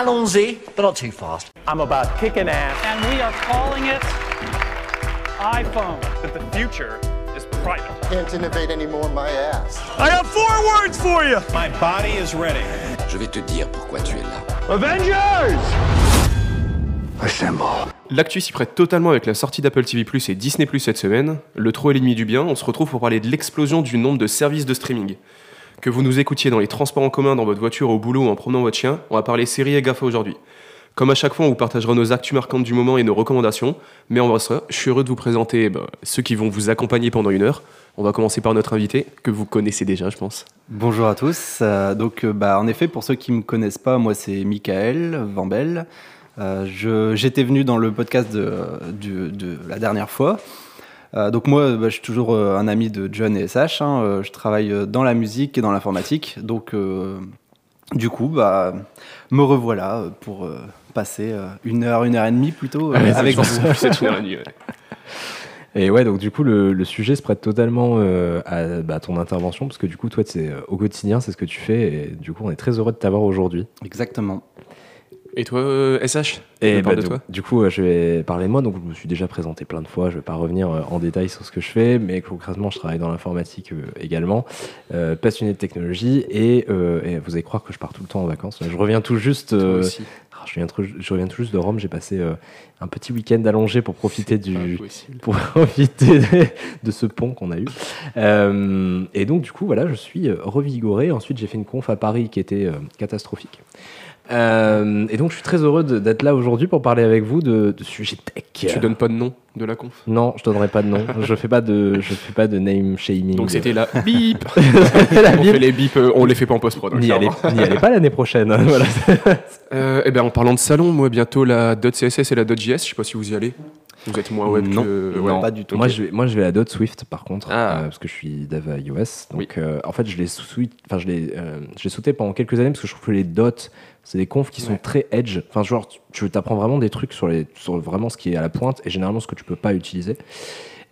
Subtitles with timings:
[0.00, 1.50] allons-y, but not too fast.
[1.66, 2.76] I'm about kicking ass.
[2.84, 4.00] and we are calling it
[5.38, 6.00] iPhone.
[6.22, 6.98] that the future
[7.36, 7.90] is private.
[8.10, 9.78] Can't innovate anymore, my ass.
[9.98, 11.38] I have four words for you.
[11.52, 12.64] My body is ready.
[13.08, 14.40] Je vais te dire pourquoi tu es là.
[14.70, 15.58] Avengers!
[17.20, 17.92] Assemble.
[18.08, 21.36] L'actu s'y prête totalement avec la sortie d'Apple TV Plus et Disney Plus cette semaine.
[21.54, 22.42] Le trop est l'ennemi du bien.
[22.42, 25.16] On se retrouve pour parler de l'explosion du nombre de services de streaming.
[25.80, 28.28] Que vous nous écoutiez dans les transports en commun, dans votre voiture, au boulot ou
[28.28, 30.36] en promenant votre chien, on va parler séries et GAFA aujourd'hui.
[30.94, 33.76] Comme à chaque fois, on vous partagera nos actus marquantes du moment et nos recommandations.
[34.10, 37.10] Mais vrai, ça, je suis heureux de vous présenter bah, ceux qui vont vous accompagner
[37.10, 37.62] pendant une heure.
[37.96, 40.44] On va commencer par notre invité, que vous connaissez déjà, je pense.
[40.68, 41.60] Bonjour à tous.
[41.62, 44.44] Euh, donc, euh, bah, en effet, pour ceux qui ne me connaissent pas, moi c'est
[44.44, 45.86] Michael Vambel.
[46.38, 50.38] Euh, J'étais venu dans le podcast de la dernière fois.
[51.14, 53.80] Euh, donc moi, bah, je suis toujours euh, un ami de John et SH.
[53.82, 54.02] hein.
[54.02, 56.38] Euh, je travaille dans la musique et dans l'informatique.
[56.42, 57.18] Donc, euh,
[57.94, 58.74] du coup, bah,
[59.30, 60.58] me revoilà pour euh,
[60.94, 63.44] passer euh, une heure, une heure et demie plutôt euh, avec vous.
[63.74, 64.44] C'est une heure et demie, ouais.
[65.76, 69.16] Et ouais, donc du coup, le, le sujet se prête totalement euh, à bah, ton
[69.18, 71.92] intervention, parce que du coup, toi, c'est euh, au quotidien, c'est ce que tu fais,
[71.92, 73.66] et du coup, on est très heureux de t'avoir aujourd'hui.
[73.84, 74.42] Exactement.
[75.36, 77.82] Et toi, euh, SH Et On parle bah, de du, toi du coup, euh, je
[77.82, 78.62] vais parler de moi.
[78.62, 80.10] Donc, je me suis déjà présenté plein de fois.
[80.10, 82.78] Je vais pas revenir euh, en détail sur ce que je fais, mais concrètement, je
[82.78, 84.44] travaille dans l'informatique euh, également,
[84.92, 86.24] euh, passionné de technologie.
[86.30, 88.58] Et, euh, et vous allez croire que je pars tout le temps en vacances.
[88.68, 89.52] Je reviens tout juste.
[89.52, 89.84] Euh,
[90.32, 91.78] ah, je, viens tout- je reviens tout juste de Rome.
[91.78, 92.32] J'ai passé euh,
[92.80, 94.80] un petit week-end allongé pour profiter du,
[95.22, 96.46] pour profiter de,
[96.82, 97.66] de ce pont qu'on a eu.
[98.16, 101.10] Euh, et donc, du coup, voilà, je suis euh, revigoré.
[101.12, 103.60] Ensuite, j'ai fait une conf à Paris qui était euh, catastrophique.
[104.32, 107.74] Euh, et donc, je suis très heureux d'être là aujourd'hui pour parler avec vous de,
[107.76, 108.44] de sujets tech.
[108.52, 110.02] Tu donnes pas de nom de la conf?
[110.06, 111.04] Non, je donnerai pas de nom.
[111.20, 113.34] je fais pas de, je fais pas de name shaming.
[113.36, 115.52] Donc c'était la bip la On bip.
[115.52, 116.92] fait les bips, euh, on les fait pas en post-prod.
[116.94, 118.54] hein, N'y allez, allez pas l'année prochaine.
[118.62, 118.84] voilà.
[119.72, 122.76] Euh, eh ben, en parlant de salon, moi bientôt la .css et la .js, je
[122.90, 123.52] sais pas si vous y allez.
[124.06, 124.82] Vous êtes moins web Non.
[124.82, 125.12] que...
[125.16, 125.22] Non.
[125.24, 125.40] ouais.
[125.42, 125.76] pas du tout.
[125.76, 127.80] Moi, je vais, moi, je vais à Dot Swift par contre, Ah.
[127.80, 128.94] euh, parce que je suis dev à iOS.
[129.30, 129.48] Donc, Oui.
[129.58, 132.58] euh, en fait, je l'ai sous- enfin, je l'ai, euh, je l'ai sauté pendant quelques
[132.58, 133.50] années parce que je trouve que les dots,
[134.02, 134.78] c'est des confs qui sont Ouais.
[134.78, 135.40] très edge.
[135.50, 138.40] Enfin, genre, tu- t'apprends vraiment des trucs sur, les, sur vraiment ce qui est à
[138.42, 140.16] la pointe et généralement ce que tu peux pas utiliser.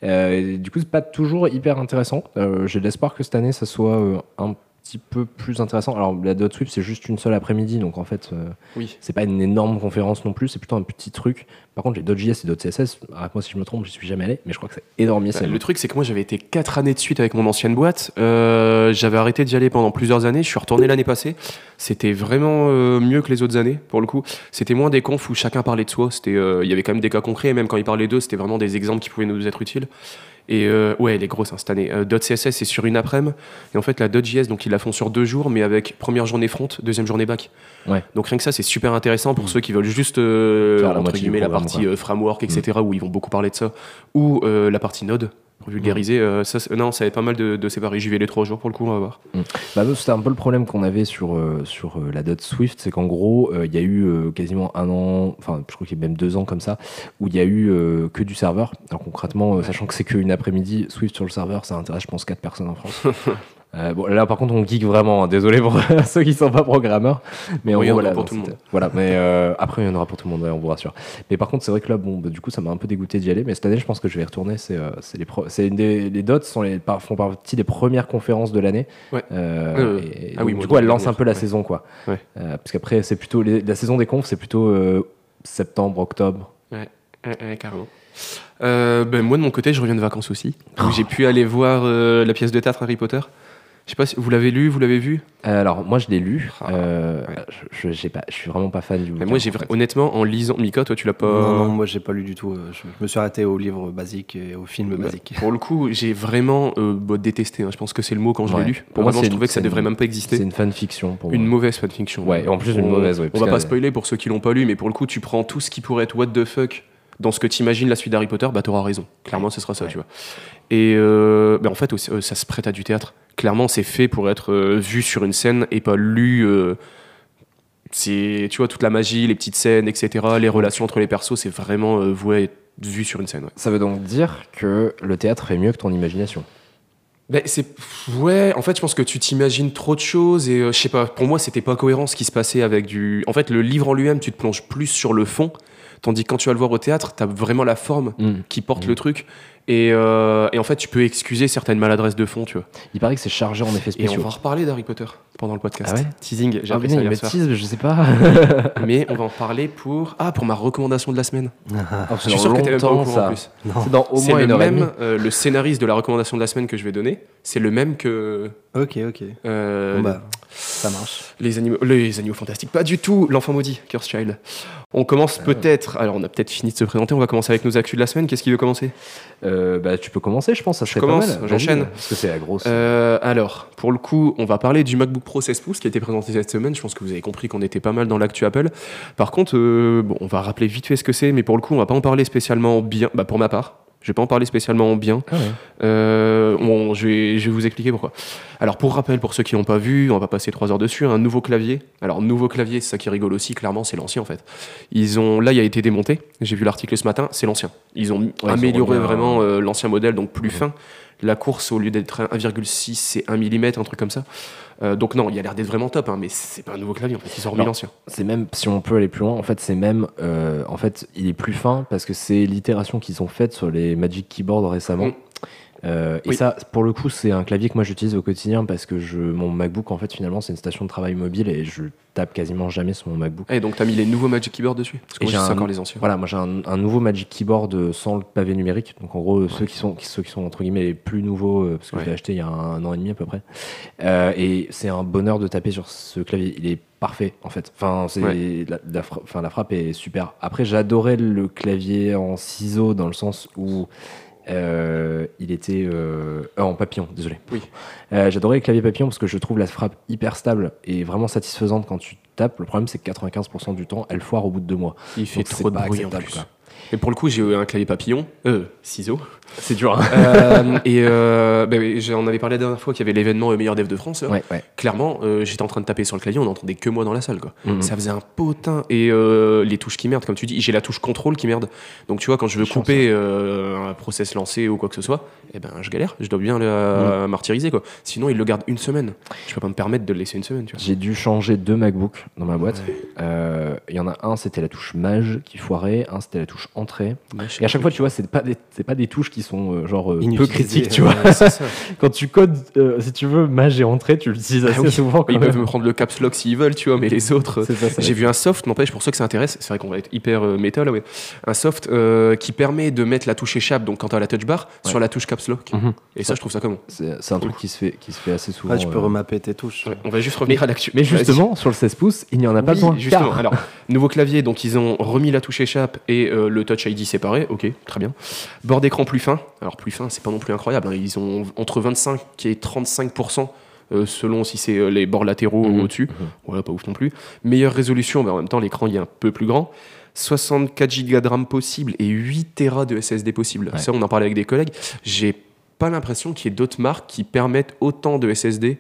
[0.05, 2.23] Euh, et du coup, c'est pas toujours hyper intéressant.
[2.37, 4.55] Euh, J'ai de l'espoir que cette année, ça soit euh, un
[4.89, 5.95] petit peu plus intéressant.
[5.95, 8.97] Alors, la Dot Swift, c'est juste une seule après-midi, donc en fait, euh, Oui.
[9.01, 11.47] c'est pas une énorme conférence non plus, c'est plutôt un petit truc.
[11.75, 14.41] Par contre, les Dot.js et Dot.css, arrête-moi si je me trompe, je suis jamais allé,
[14.47, 15.47] mais je crois que c'est énormissime.
[15.47, 17.75] Euh, Le truc, c'est que moi, j'avais été 4 années de suite avec mon ancienne
[17.75, 18.13] boîte.
[18.19, 20.43] Euh, j'avais arrêté d'y aller pendant plusieurs années.
[20.43, 21.37] Je suis retourné l'année passée.
[21.77, 24.23] C'était vraiment euh, mieux que les autres années, pour le coup.
[24.53, 26.11] C'était moins des confs où chacun parlait de soi.
[26.11, 27.49] C'était, Il y avait quand même des cas concrets.
[27.51, 29.87] Et même quand ils parlaient d'eux, c'était vraiment des exemples qui pouvaient nous être utiles.
[30.49, 31.91] Et euh, ouais, elle est grosse hein, cette année.
[31.93, 33.35] Euh, .css, c'est sur une après-midi.
[33.75, 36.25] Et en fait, la .js, donc ils la font sur deux jours, mais avec première
[36.25, 37.51] journée front, deuxième journée back.
[37.87, 38.03] Ouais.
[38.15, 41.01] Donc rien que ça, c'est super intéressant pour ceux qui veulent juste euh, Faire la
[41.01, 43.73] entre guillemets la partie euh, framework, etc., où ils vont beaucoup parler de ça,
[44.15, 46.19] ou la partie Node pour vulgariser.
[46.19, 48.01] euh, ça, non, ça va être pas mal de, de séparer.
[48.01, 49.21] J'y vais les trois jours pour le coup, on va voir.
[49.75, 52.41] Bah, nous, c'était un peu le problème qu'on avait sur, euh, sur euh, la dot
[52.41, 55.99] Swift, c'est qu'en gros, il y a eu quasiment un an, enfin, je crois qu'il
[55.99, 56.79] y a même deux ans comme ça,
[57.21, 57.73] où il y a eu
[58.13, 58.73] que du serveur.
[58.91, 62.25] Alors concrètement, sachant que c'est qu'une après-midi, Swift sur le serveur, ça intéresse, je pense,
[62.25, 63.03] quatre personnes en France.
[63.75, 65.23] Euh, bon, là, par contre, on geek vraiment.
[65.25, 65.29] hein.
[65.29, 67.21] Désolé pour ceux qui sont pas programmeurs,
[67.65, 68.57] mais Oui, voilà, pour non, tout le monde.
[68.71, 70.69] Voilà, mais euh, après, il y en aura pour tout le monde, ouais, on vous
[70.69, 70.95] rassure.
[71.31, 72.87] Mais par contre, c'est vrai que là, bon, bah, du coup, ça m'a un peu
[72.89, 73.45] dégoûté d'y aller.
[73.45, 74.57] Mais cette année, je pense que je vais y retourner.
[74.57, 77.57] C'est, euh, c'est les, pro- c'est une des les dots sont les, par- font partie
[77.57, 78.87] des premières conférences de l'année.
[79.13, 79.23] Ouais.
[79.31, 81.39] Et ah oui, donc, moi, du coup, elle lance un peu la ouais.
[81.39, 81.85] saison, quoi.
[82.07, 82.19] Ouais.
[82.37, 84.75] Parce qu'après, c'est plutôt les- la saison des confs, c'est plutôt
[85.45, 86.51] septembre, octobre.
[86.73, 86.89] Ouais,
[87.59, 87.87] carrément.
[88.63, 90.57] Euh, ben, moi, de mon côté, je reviens de vacances aussi.
[90.81, 93.21] où J'ai pu aller voir euh, la pièce de théâtre Harry Potter.
[93.89, 96.21] Je sais pas si vous l'avez lu, vous l'avez vu Euh, alors, moi, je l'ai
[96.21, 96.53] lu.
[96.61, 97.37] Ah, Euh, ouais.
[97.71, 99.13] je, j'ai pas, je suis vraiment pas fan du.
[99.13, 99.67] Mais bouquin, Moi, j'ai en vra- fait.
[99.73, 100.57] honnêtement, en lisant.
[100.59, 101.27] Mika, toi, tu l'as pas.
[101.27, 102.53] Non, non, moi j'ai pas lu du tout.
[102.53, 105.33] euh, Je, je me suis arrêté aux livres basiques et aux films Bah, basiques.
[105.39, 107.63] Pour le coup, j'ai vraiment euh, bah, détesté.
[107.63, 107.71] hein.
[107.73, 108.61] Je pense que c'est le mot quand je Ouais.
[108.61, 108.85] l'ai lu.
[108.93, 110.37] Pour moi, c'est je trouvais que ça devrait une- même pas exister.
[110.37, 111.53] C'est une fanfiction pour Une moi.
[111.57, 112.29] mauvaise fanfiction.
[112.29, 114.29] Ouais, et en plus, une mauvaise, ouais, On va pas que- spoiler pour ceux qui
[114.29, 116.27] l'ont pas lu, mais pour le coup, tu prends tout ce qui pourrait être what
[116.27, 116.85] the fuck
[117.21, 119.07] dans ce que t'imagines la suite d'Harry Potter, bah t'auras raison.
[119.25, 120.07] Clairement, ce sera ça, tu vois.
[120.71, 123.15] Et euh, bah, en fait, aussi, euh, ça se prête à du théâtre.
[123.39, 126.43] Clairement, c'est fait pour être euh, vu sur une scène et pas lu.
[126.45, 126.75] euh,
[127.91, 131.37] c'est, tu vois, toute la magie, les petites scènes, etc., les relations entre les persos,
[131.37, 133.45] c'est vraiment euh, voué à être vu sur une scène.
[133.45, 133.51] ouais.
[133.57, 136.45] Ça veut donc dire que le théâtre est mieux que ton imagination.
[137.31, 137.67] Ben, c'est
[138.17, 140.89] ouais en fait je pense que tu t'imagines trop de choses et euh, je sais
[140.89, 143.61] pas pour moi c'était pas cohérent ce qui se passait avec du en fait le
[143.61, 145.53] livre en lui-même tu te plonges plus sur le fond
[146.01, 148.33] tandis que quand tu vas le voir au théâtre t'as vraiment la forme Mm.
[148.49, 149.27] qui porte le truc
[149.69, 153.01] et, euh, et en fait tu peux excuser certaines maladresses de fond tu vois Il
[153.01, 154.23] paraît que c'est chargé en effets et on spéciaux.
[154.23, 155.05] va reparler d'Harry Potter
[155.39, 155.93] pendant le podcast.
[155.97, 157.31] Ah ouais Teasing, j'ai Ah, appris mais ça il hier soir.
[157.31, 158.05] tease, je sais pas.
[158.87, 161.51] Mais on va en parler pour ah pour ma recommandation de la semaine.
[161.93, 163.51] Ah, Je suis sûr que t'es même pas au courant en plus.
[163.85, 164.81] C'est dans au moins le une heure et demie.
[164.81, 167.61] même euh, le scénariste de la recommandation de la semaine que je vais donner, c'est
[167.61, 169.23] le même que Ok, ok.
[169.45, 171.35] euh, Bon, bah, ça marche.
[171.41, 172.71] les animaux les animaux fantastiques.
[172.71, 174.39] Pas du tout, l'enfant maudit, Curse Child.
[174.95, 175.99] On commence peut-être.
[175.99, 177.13] Alors on a peut-être fini de se présenter.
[177.15, 178.27] On va commencer avec nos actus de la semaine.
[178.27, 178.91] Qu'est-ce qui veut commencer?
[179.45, 180.79] Euh, bah, tu peux commencer, je pense.
[180.79, 181.87] Ça serait commence, j'enchaîne.
[181.87, 182.65] Parce que c'est la grosse.
[182.67, 185.91] Euh, alors, pour le coup, on va parler du MacBook Pro 16 pouces qui a
[185.91, 186.75] été présenté cette semaine.
[186.75, 188.71] Je pense que vous avez compris qu'on était pas mal dans l'actu Apple.
[189.17, 191.63] Par contre, euh, bon, on va rappeler vite fait ce que c'est, mais pour le
[191.63, 193.11] coup, on va pas en parler spécialement bien.
[193.15, 195.23] Bah, pour ma part, je vais pas en parler spécialement bien.
[195.31, 195.41] Ah ouais.
[195.83, 198.13] Euh, je, vais, je vais vous expliquer pourquoi.
[198.61, 200.79] Alors, pour rappel, pour ceux qui l'ont pas vu, on va pas passer trois heures
[200.79, 201.05] dessus.
[201.05, 201.81] Un nouveau clavier.
[202.01, 203.55] Alors, nouveau clavier, c'est ça qui rigole aussi.
[203.55, 204.45] Clairement, c'est l'ancien en fait.
[204.93, 206.21] Ils ont, là, il a été démonté.
[206.41, 207.29] J'ai vu l'article ce matin.
[207.33, 207.71] C'est l'ancien.
[207.95, 210.73] Ils ont amélioré vraiment euh, l'ancien modèle, donc plus fin.
[211.23, 214.25] La course, au lieu d'être 1,6, c'est 1 mm, un truc comme ça.
[214.83, 216.95] Euh, donc non, il a l'air d'être vraiment top, hein, mais c'est pas un nouveau
[216.95, 217.37] clavier en fait.
[217.37, 217.91] Ils ont remis l'ancien.
[218.07, 221.09] C'est même, si on peut aller plus loin, en fait, c'est même, euh, en fait,
[221.17, 224.65] il est plus fin parce que c'est l'itération qu'ils ont faite sur les Magic Keyboard
[224.67, 225.07] récemment.
[225.07, 225.15] Mm.
[225.85, 228.85] Euh, et ça, pour le coup, c'est un clavier que moi j'utilise au quotidien parce
[228.87, 231.85] que je, mon MacBook, en fait, finalement, c'est une station de travail mobile et je
[232.15, 233.47] tape quasiment jamais sur mon MacBook.
[233.51, 235.99] Et donc t'as mis les nouveaux Magic Keyboard dessus Parce que j'ai encore les anciens.
[236.01, 238.97] Voilà, moi j'ai un, un nouveau Magic Keyboard euh, sans le pavé numérique.
[239.01, 241.63] Donc en gros, ceux, qui sont, qui- ceux qui sont entre guillemets les plus nouveaux,
[241.63, 242.03] euh, parce que Ouais.
[242.03, 243.43] je l'ai acheté il y a un, an et demi à peu près.
[244.03, 246.55] Euh, et c'est un bonheur de taper sur ce clavier.
[246.59, 247.73] Il est parfait en fait.
[247.77, 248.65] Enfin, c'est Ouais.
[248.69, 250.35] la, la fra- enfin, la frappe est super.
[250.41, 253.87] Après, j'adorais le clavier en ciseaux dans le sens où
[254.49, 257.39] il était euh, euh, en papillon, désolé.
[257.53, 257.63] Oui.
[258.13, 261.29] Euh, J'adorais le clavier papillon parce que je trouve la frappe hyper stable et vraiment
[261.29, 262.59] satisfaisante quand tu tapes.
[262.59, 264.97] Le problème, c'est que 95% du temps, elle foire au bout de deux mois.
[265.17, 266.35] Il fait Donc, trop de pas bruit en acceptable, plus.
[266.35, 266.47] quoi.
[266.93, 269.21] Et pour le coup, j'ai eu un clavier papillon, euh, ciseaux.
[269.57, 269.99] C'est dur.
[269.99, 270.05] Hein.
[270.13, 271.79] Euh, et euh, bah,
[272.15, 274.23] on avait parlé la dernière fois qu'il y avait l'événement meilleur dev de France.
[274.23, 274.29] là.
[274.29, 274.63] ouais, ouais.
[274.77, 277.15] Clairement, euh, j'étais en train de taper sur le clavier, on n'entendait que moi dans
[277.15, 277.41] la salle.
[277.41, 277.55] Quoi.
[277.65, 277.81] Mhm.
[277.81, 278.85] Ça faisait un potin.
[278.91, 281.69] Et euh, les touches qui merdent, comme tu dis, j'ai la touche contrôle qui merde.
[282.09, 285.27] Donc tu vois, quand je veux couper un process lancé ou quoi que ce soit,
[285.55, 286.15] eh ben, je galère.
[286.21, 286.67] Je dois bien le
[287.23, 287.27] Mhm.
[287.31, 287.71] martyriser.
[287.71, 287.83] Quoi.
[288.05, 289.13] Sinon, il le garde une semaine.
[289.47, 290.67] Je peux pas me permettre de le laisser une semaine.
[290.77, 292.83] J'ai dû changer deux MacBooks dans ma boîte.
[293.19, 296.68] Il y en a un, c'était la touche mage qui foirait, un, c'était la touche
[296.75, 297.17] entrée.
[297.61, 299.73] Et à chaque fois, tu vois, c'est pas des, c'est pas des touches qui sont
[299.73, 301.33] euh, genre euh, peu critiques, tu vois.
[301.33, 301.49] Ça.
[301.99, 304.93] Quand tu codes, euh, si tu veux, mage et entrée, tu l'utilises assez Ah oui.
[304.93, 305.23] souvent.
[305.25, 305.49] quand Ils même.
[305.49, 307.63] peuvent me prendre le caps lock s'ils veulent, tu vois, mais les autres.
[307.65, 309.79] C'est ça, ça J'ai vu un soft, n'empêche, pour ceux que ça intéresse, c'est vrai
[309.79, 311.03] qu'on va être hyper euh, méta là, ouais.
[311.47, 314.27] Un soft euh, qui permet de mettre la touche échappe, donc quand tu as la
[314.29, 314.91] touch bar, Ouais.
[314.91, 315.73] sur la touche caps lock.
[315.73, 315.93] Mhm.
[316.17, 318.21] Et ça, je trouve ça comment C'est c'est un truc qui se fait, qui se
[318.21, 318.75] fait assez souvent.
[318.75, 319.03] Ouais, tu peux euh.
[319.03, 319.87] remapper tes touches.
[319.87, 320.93] Ouais, On va juste revenir à l'actu.
[320.95, 322.95] Mais justement, sur le 16 pouces, il n'y en a pas besoin.
[322.97, 323.33] Justement.
[323.33, 323.55] Alors,
[323.89, 327.47] nouveau clavier, donc ils ont remis la touche échappe et euh, le Touch ID séparé.
[327.49, 328.13] Ok, très bien.
[328.65, 329.41] Bord d'écran plus fin.
[329.61, 330.89] Alors, plus fin, c'est pas non plus incroyable.
[330.89, 330.95] hein.
[330.95, 333.49] Ils ont entre 25 et 35%.
[333.91, 335.79] euh, selon si c'est euh, les bords latéraux Mhm.
[335.81, 336.11] ou au-dessus.
[336.47, 337.11] Voilà, pas ouf non plus.
[337.43, 339.71] Meilleure résolution, mais en même temps, l'écran il est un peu plus grand.
[340.13, 343.71] 64 Go de RAM possible et 8 Tera de SSD possible.
[343.73, 343.79] Ouais.
[343.79, 344.71] Ça, on en parlait avec des collègues.
[345.05, 345.35] J'ai
[345.79, 348.79] pas l'impression qu'il y ait d'autres marques qui permettent autant de SSD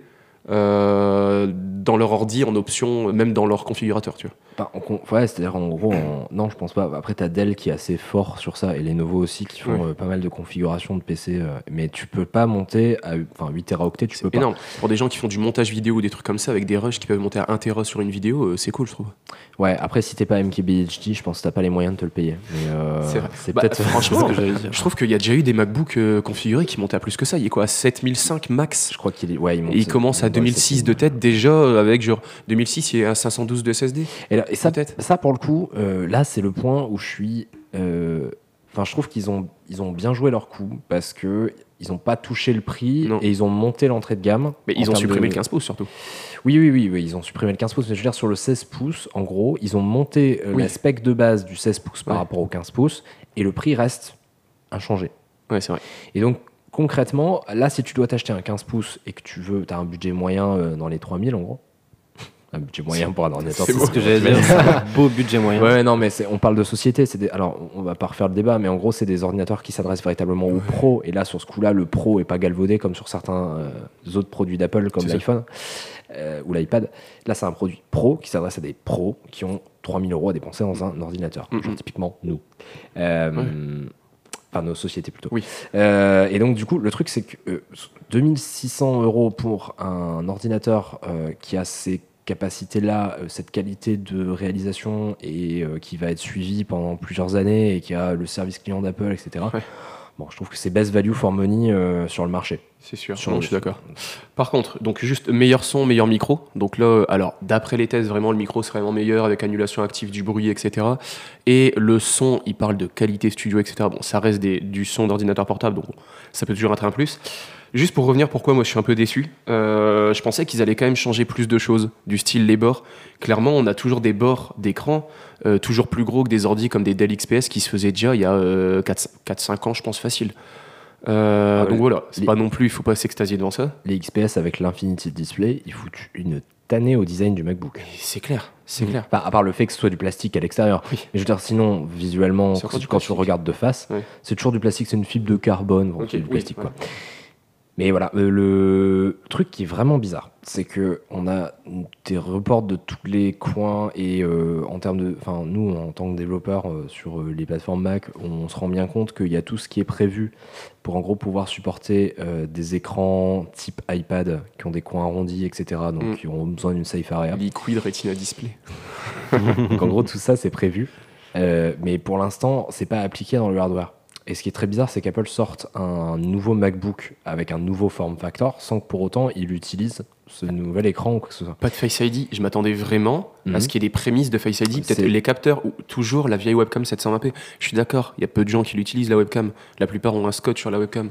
[0.51, 4.37] euh, dans leur ordi en option, même dans leur configurateur, tu vois.
[4.75, 6.91] En con- ouais, c'est-à-dire en gros, en- non, je pense pas.
[6.97, 9.91] Après, t'as Dell qui est assez fort sur ça et Lenovo aussi qui font Ouais.
[9.91, 11.37] euh, pas mal de configurations de PC.
[11.39, 14.39] euh, mais tu peux pas monter à enfin, 8 Teraoctets, tu peux C'est pas.
[14.39, 14.57] énorme.
[14.81, 16.77] Pour des gens qui font du montage vidéo ou des trucs comme ça, avec des
[16.77, 19.07] rushs qui peuvent monter à 1 Tera sur une vidéo, euh, c'est cool, je trouve.
[19.61, 22.05] Ouais, après, si t'es pas MKBHD, je pense que t'as pas les moyens de te
[22.05, 22.37] le payer.
[22.53, 23.29] Mais euh, C'est vrai.
[23.35, 24.73] c'est Bah, peut-être franchement, ce que j'allais dire.
[24.73, 27.17] Je trouve qu'il y a déjà eu des MacBooks euh, configurés qui montaient à plus
[27.17, 27.39] que ça.
[27.39, 28.91] Il est quoi, à 7005 max?
[28.93, 29.39] Je crois qu'il est.
[29.39, 32.21] Ouais, il, monte- Et il commence à 2006 c'est- de tête déjà euh, avec genre
[32.49, 34.07] 2006 il est à 512 de SSD.
[34.31, 35.01] Et, là- et ça, Peut-être.
[35.01, 37.49] ça, pour le coup, euh, là, c'est le point où je suis.
[37.75, 38.31] euh,
[38.71, 41.97] Enfin, je trouve qu'ils ont, ils ont bien joué leur coup parce que ils ont
[41.99, 43.19] pas touché le prix Non.
[43.23, 44.53] et ils ont monté l'entrée de gamme.
[44.69, 45.87] Mais ils ont supprimé de- le 15 pouces surtout.
[46.45, 47.89] Oui, oui, oui, oui, ils ont supprimé le 15 pouces.
[47.89, 50.63] Mais je veux dire, sur le 16 pouces, en gros, ils ont monté euh, Oui.
[50.63, 52.19] la spec de base du 16 pouces par Ouais.
[52.19, 53.03] rapport au 15 pouces
[53.37, 54.17] et le prix reste
[54.71, 55.11] inchangé.
[55.51, 55.81] Ouais, c'est vrai.
[56.15, 56.37] Et donc,
[56.79, 59.79] concrètement, là, si tu dois t'acheter un 15 pouces et que tu veux, tu as
[59.79, 61.61] un budget moyen euh, dans les 3000 en gros.
[62.53, 63.67] Un budget moyen pour un ordinateur.
[63.67, 64.39] c'est ce que j'allais dire.
[64.59, 65.61] un beau budget moyen.
[65.61, 67.05] Ouais, non, mais on parle de société.
[67.05, 69.73] Des, alors, on va pas refaire le débat, mais en gros, c'est des ordinateurs qui
[69.73, 71.03] s'adressent véritablement aux pros.
[71.05, 74.31] Et là, sur ce coup-là, le pro est pas galvaudé comme sur certains euh, autres
[74.31, 75.43] produits d'Apple, comme l'iPhone
[76.13, 76.89] euh, ou l'iPad.
[77.27, 80.33] Là, c'est un produit pro qui s'adresse à des pros qui ont 3000 euros à
[80.33, 81.49] dépenser dans un ordinateur.
[81.53, 81.63] Mhm.
[81.65, 82.41] Genre, typiquement, nous.
[82.97, 83.45] Euh, Ouais.
[84.53, 85.29] Enfin, nos sociétés plutôt.
[85.31, 85.45] Oui.
[85.75, 87.63] Euh, et donc, du coup, le truc, c'est que euh,
[88.11, 95.17] 2600 euros pour un ordinateur euh, qui a ces capacités-là, euh, cette qualité de réalisation
[95.23, 98.83] et euh, qui va être suivi pendant plusieurs années et qui a le service client
[98.83, 99.47] d'Apple, etc.
[99.53, 99.61] Ouais.
[100.19, 102.61] Bon, je trouve que c'est best value for money euh, sur le marché.
[102.81, 103.81] C'est sûr, Sur non, le- je suis d'accord.
[104.37, 106.49] Par contre, donc juste meilleur son, meilleur micro.
[106.55, 109.83] Donc là, euh, alors d'après les tests, vraiment le micro serait vraiment meilleur avec annulation
[109.83, 110.87] active du bruit, etc.
[111.47, 113.89] Et le son, il parle de qualité studio, etc.
[113.91, 115.87] Bon, ça reste des- du son d'ordinateur portable, donc
[116.33, 117.21] ça peut toujours être un plus.
[117.75, 120.77] Juste pour revenir, pourquoi moi je suis un peu déçu Euh, Je pensais qu'ils allaient
[120.77, 122.85] quand même changer plus de choses, du style les bords.
[123.21, 125.07] Clairement, on a toujours des bords d'écran
[125.45, 128.15] euh, toujours plus gros que des ordi comme des Dell XPS qui se faisaient déjà
[128.15, 130.33] il y a 4-5 ans, je pense, facile.
[131.07, 133.73] Euh, Ah, donc voilà, c'est les- pas non plus, il faut pas s'extasier devant ça.
[133.85, 137.81] Les XPS avec l'Infinity Display, ils foutent une tannée au design du MacBook.
[137.99, 139.05] C'est clair, c'est clair.
[139.11, 140.83] Enfin, à part le fait que ce soit du plastique à l'extérieur.
[140.93, 140.99] Oui.
[141.05, 142.55] Mais je veux dire, sinon, visuellement,
[142.89, 143.89] quand, tu le regardes de face,
[144.23, 146.59] c'est toujours du plastique, c'est une fibre de carbone, bon, Ok, c'est du oui, plastique
[146.59, 146.65] ouais.
[147.79, 151.53] Mais voilà, euh, le truc qui est vraiment bizarre, c'est que on a
[152.05, 156.11] des reports de tous les coins et euh, en termes de, enfin nous en tant
[156.11, 159.43] que développeurs euh, sur les plateformes Mac, on se rend bien compte qu'il y a
[159.43, 160.33] tout ce qui est prévu
[160.83, 165.45] pour en gros pouvoir supporter euh, des écrans type iPad qui ont des coins arrondis,
[165.45, 165.81] etc.
[165.93, 166.17] Donc Mm.
[166.17, 167.37] qui ont besoin d'une safe area.
[167.37, 168.57] Liquid Retina Display.
[169.33, 170.89] Donc en gros, tout ça, c'est prévu.
[171.35, 173.93] Mais pour l'instant, c'est pas appliqué dans le hardware.
[174.31, 177.89] Et ce qui est très bizarre, c'est qu'Apple sorte un nouveau MacBook avec un nouveau
[177.89, 181.47] form factor sans que pour autant il utilise ce nouvel écran ou quoi que ce
[181.47, 181.55] soit.
[181.55, 183.61] Pas de Face ID, je m'attendais vraiment à Mhm.
[183.61, 186.37] ce qu'il y ait des prémices de Face ID, peut-être les capteurs ou toujours la
[186.37, 187.33] vieille webcam 720p.
[187.59, 189.53] Je suis d'accord, il y a peu de gens qui l'utilisent la webcam.
[189.79, 191.09] La plupart ont un scotch sur la webcam.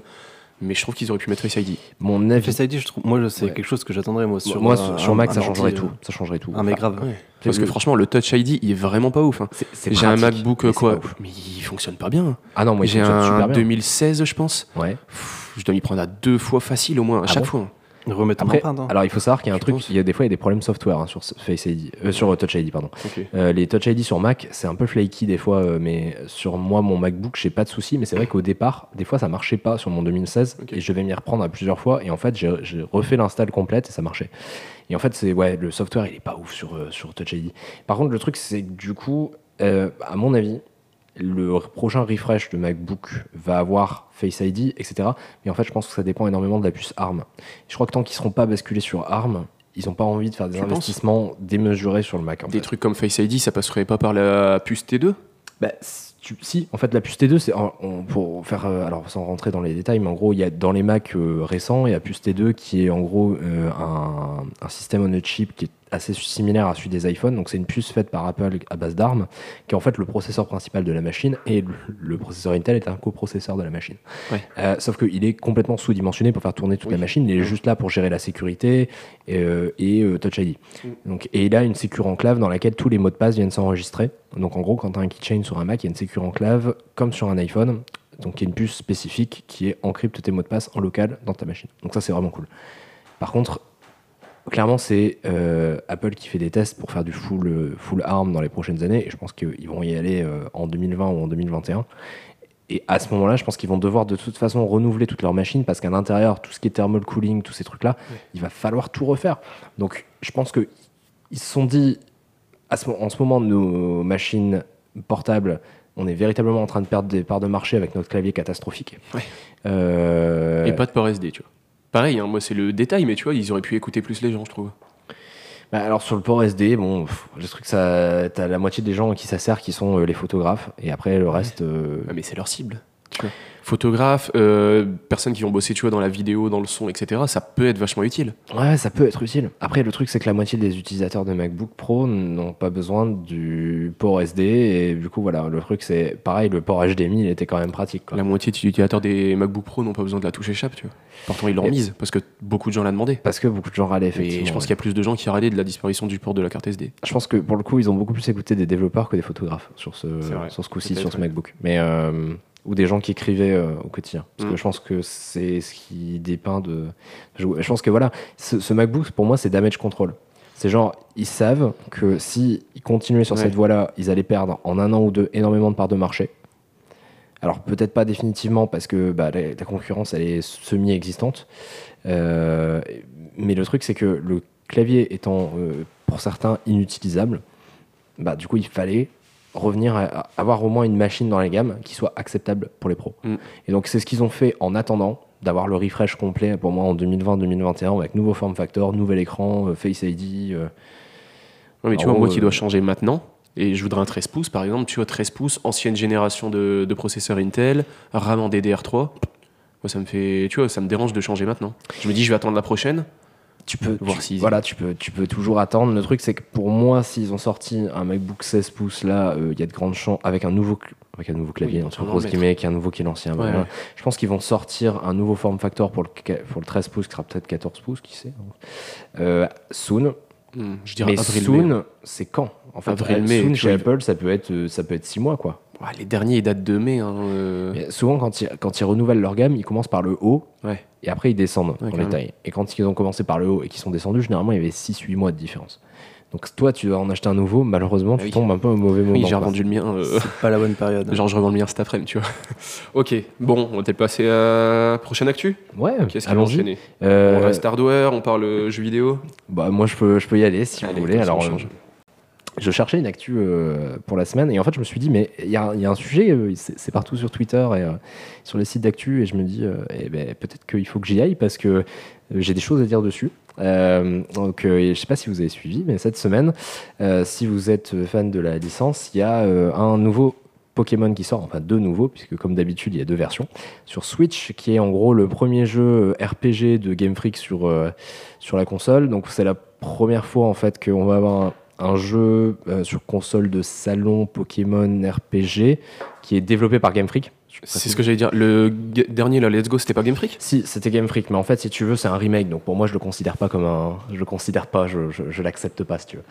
[0.59, 1.77] Mais je trouve qu'ils auraient pu mettre Face ID.
[1.99, 3.53] Mon avis, Face ID, je trouve, moi, c'est Ouais.
[3.53, 5.89] quelque chose que j'attendrais moi sur moi un- sur, Mac, un ça changerait euh, tout.
[6.01, 6.51] Ça changerait tout.
[6.55, 6.99] Ah, mais grave.
[7.43, 9.41] Parce que le- franchement, le Touch ID, il est vraiment pas ouf.
[9.41, 9.49] hein.
[9.91, 10.99] J'ai un MacBook mais euh, quoi.
[11.19, 12.37] Mais il fonctionne pas bien.
[12.55, 13.47] Ah non, moi il J'ai super un bien.
[13.55, 14.67] 2016, je pense.
[14.75, 14.97] Ouais.
[15.07, 17.49] Pff, Je dois m'y prendre à deux fois facile au moins, à Ah chaque bon
[17.49, 17.71] fois.
[18.07, 18.79] Remettre en Après, empreinte.
[18.79, 18.87] hein.
[18.89, 19.89] alors il faut savoir qu'il y a un Je truc, pense.
[19.89, 21.65] il y a des fois il y a des problèmes software hein, sur ce Face
[21.65, 22.89] ID, euh, sur Touch ID pardon.
[23.35, 26.57] Euh, les Touch ID sur Mac, c'est un peu flaky des fois, euh, mais sur
[26.57, 27.97] moi, mon MacBook, j'ai pas de souci.
[27.97, 30.73] Mais c'est vrai qu'au départ, des fois, ça marchait pas sur mon 2016 Ok.
[30.73, 32.03] et je vais m'y reprendre à plusieurs fois.
[32.03, 32.49] Et en fait, j'ai
[32.91, 34.29] refait l'install complète et ça marchait.
[34.89, 37.33] Et en fait, c'est ouais, le software, il est pas ouf sur, euh, sur Touch
[37.33, 37.51] ID.
[37.87, 40.61] Par contre, le truc, c'est que du coup, euh, à mon avis,
[41.19, 45.09] le prochain refresh de MacBook va avoir Face ID, etc.
[45.45, 47.23] Mais en fait, je pense que ça dépend énormément de la puce ARM.
[47.67, 49.45] Je crois que tant qu'ils seront pas basculés sur ARM,
[49.75, 52.43] ils n'ont pas envie de faire des investissements démesurés sur le Mac.
[52.43, 52.61] en Des fait.
[52.61, 55.13] trucs comme Face ID, ça passerait pas par la puce T2
[55.61, 55.71] Bah,
[56.41, 57.53] si, en fait, la puce T2, c'est
[58.09, 60.49] pour faire, euh, alors sans rentrer dans les détails, mais en gros, il y a
[60.49, 63.69] dans les Mac euh, récents, il y a puce T2 qui est en gros euh,
[63.79, 67.35] un, un système on a chip qui est assez similaire à celui des iPhones.
[67.35, 69.27] Donc, c'est une puce faite par Apple à base d'ARM,
[69.67, 72.75] qui est en fait le processeur principal de la machine, et le, le processeur Intel
[72.75, 73.95] est un coprocesseur de la machine.
[74.31, 74.41] Ouais.
[74.57, 77.27] Euh, sauf qu'il est complètement sous-dimensionné pour faire tourner toute la machine.
[77.27, 78.89] Il est juste là pour gérer la sécurité
[79.27, 80.57] et, euh, et, euh, Touch ID.
[80.83, 80.89] Mm.
[81.05, 83.51] Donc, et il a une sécure enclave dans laquelle tous les mots de passe viennent
[83.51, 84.09] s'enregistrer.
[84.35, 85.95] Donc en gros, quand tu as un keychain sur un Mac, il y a une
[85.95, 87.81] sécure enclave comme sur un iPhone.
[88.19, 90.79] Donc il y a une puce spécifique qui est encrypte tes mots de passe en
[90.79, 91.69] local dans ta machine.
[91.83, 92.47] Donc ça, c'est vraiment cool.
[93.19, 93.61] Par contre,
[94.51, 98.31] clairement, c'est euh, Apple qui fait des tests pour faire du full, euh, full ARM
[98.31, 99.05] dans les prochaines années.
[99.05, 101.85] Et je pense qu'ils vont y aller euh, en 2020 ou en 2021.
[102.69, 105.33] Et à ce moment-là, je pense qu'ils vont devoir de toute façon renouveler toute leur
[105.33, 107.95] machine parce qu'à l'intérieur, tout ce qui est thermal cooling, tous ces trucs-là,
[108.33, 109.37] il va falloir tout refaire.
[109.77, 110.67] Donc je pense qu'ils
[111.33, 111.97] se sont dit,
[112.69, 114.63] à ce, mo- en ce moment, nos machines
[115.07, 115.61] portables,
[115.95, 118.99] on est véritablement en train de perdre des parts de marché avec notre clavier catastrophique.
[119.13, 119.21] Ouais.
[119.65, 121.51] Euh, Et pas de port SD, tu vois.
[121.91, 124.31] Pareil, hein, moi c'est le détail, mais tu vois, ils auraient pu écouter plus les
[124.31, 124.71] gens, je trouve.
[125.71, 128.93] bah, alors sur le port SD, bon, pff, le truc, ça, t'as la moitié des
[128.93, 132.13] gens qui ça sert qui sont euh, les photographes, et après le reste, euh, Ah,
[132.13, 132.81] mais c'est leur cible.
[133.09, 133.31] Tu vois.
[133.67, 137.23] Photographes, euh, personnes qui vont bosser, tu vois, dans la vidéo, dans le son, etc.
[137.27, 138.33] Ça peut être vachement utile.
[138.57, 139.49] Ouais, ça peut être utile.
[139.59, 143.05] Après, le truc, c'est que la moitié des utilisateurs de MacBook Pro n'ont pas besoin
[143.05, 144.41] du port SD.
[144.43, 147.71] Et du coup, voilà, le truc, c'est pareil, le port HDMI, il était quand même
[147.73, 148.05] pratique.
[148.05, 148.15] Quoi.
[148.17, 150.85] La moitié des utilisateurs des MacBook Pro n'ont pas besoin de la touche échappe, tu
[150.85, 150.95] vois.
[151.25, 153.17] Pourtant, ils l'ont Et- mise parce que beaucoup de gens l'ont demandé.
[153.21, 154.45] Parce que beaucoup de gens râlaient, Et effectivement.
[154.45, 154.67] je pense ouais.
[154.67, 156.49] qu'il y a plus de gens qui râlaient de la disparition du port de la
[156.49, 156.93] carte SD.
[157.05, 159.21] Je pense que pour le coup, ils ont beaucoup plus écouté des développeurs que des
[159.21, 160.07] photographes sur ce,
[160.47, 161.17] sur ce coup-ci, sur ce.
[161.17, 161.53] MacBook.
[161.61, 162.33] Mais, euh,
[162.65, 164.25] ou des gens qui écrivaient euh, au quotidien.
[164.37, 164.51] Parce Mm.
[164.51, 166.85] que je pense que c'est ce qui dépeint de.
[167.37, 170.13] Je pense que voilà, ce, ce MacBook, pour moi, c'est damage control.
[170.55, 173.43] C'est genre, ils savent que si ils continuaient sur Ouais.
[173.43, 176.29] cette voie-là, ils allaient perdre en un an ou deux énormément de parts de marché.
[177.43, 181.45] Alors peut-être pas définitivement parce que bah, la, la concurrence elle est semi-existante.
[182.07, 182.81] Euh,
[183.37, 187.41] mais le truc c'est que le clavier étant euh, pour certains inutilisable,
[188.17, 189.09] bah, du coup il fallait
[189.59, 192.95] revenir à, avoir au moins une machine dans la gamme qui soit acceptable pour les
[192.95, 193.15] pros.
[193.23, 193.35] Mm.
[193.67, 196.83] Et donc c'est ce qu'ils ont fait en attendant d'avoir le refresh complet pour moi
[196.85, 200.53] en 2020-2021 avec nouveau form factor, nouvel écran, euh, Face ID.
[200.53, 200.67] euh,
[201.83, 203.21] Ouais, mais tu vois, moi qui dois euh, changer maintenant,
[203.55, 206.85] Et je voudrais un 13 pouces, par exemple, tu vois, 13 pouces, ancienne génération de,
[206.89, 208.93] de processeurs Intel, RAM en DDR3.
[208.93, 209.09] Moi,
[209.85, 211.73] ça me fait, tu vois, ça me dérange de changer maintenant.
[212.01, 213.05] Je me dis, je vais attendre la prochaine.
[213.67, 216.41] Tu peux Voir tu- voilà tu peux tu peux toujours attendre le truc c'est que
[216.41, 219.71] pour moi s'ils ont sorti un MacBook 16 pouces là euh, il y a de
[219.73, 220.79] grandes chances avec un nouveau
[221.15, 222.27] avec un nouveau clavier Oui, entre mettre.
[222.27, 223.59] guillemets qui est un nouveau qui est l'ancien Ouais, voilà.
[223.59, 223.65] ouais.
[223.95, 226.09] je pense qu'ils vont sortir un nouveau form factor pour le
[226.45, 228.33] pour le 13 pouces qui sera peut-être 14 pouces qui sait
[229.19, 230.15] euh, soon
[230.55, 232.91] Hmm, je dirais mais avril, soon c'est quand en fait?
[232.91, 233.71] Avril, mai, soon chez.
[233.73, 236.63] Apple ça peut être ça peut être 6 mois quoi Ouais, les derniers, ils datent
[236.63, 236.97] de mai.
[236.97, 240.47] Hein, euh, souvent, quand ils, quand ils renouvellent leur gamme, ils commencent par le haut
[240.63, 240.83] Ouais.
[241.03, 242.33] Et après ils descendent Ouais, dans les tailles.
[242.45, 244.59] Et quand ils ont commencé par le haut et qu'ils sont descendus, généralement il y
[244.59, 245.79] avait 6-8 mois de différence.
[246.33, 248.31] Donc toi, tu dois en acheter un nouveau, malheureusement, Ah tu oui.
[248.31, 249.13] tombes un peu au mauvais moment.
[249.13, 249.85] Oui, j'ai revendu le mien.
[249.95, 251.13] euh, C'est pas la bonne période.
[251.15, 252.27] genre, je revends le mien cet après-midi, tu vois.
[252.95, 255.55] ok, bon, on va peut-être passer à la prochaine actu?
[255.77, 256.55] Ouais, Qu'est-ce qu'il va allons-y.
[256.55, 256.77] enchaîner?
[257.01, 259.19] Euh, On reste hardware, on parle euh, jeux vidéo?
[259.47, 261.13] bah, moi, je peux, je peux y aller si Allez, vous voulez.
[261.13, 261.67] ça, on Alors, euh, change.
[262.57, 265.09] Je cherchais une actu euh, pour la semaine et en fait, je me suis dit,
[265.09, 267.91] mais il y, a un sujet, euh, c'est partout sur Twitter et euh,
[268.43, 271.21] sur les sites d'actu, et je me dis, eh ben, peut-être qu'il faut que j'y
[271.21, 271.83] aille parce que
[272.33, 273.29] j'ai des choses à dire dessus.
[273.57, 276.53] Donc, et je sais pas si vous avez suivi, mais cette semaine,
[277.23, 280.35] si vous êtes fan de la licence, il y a un nouveau
[280.75, 283.47] Pokémon qui sort, enfin deux nouveaux, puisque comme d'habitude il y a deux versions,
[283.85, 287.71] sur Switch, qui est en gros le premier jeu RPG de Game Freak sur,
[288.39, 289.09] sur la console.
[289.09, 293.05] Donc c'est la première fois en fait qu'on va avoir un, un jeu euh, sur
[293.05, 295.77] console de salon Pokémon RPG
[296.21, 297.31] qui est développé par Game Freak.
[297.63, 298.29] C'est ce que j'allais dire.
[298.33, 300.35] Le dernier, là, Let's Go, c'était pas Game Freak?
[300.37, 302.49] Si, c'était Game Freak, mais en fait, si tu veux, c'est un remake.
[302.49, 303.97] Donc pour moi, je le considère pas comme un.
[304.13, 306.23] Je le considère pas, je, je, je l'accepte pas, si tu veux.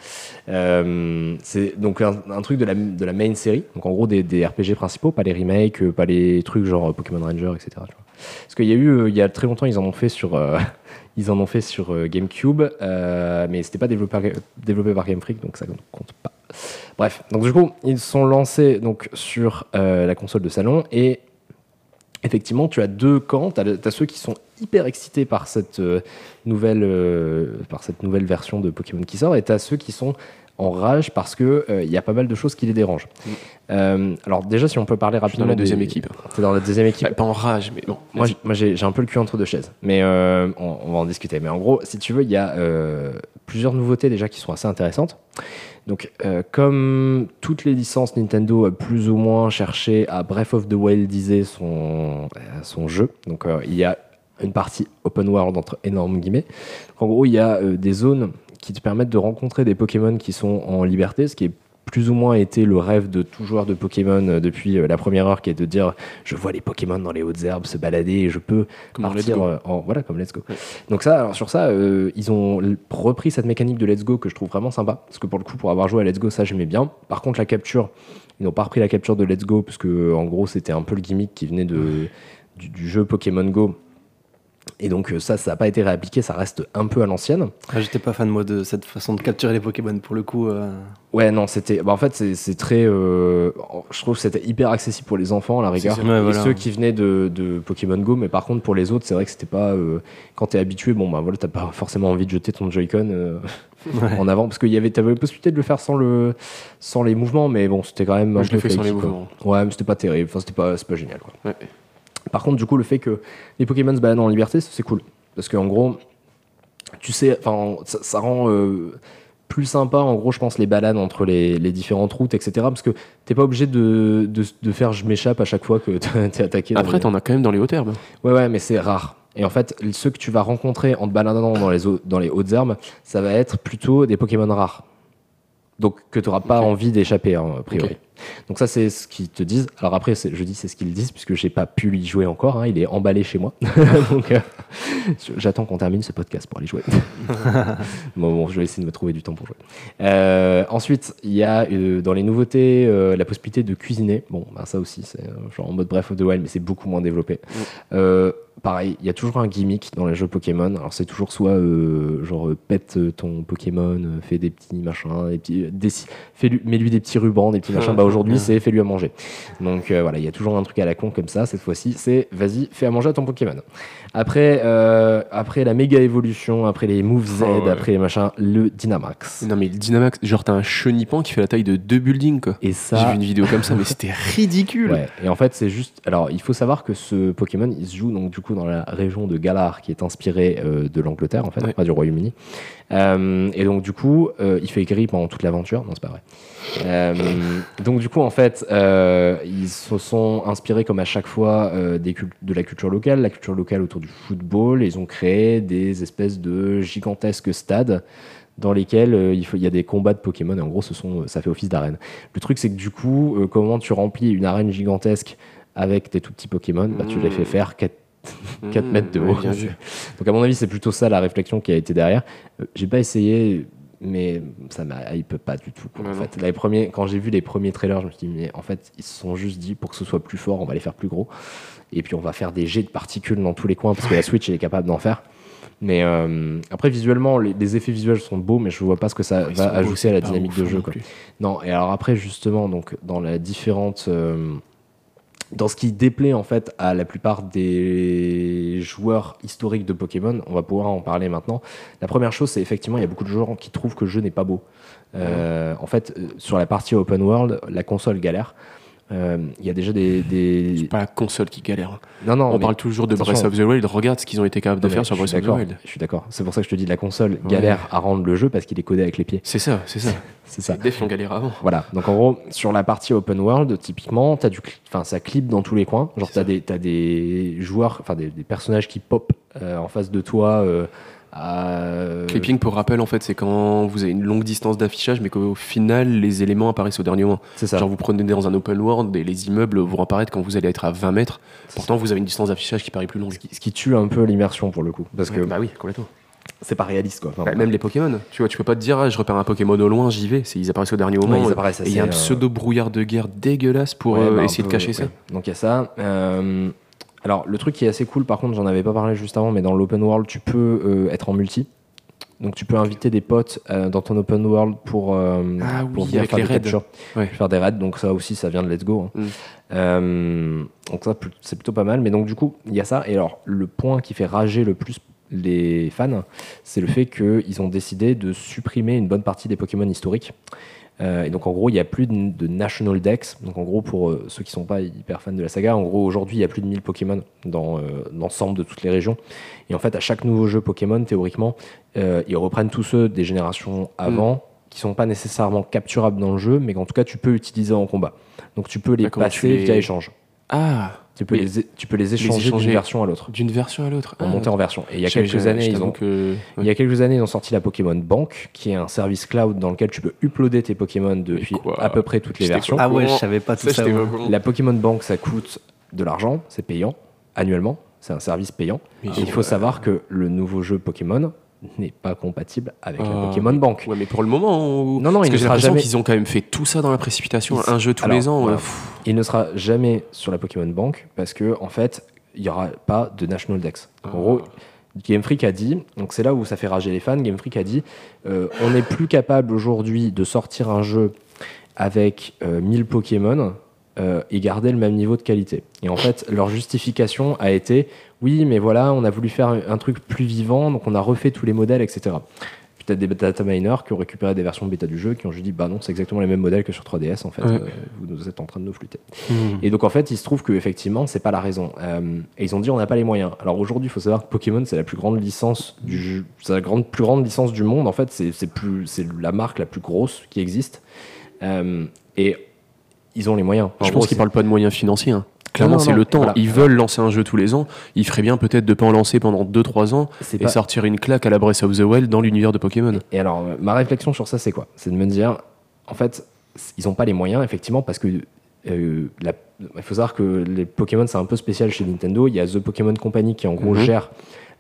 [0.51, 3.65] Euh, c'est donc un, un truc de la, de la main série.
[3.75, 7.19] Donc en gros, des, des RPG principaux, pas les remakes, pas les trucs genre Pokémon
[7.25, 7.71] Ranger, etc.
[7.71, 8.05] tu vois.
[8.45, 10.09] Parce qu'il y a eu, euh, il y a très longtemps, ils en ont fait
[10.09, 10.37] sur.
[10.37, 10.59] euh,
[11.17, 15.41] Ils en ont fait sur euh, GameCube, euh, mais c'était pas développé par, Game Freak,
[15.41, 16.33] donc ça compte pas.
[16.99, 21.21] Bref, donc du coup, ils sont lancés donc sur euh, la console de salon et
[22.23, 23.51] effectivement, tu as deux camps.
[23.51, 26.01] Tu as, ceux qui sont hyper excités par cette, euh,
[26.45, 26.87] nouvelle,
[27.69, 30.15] par cette nouvelle version de Pokémon qui sort, et tu as ceux qui sont
[30.59, 33.09] en rage parce qu'il il y a pas mal de choses qui les dérangent.
[33.71, 35.47] Euh, alors déjà, si on peut parler Je suis rapidement...
[35.47, 36.07] dans la deuxième des- équipe.
[36.35, 37.99] T'es dans la deuxième équipe Pas en rage, mais bon.
[38.15, 41.05] moi, j'ai un peu le cul entre deux chaises, mais euh, on, on va en
[41.05, 41.41] discuter.
[41.41, 43.13] Mais en gros, si tu veux, il y a euh,
[43.47, 45.19] plusieurs nouveautés déjà qui sont assez intéressantes.
[45.87, 50.69] Donc, euh, comme toutes les licences Nintendo a plus ou moins cherché à Breath of
[50.69, 53.97] the Wild disait son, euh, son jeu, donc euh, il y a
[54.43, 56.45] une partie open world entre énormes guillemets.
[56.99, 60.17] En gros, il y a euh, des zones qui te permettent de rencontrer des Pokémon
[60.17, 61.53] qui sont en liberté, ce qui est
[61.87, 64.97] plus ou moins été le rêve de tout joueur de Pokémon euh, depuis euh, la
[64.97, 67.79] première heure, qui est de dire je vois les Pokémon dans les hautes herbes se
[67.79, 70.43] balader et je peux Comme partir euh, en voilà comme Let's Go.
[70.91, 74.29] Donc ça, alors sur ça, euh, ils ont repris cette mécanique de Let's Go que
[74.29, 76.29] je trouve vraiment sympa, parce que pour le coup, pour avoir joué à Let's Go,
[76.29, 76.91] ça j'aimais bien.
[77.09, 77.91] Par contre, la capture,
[78.41, 80.83] ils n'ont pas repris la capture de Let's Go, parce que en gros, c'était un
[80.83, 82.09] peu le gimmick qui venait de,
[82.57, 83.77] du, du jeu Pokémon Go.
[84.81, 87.49] Et donc euh, ça, ça n'a pas été réappliqué, ça reste un peu à l'ancienne.
[87.73, 90.49] Ah, J'étais pas fan moi de cette façon de capturer les Pokémon pour le coup.
[90.49, 90.71] euh,
[91.13, 91.83] Ouais, non, c'était.
[91.83, 92.85] Bah, en fait, c'est très.
[92.85, 93.53] euh,
[93.91, 95.99] Je trouve que c'était hyper accessible pour les enfants, à la rigueur.
[95.99, 96.33] Et voilà.
[96.45, 99.25] ceux qui venaient de, de Pokémon Go, mais par contre, pour les autres, c'est vrai
[99.25, 99.71] que c'était pas.
[99.73, 100.01] euh,
[100.35, 103.39] Quand t'es habitué, bon, bah voilà, t'as pas forcément envie de jeter ton Joy-Con euh,
[104.19, 104.91] en avant, parce qu'il y avait.
[104.91, 106.35] T'avais la possibilité de le faire sans, le,
[106.81, 108.33] sans les mouvements, mais bon, c'était quand même.
[108.33, 109.29] Moi, un je l'ai peu fait sans les mouvements.
[109.45, 111.33] Ouais, mais c'était pas terrible, enfin, c'était pas, pas génial, quoi.
[111.47, 111.57] Ouais.
[112.33, 113.21] Par contre, du coup, le fait que
[113.59, 115.01] les Pokémon se baladent en liberté, c'est cool.
[115.35, 115.97] Parce qu'en gros,
[117.01, 117.39] tu sais,
[117.85, 118.93] ça, ça rend euh,
[119.49, 122.53] plus sympa, en gros, je pense, les balades entre les, les différentes routes, etc.
[122.55, 122.91] Parce que
[123.25, 126.75] t'es pas obligé de, de, de faire je m'échappe à chaque fois que t'es attaqué.
[126.77, 127.93] Après, les- t'en as quand même dans les hautes herbes.
[128.25, 129.17] Ouais, ouais, mais c'est rare.
[129.39, 132.31] Et en fait, ceux que tu vas rencontrer en te baladant dans les, dans les
[132.31, 134.85] hautes herbes, ça va être plutôt des Pokémon rares.
[135.79, 137.99] Donc que tu n'auras pas envie d'échapper, hein, a priori.
[138.49, 139.67] Donc ça, c'est ce qu'ils te disent.
[139.79, 142.59] Alors après, je dis c'est ce qu'ils disent, puisque j'ai pas pu y jouer encore.
[142.59, 143.55] hein, il est emballé chez moi.
[144.11, 144.39] Donc euh,
[145.37, 146.83] j'attends qu'on termine ce podcast pour aller jouer.
[148.17, 149.57] bon, bon, je vais essayer de me trouver du temps pour jouer.
[150.01, 154.25] Euh, ensuite, il y a euh, dans les nouveautés la possibilité de cuisiner.
[154.31, 155.23] Bon, bah, ça aussi, c'est
[155.57, 157.39] genre en mode Breath of the Wild, mais c'est beaucoup moins développé.
[157.93, 160.75] Euh, pareil, il y a toujours un gimmick dans les jeux Pokémon.
[160.77, 161.57] Alors c'est toujours soit
[162.23, 167.51] genre pète ton Pokémon, fais des petits machins, des petits, fais-lui- mets-lui des petits rubans,
[167.53, 167.95] des petits machins.
[167.97, 169.13] bah aujourd'hui, c'est fais-lui à manger.
[169.61, 171.47] Donc euh, voilà, il y a toujours un truc à la con comme ça.
[171.47, 173.57] Cette fois-ci, c'est vas-y, fais à manger à ton Pokémon.
[174.19, 177.71] Après, euh, après la méga évolution, après les Move Z, Oh, ouais.
[177.71, 179.43] après les machins, le Dynamax.
[179.47, 182.41] Non, mais le Dynamax, genre, t'as un chenipan qui fait la taille de deux buildings,
[182.41, 182.57] quoi.
[182.63, 184.93] Et J'ai vu une vidéo comme ça, mais c'était ridicule.
[184.93, 186.01] Ouais, et en fait, c'est juste.
[186.07, 188.85] Alors, il faut savoir que ce Pokémon, il se joue donc du coup dans la
[188.85, 191.75] région de Galar, qui est inspirée euh, de l'Angleterre, en fait, Ouais.
[191.75, 192.33] pas du Royaume-Uni.
[192.93, 195.85] Euh, et donc, du coup, il fait gris pendant toute l'aventure.
[195.85, 196.23] Non, c'est pas vrai.
[197.85, 198.65] Donc, du coup, en fait,
[199.45, 203.55] ils se sont inspirés, comme à chaque fois, des de la culture locale, la culture
[203.55, 204.83] locale autour du football.
[204.83, 208.05] Et ils ont créé des espèces de gigantesques stades
[208.59, 210.57] dans lesquels euh, il, faut, il y a des combats de Pokémon.
[210.57, 211.99] Et en gros, ce sont, ça fait office d'arène.
[212.35, 215.37] Le truc, c'est que du coup, euh, comment tu remplis une arène gigantesque
[215.75, 217.93] avec tes tout petits Pokémon bah, Tu les fais faire 4,
[218.73, 219.35] 4 Mmh, mètres de haut.
[219.35, 222.23] Donc, à mon avis, c'est plutôt ça la réflexion qui a été derrière.
[222.61, 223.67] Euh, j'ai pas essayé,
[224.01, 225.89] mais ça m'a hype pas du tout.
[225.89, 226.41] quoi, Ouais, en fait.
[226.41, 228.93] Les premiers, quand j'ai vu les premiers trailers, je me suis dit, mais en fait,
[228.99, 230.95] ils se sont juste dit pour que ce soit plus fort, on va les faire
[230.95, 231.29] plus gros.
[231.93, 234.15] Et puis, on va faire des jets de particules dans tous les coins parce que
[234.15, 235.23] la Switch, elle est capable d'en faire.
[235.83, 239.15] Mais euh, après, visuellement, les, les effets visuels sont beaux, mais je vois pas ce
[239.15, 240.81] que ça va beaux, ajouter à la dynamique de jeu.
[240.81, 240.95] Quoi.
[241.39, 244.07] Non, et alors après, justement, donc, dans la différente.
[244.09, 244.55] euh,
[245.53, 250.55] dans ce qui déplaît en fait à la plupart des joueurs historiques de Pokémon, on
[250.55, 251.63] va pouvoir en parler maintenant.
[252.01, 254.11] La première chose, c'est effectivement, il y a beaucoup de joueurs qui trouvent que le
[254.11, 254.63] jeu n'est pas beau.
[255.15, 258.55] Euh, En fait, euh, sur la partie open world, la console galère.
[259.13, 260.23] Euh, Il y a déjà des.
[260.23, 261.91] des- C'est pas la console qui galère.
[261.93, 261.99] hein.
[262.27, 263.85] Non, non, On mais- parle toujours de Breath of the Wild.
[263.85, 265.77] Regarde ce qu'ils ont été capables de Non, faire sur Breath of the Wild.
[265.85, 266.27] Je suis d'accord.
[266.29, 268.67] C'est pour ça que je te dis, la console galère à rendre le jeu parce
[268.67, 269.41] qu'il est codé avec les pieds.
[269.45, 270.11] C'est ça, c'est ça.
[270.49, 270.75] C'est ça.
[270.83, 271.51] Les devs ont galéré avant.
[271.63, 275.19] Voilà, donc en gros, sur la partie open world, typiquement, as du, cl- enfin, ça
[275.19, 276.11] clip dans tous les coins.
[276.17, 279.77] Genre, C'est tu as des, t'as des joueurs, enfin des, des personnages qui pop euh,
[279.77, 280.63] en face de toi.
[280.65, 280.87] euh,
[281.39, 285.29] à- Clipping, pour rappel, en fait, c'est quand vous avez une longue distance d'affichage, mais
[285.29, 287.41] qu'au final, les éléments apparaissent au dernier moment.
[287.57, 287.79] C'est ça.
[287.79, 290.69] Genre, vous prenez dans un open world et les immeubles vont apparaître quand vous allez
[290.69, 291.41] être à 20 mètres.
[291.75, 293.33] Pourtant, vous avez une distance d'affichage qui paraît plus longue.
[293.33, 295.07] Ce qui, ce qui tue un peu l'immersion pour le coup.
[295.17, 296.07] Parce que bah oui, complètement.
[296.63, 297.33] c'est pas réaliste quoi.
[297.33, 299.37] Enfin, Bah, même les Pokémon, tu vois, tu peux pas te dire, ah, je repère
[299.37, 300.43] un Pokémon au loin, j'y vais.
[300.55, 301.37] Ils apparaissent au dernier moment.
[301.45, 304.21] ils apparaissent et il y a un euh, pseudo brouillard de guerre dégueulasse pour Ouais,
[304.21, 305.05] euh, bah, essayer de cacher ça.
[305.33, 305.95] Donc il y a ça.
[305.99, 306.71] Euh,
[307.27, 309.51] alors le truc qui est assez cool, par contre, j'en avais pas parlé juste avant,
[309.51, 311.67] mais dans l'open world, tu peux euh, être en multi.
[312.41, 316.05] Donc tu peux inviter des potes euh, dans ton open world pour, euh, Ah pour
[316.05, 316.83] oui, venir avec faire les des raids.
[317.17, 317.27] Ouais.
[317.27, 317.73] faire des raids.
[317.73, 319.11] Donc ça aussi, ça vient de Let's Go.
[319.73, 320.01] hein.
[320.01, 320.69] Mm.
[320.93, 322.01] Donc ça, c'est plutôt pas mal.
[322.01, 323.03] Mais donc du coup, il y a ça.
[323.09, 325.01] Et alors le point qui fait rager le plus
[325.33, 326.23] les fans,
[326.63, 330.33] c'est le fait qu'ils ont décidé de supprimer une bonne partie des Pokémon historiques.
[331.01, 333.37] Euh, et donc en gros, il n'y a plus de, de National Dex.
[333.43, 335.83] Donc en gros, pour euh, ceux qui sont pas hyper fans de la saga, en
[335.83, 337.83] gros aujourd'hui, il y a plus de 1000 Pokémon dans euh,
[338.15, 339.17] l'ensemble de toutes les régions.
[339.69, 341.55] Et en fait, à chaque nouveau jeu Pokémon, théoriquement,
[341.97, 346.59] ils reprennent tous ceux des générations avant, qui sont pas nécessairement capturables dans le jeu,
[346.59, 348.13] mais qu'en tout cas tu peux utiliser en combat.
[348.57, 350.11] Donc tu peux les passer les- via échange.
[350.51, 351.47] Ah, Tu peux, Oui.
[351.57, 352.65] les, tu peux les échanger échanger.
[352.67, 354.15] d'une version à l'autre, d'une version à l'autre.
[354.19, 354.85] Ah, monter en version.
[354.91, 357.17] Et il y a j'avais- quelques années, ils ont, que- il y a quelques années,
[357.17, 360.13] ils ont sorti la Pokémon Bank, qui est un service cloud dans lequel tu peux
[360.23, 362.77] uploader tes Pokémon depuis à peu près toutes les versions.
[362.79, 363.83] Ah ouais, je savais pas tout Ça.
[364.29, 365.59] La Pokémon Bank, ça coûte
[365.95, 366.95] de l'argent, c'est payant,
[367.35, 368.81] annuellement, c'est un service payant.
[369.03, 371.33] Mais Et il faut savoir que le nouveau jeu Pokémon
[371.79, 373.85] n'est pas compatible avec la Ah, Pokémon Bank.
[373.89, 375.81] Ouais, mais pour le moment, on- Non, non, parce il que ne j'ai l'impression jamais-
[375.81, 378.17] qu'ils ont quand même fait tout ça dans la précipitation, Il- un jeu tous Alors,
[378.17, 378.41] les ans.
[378.41, 378.57] voilà.
[378.57, 382.49] pff, Il ne sera jamais sur la Pokémon Bank parce que en fait, il n'y
[382.49, 383.89] aura pas de National Dex.
[384.05, 384.11] En Ah.
[384.11, 384.41] gros,
[385.07, 387.57] Game Freak a dit, donc c'est là où ça fait rager les fans, Game Freak
[387.57, 387.83] a dit,
[388.27, 391.13] euh, on n'est plus capable aujourd'hui de sortir un jeu
[391.77, 393.53] avec euh, 1000 Pokémon
[393.99, 395.63] euh, et garder le même niveau de qualité.
[395.83, 397.89] Et en fait, leur justification a été,
[398.21, 401.31] oui, mais voilà, on a voulu faire un, truc plus vivant, donc on a refait
[401.31, 402.17] tous les modèles, etc.
[402.77, 405.33] Puis t'as des data miners qui ont récupéré des versions bêta du jeu, qui ont
[405.33, 407.53] juste dit, bah non, c'est exactement les mêmes modèles que sur 3DS, en fait, Ouais.
[407.53, 409.01] euh, vous nous êtes en train de nous flûter.
[409.63, 411.73] Et donc en fait, il se trouve que effectivement, c'est pas la raison.
[411.81, 413.31] Euh, et ils ont dit on n'a pas les moyens.
[413.41, 416.53] Alors aujourd'hui, il faut savoir que Pokémon c'est la plus grande licence du jeu, c'est
[416.53, 417.89] la grande, plus grande licence du monde.
[417.89, 420.83] En fait, c'est la marque la plus grosse qui existe.
[421.43, 422.37] Euh, et
[423.17, 423.71] ils ont les moyens.
[423.81, 425.13] En Je pense qu'ils parlent pas de moyens financiers.
[425.13, 425.25] hein.
[425.53, 426.19] Clairement, c'est le temps.
[426.19, 426.35] voilà.
[426.37, 427.67] Ils veulent lancer un jeu tous les ans.
[427.95, 431.01] Ils feraient bien peut-être de pas en lancer pendant 2-3 ans et pas- sortir une
[431.01, 432.99] claque à la Breath of the Wild dans l'univers de Pokémon.
[433.11, 434.67] Et alors, ma réflexion sur ça, c'est quoi?
[434.77, 435.39] C'est de me dire,
[435.87, 436.27] en fait,
[436.77, 438.09] ils n'ont pas les moyens, effectivement, parce que
[438.71, 439.33] euh, la-
[439.77, 442.29] il faut savoir que les Pokémon, c'est un peu spécial chez Nintendo.
[442.29, 443.81] Il y a The Pokémon Company qui, en gros, Mhm.
[443.81, 444.11] gère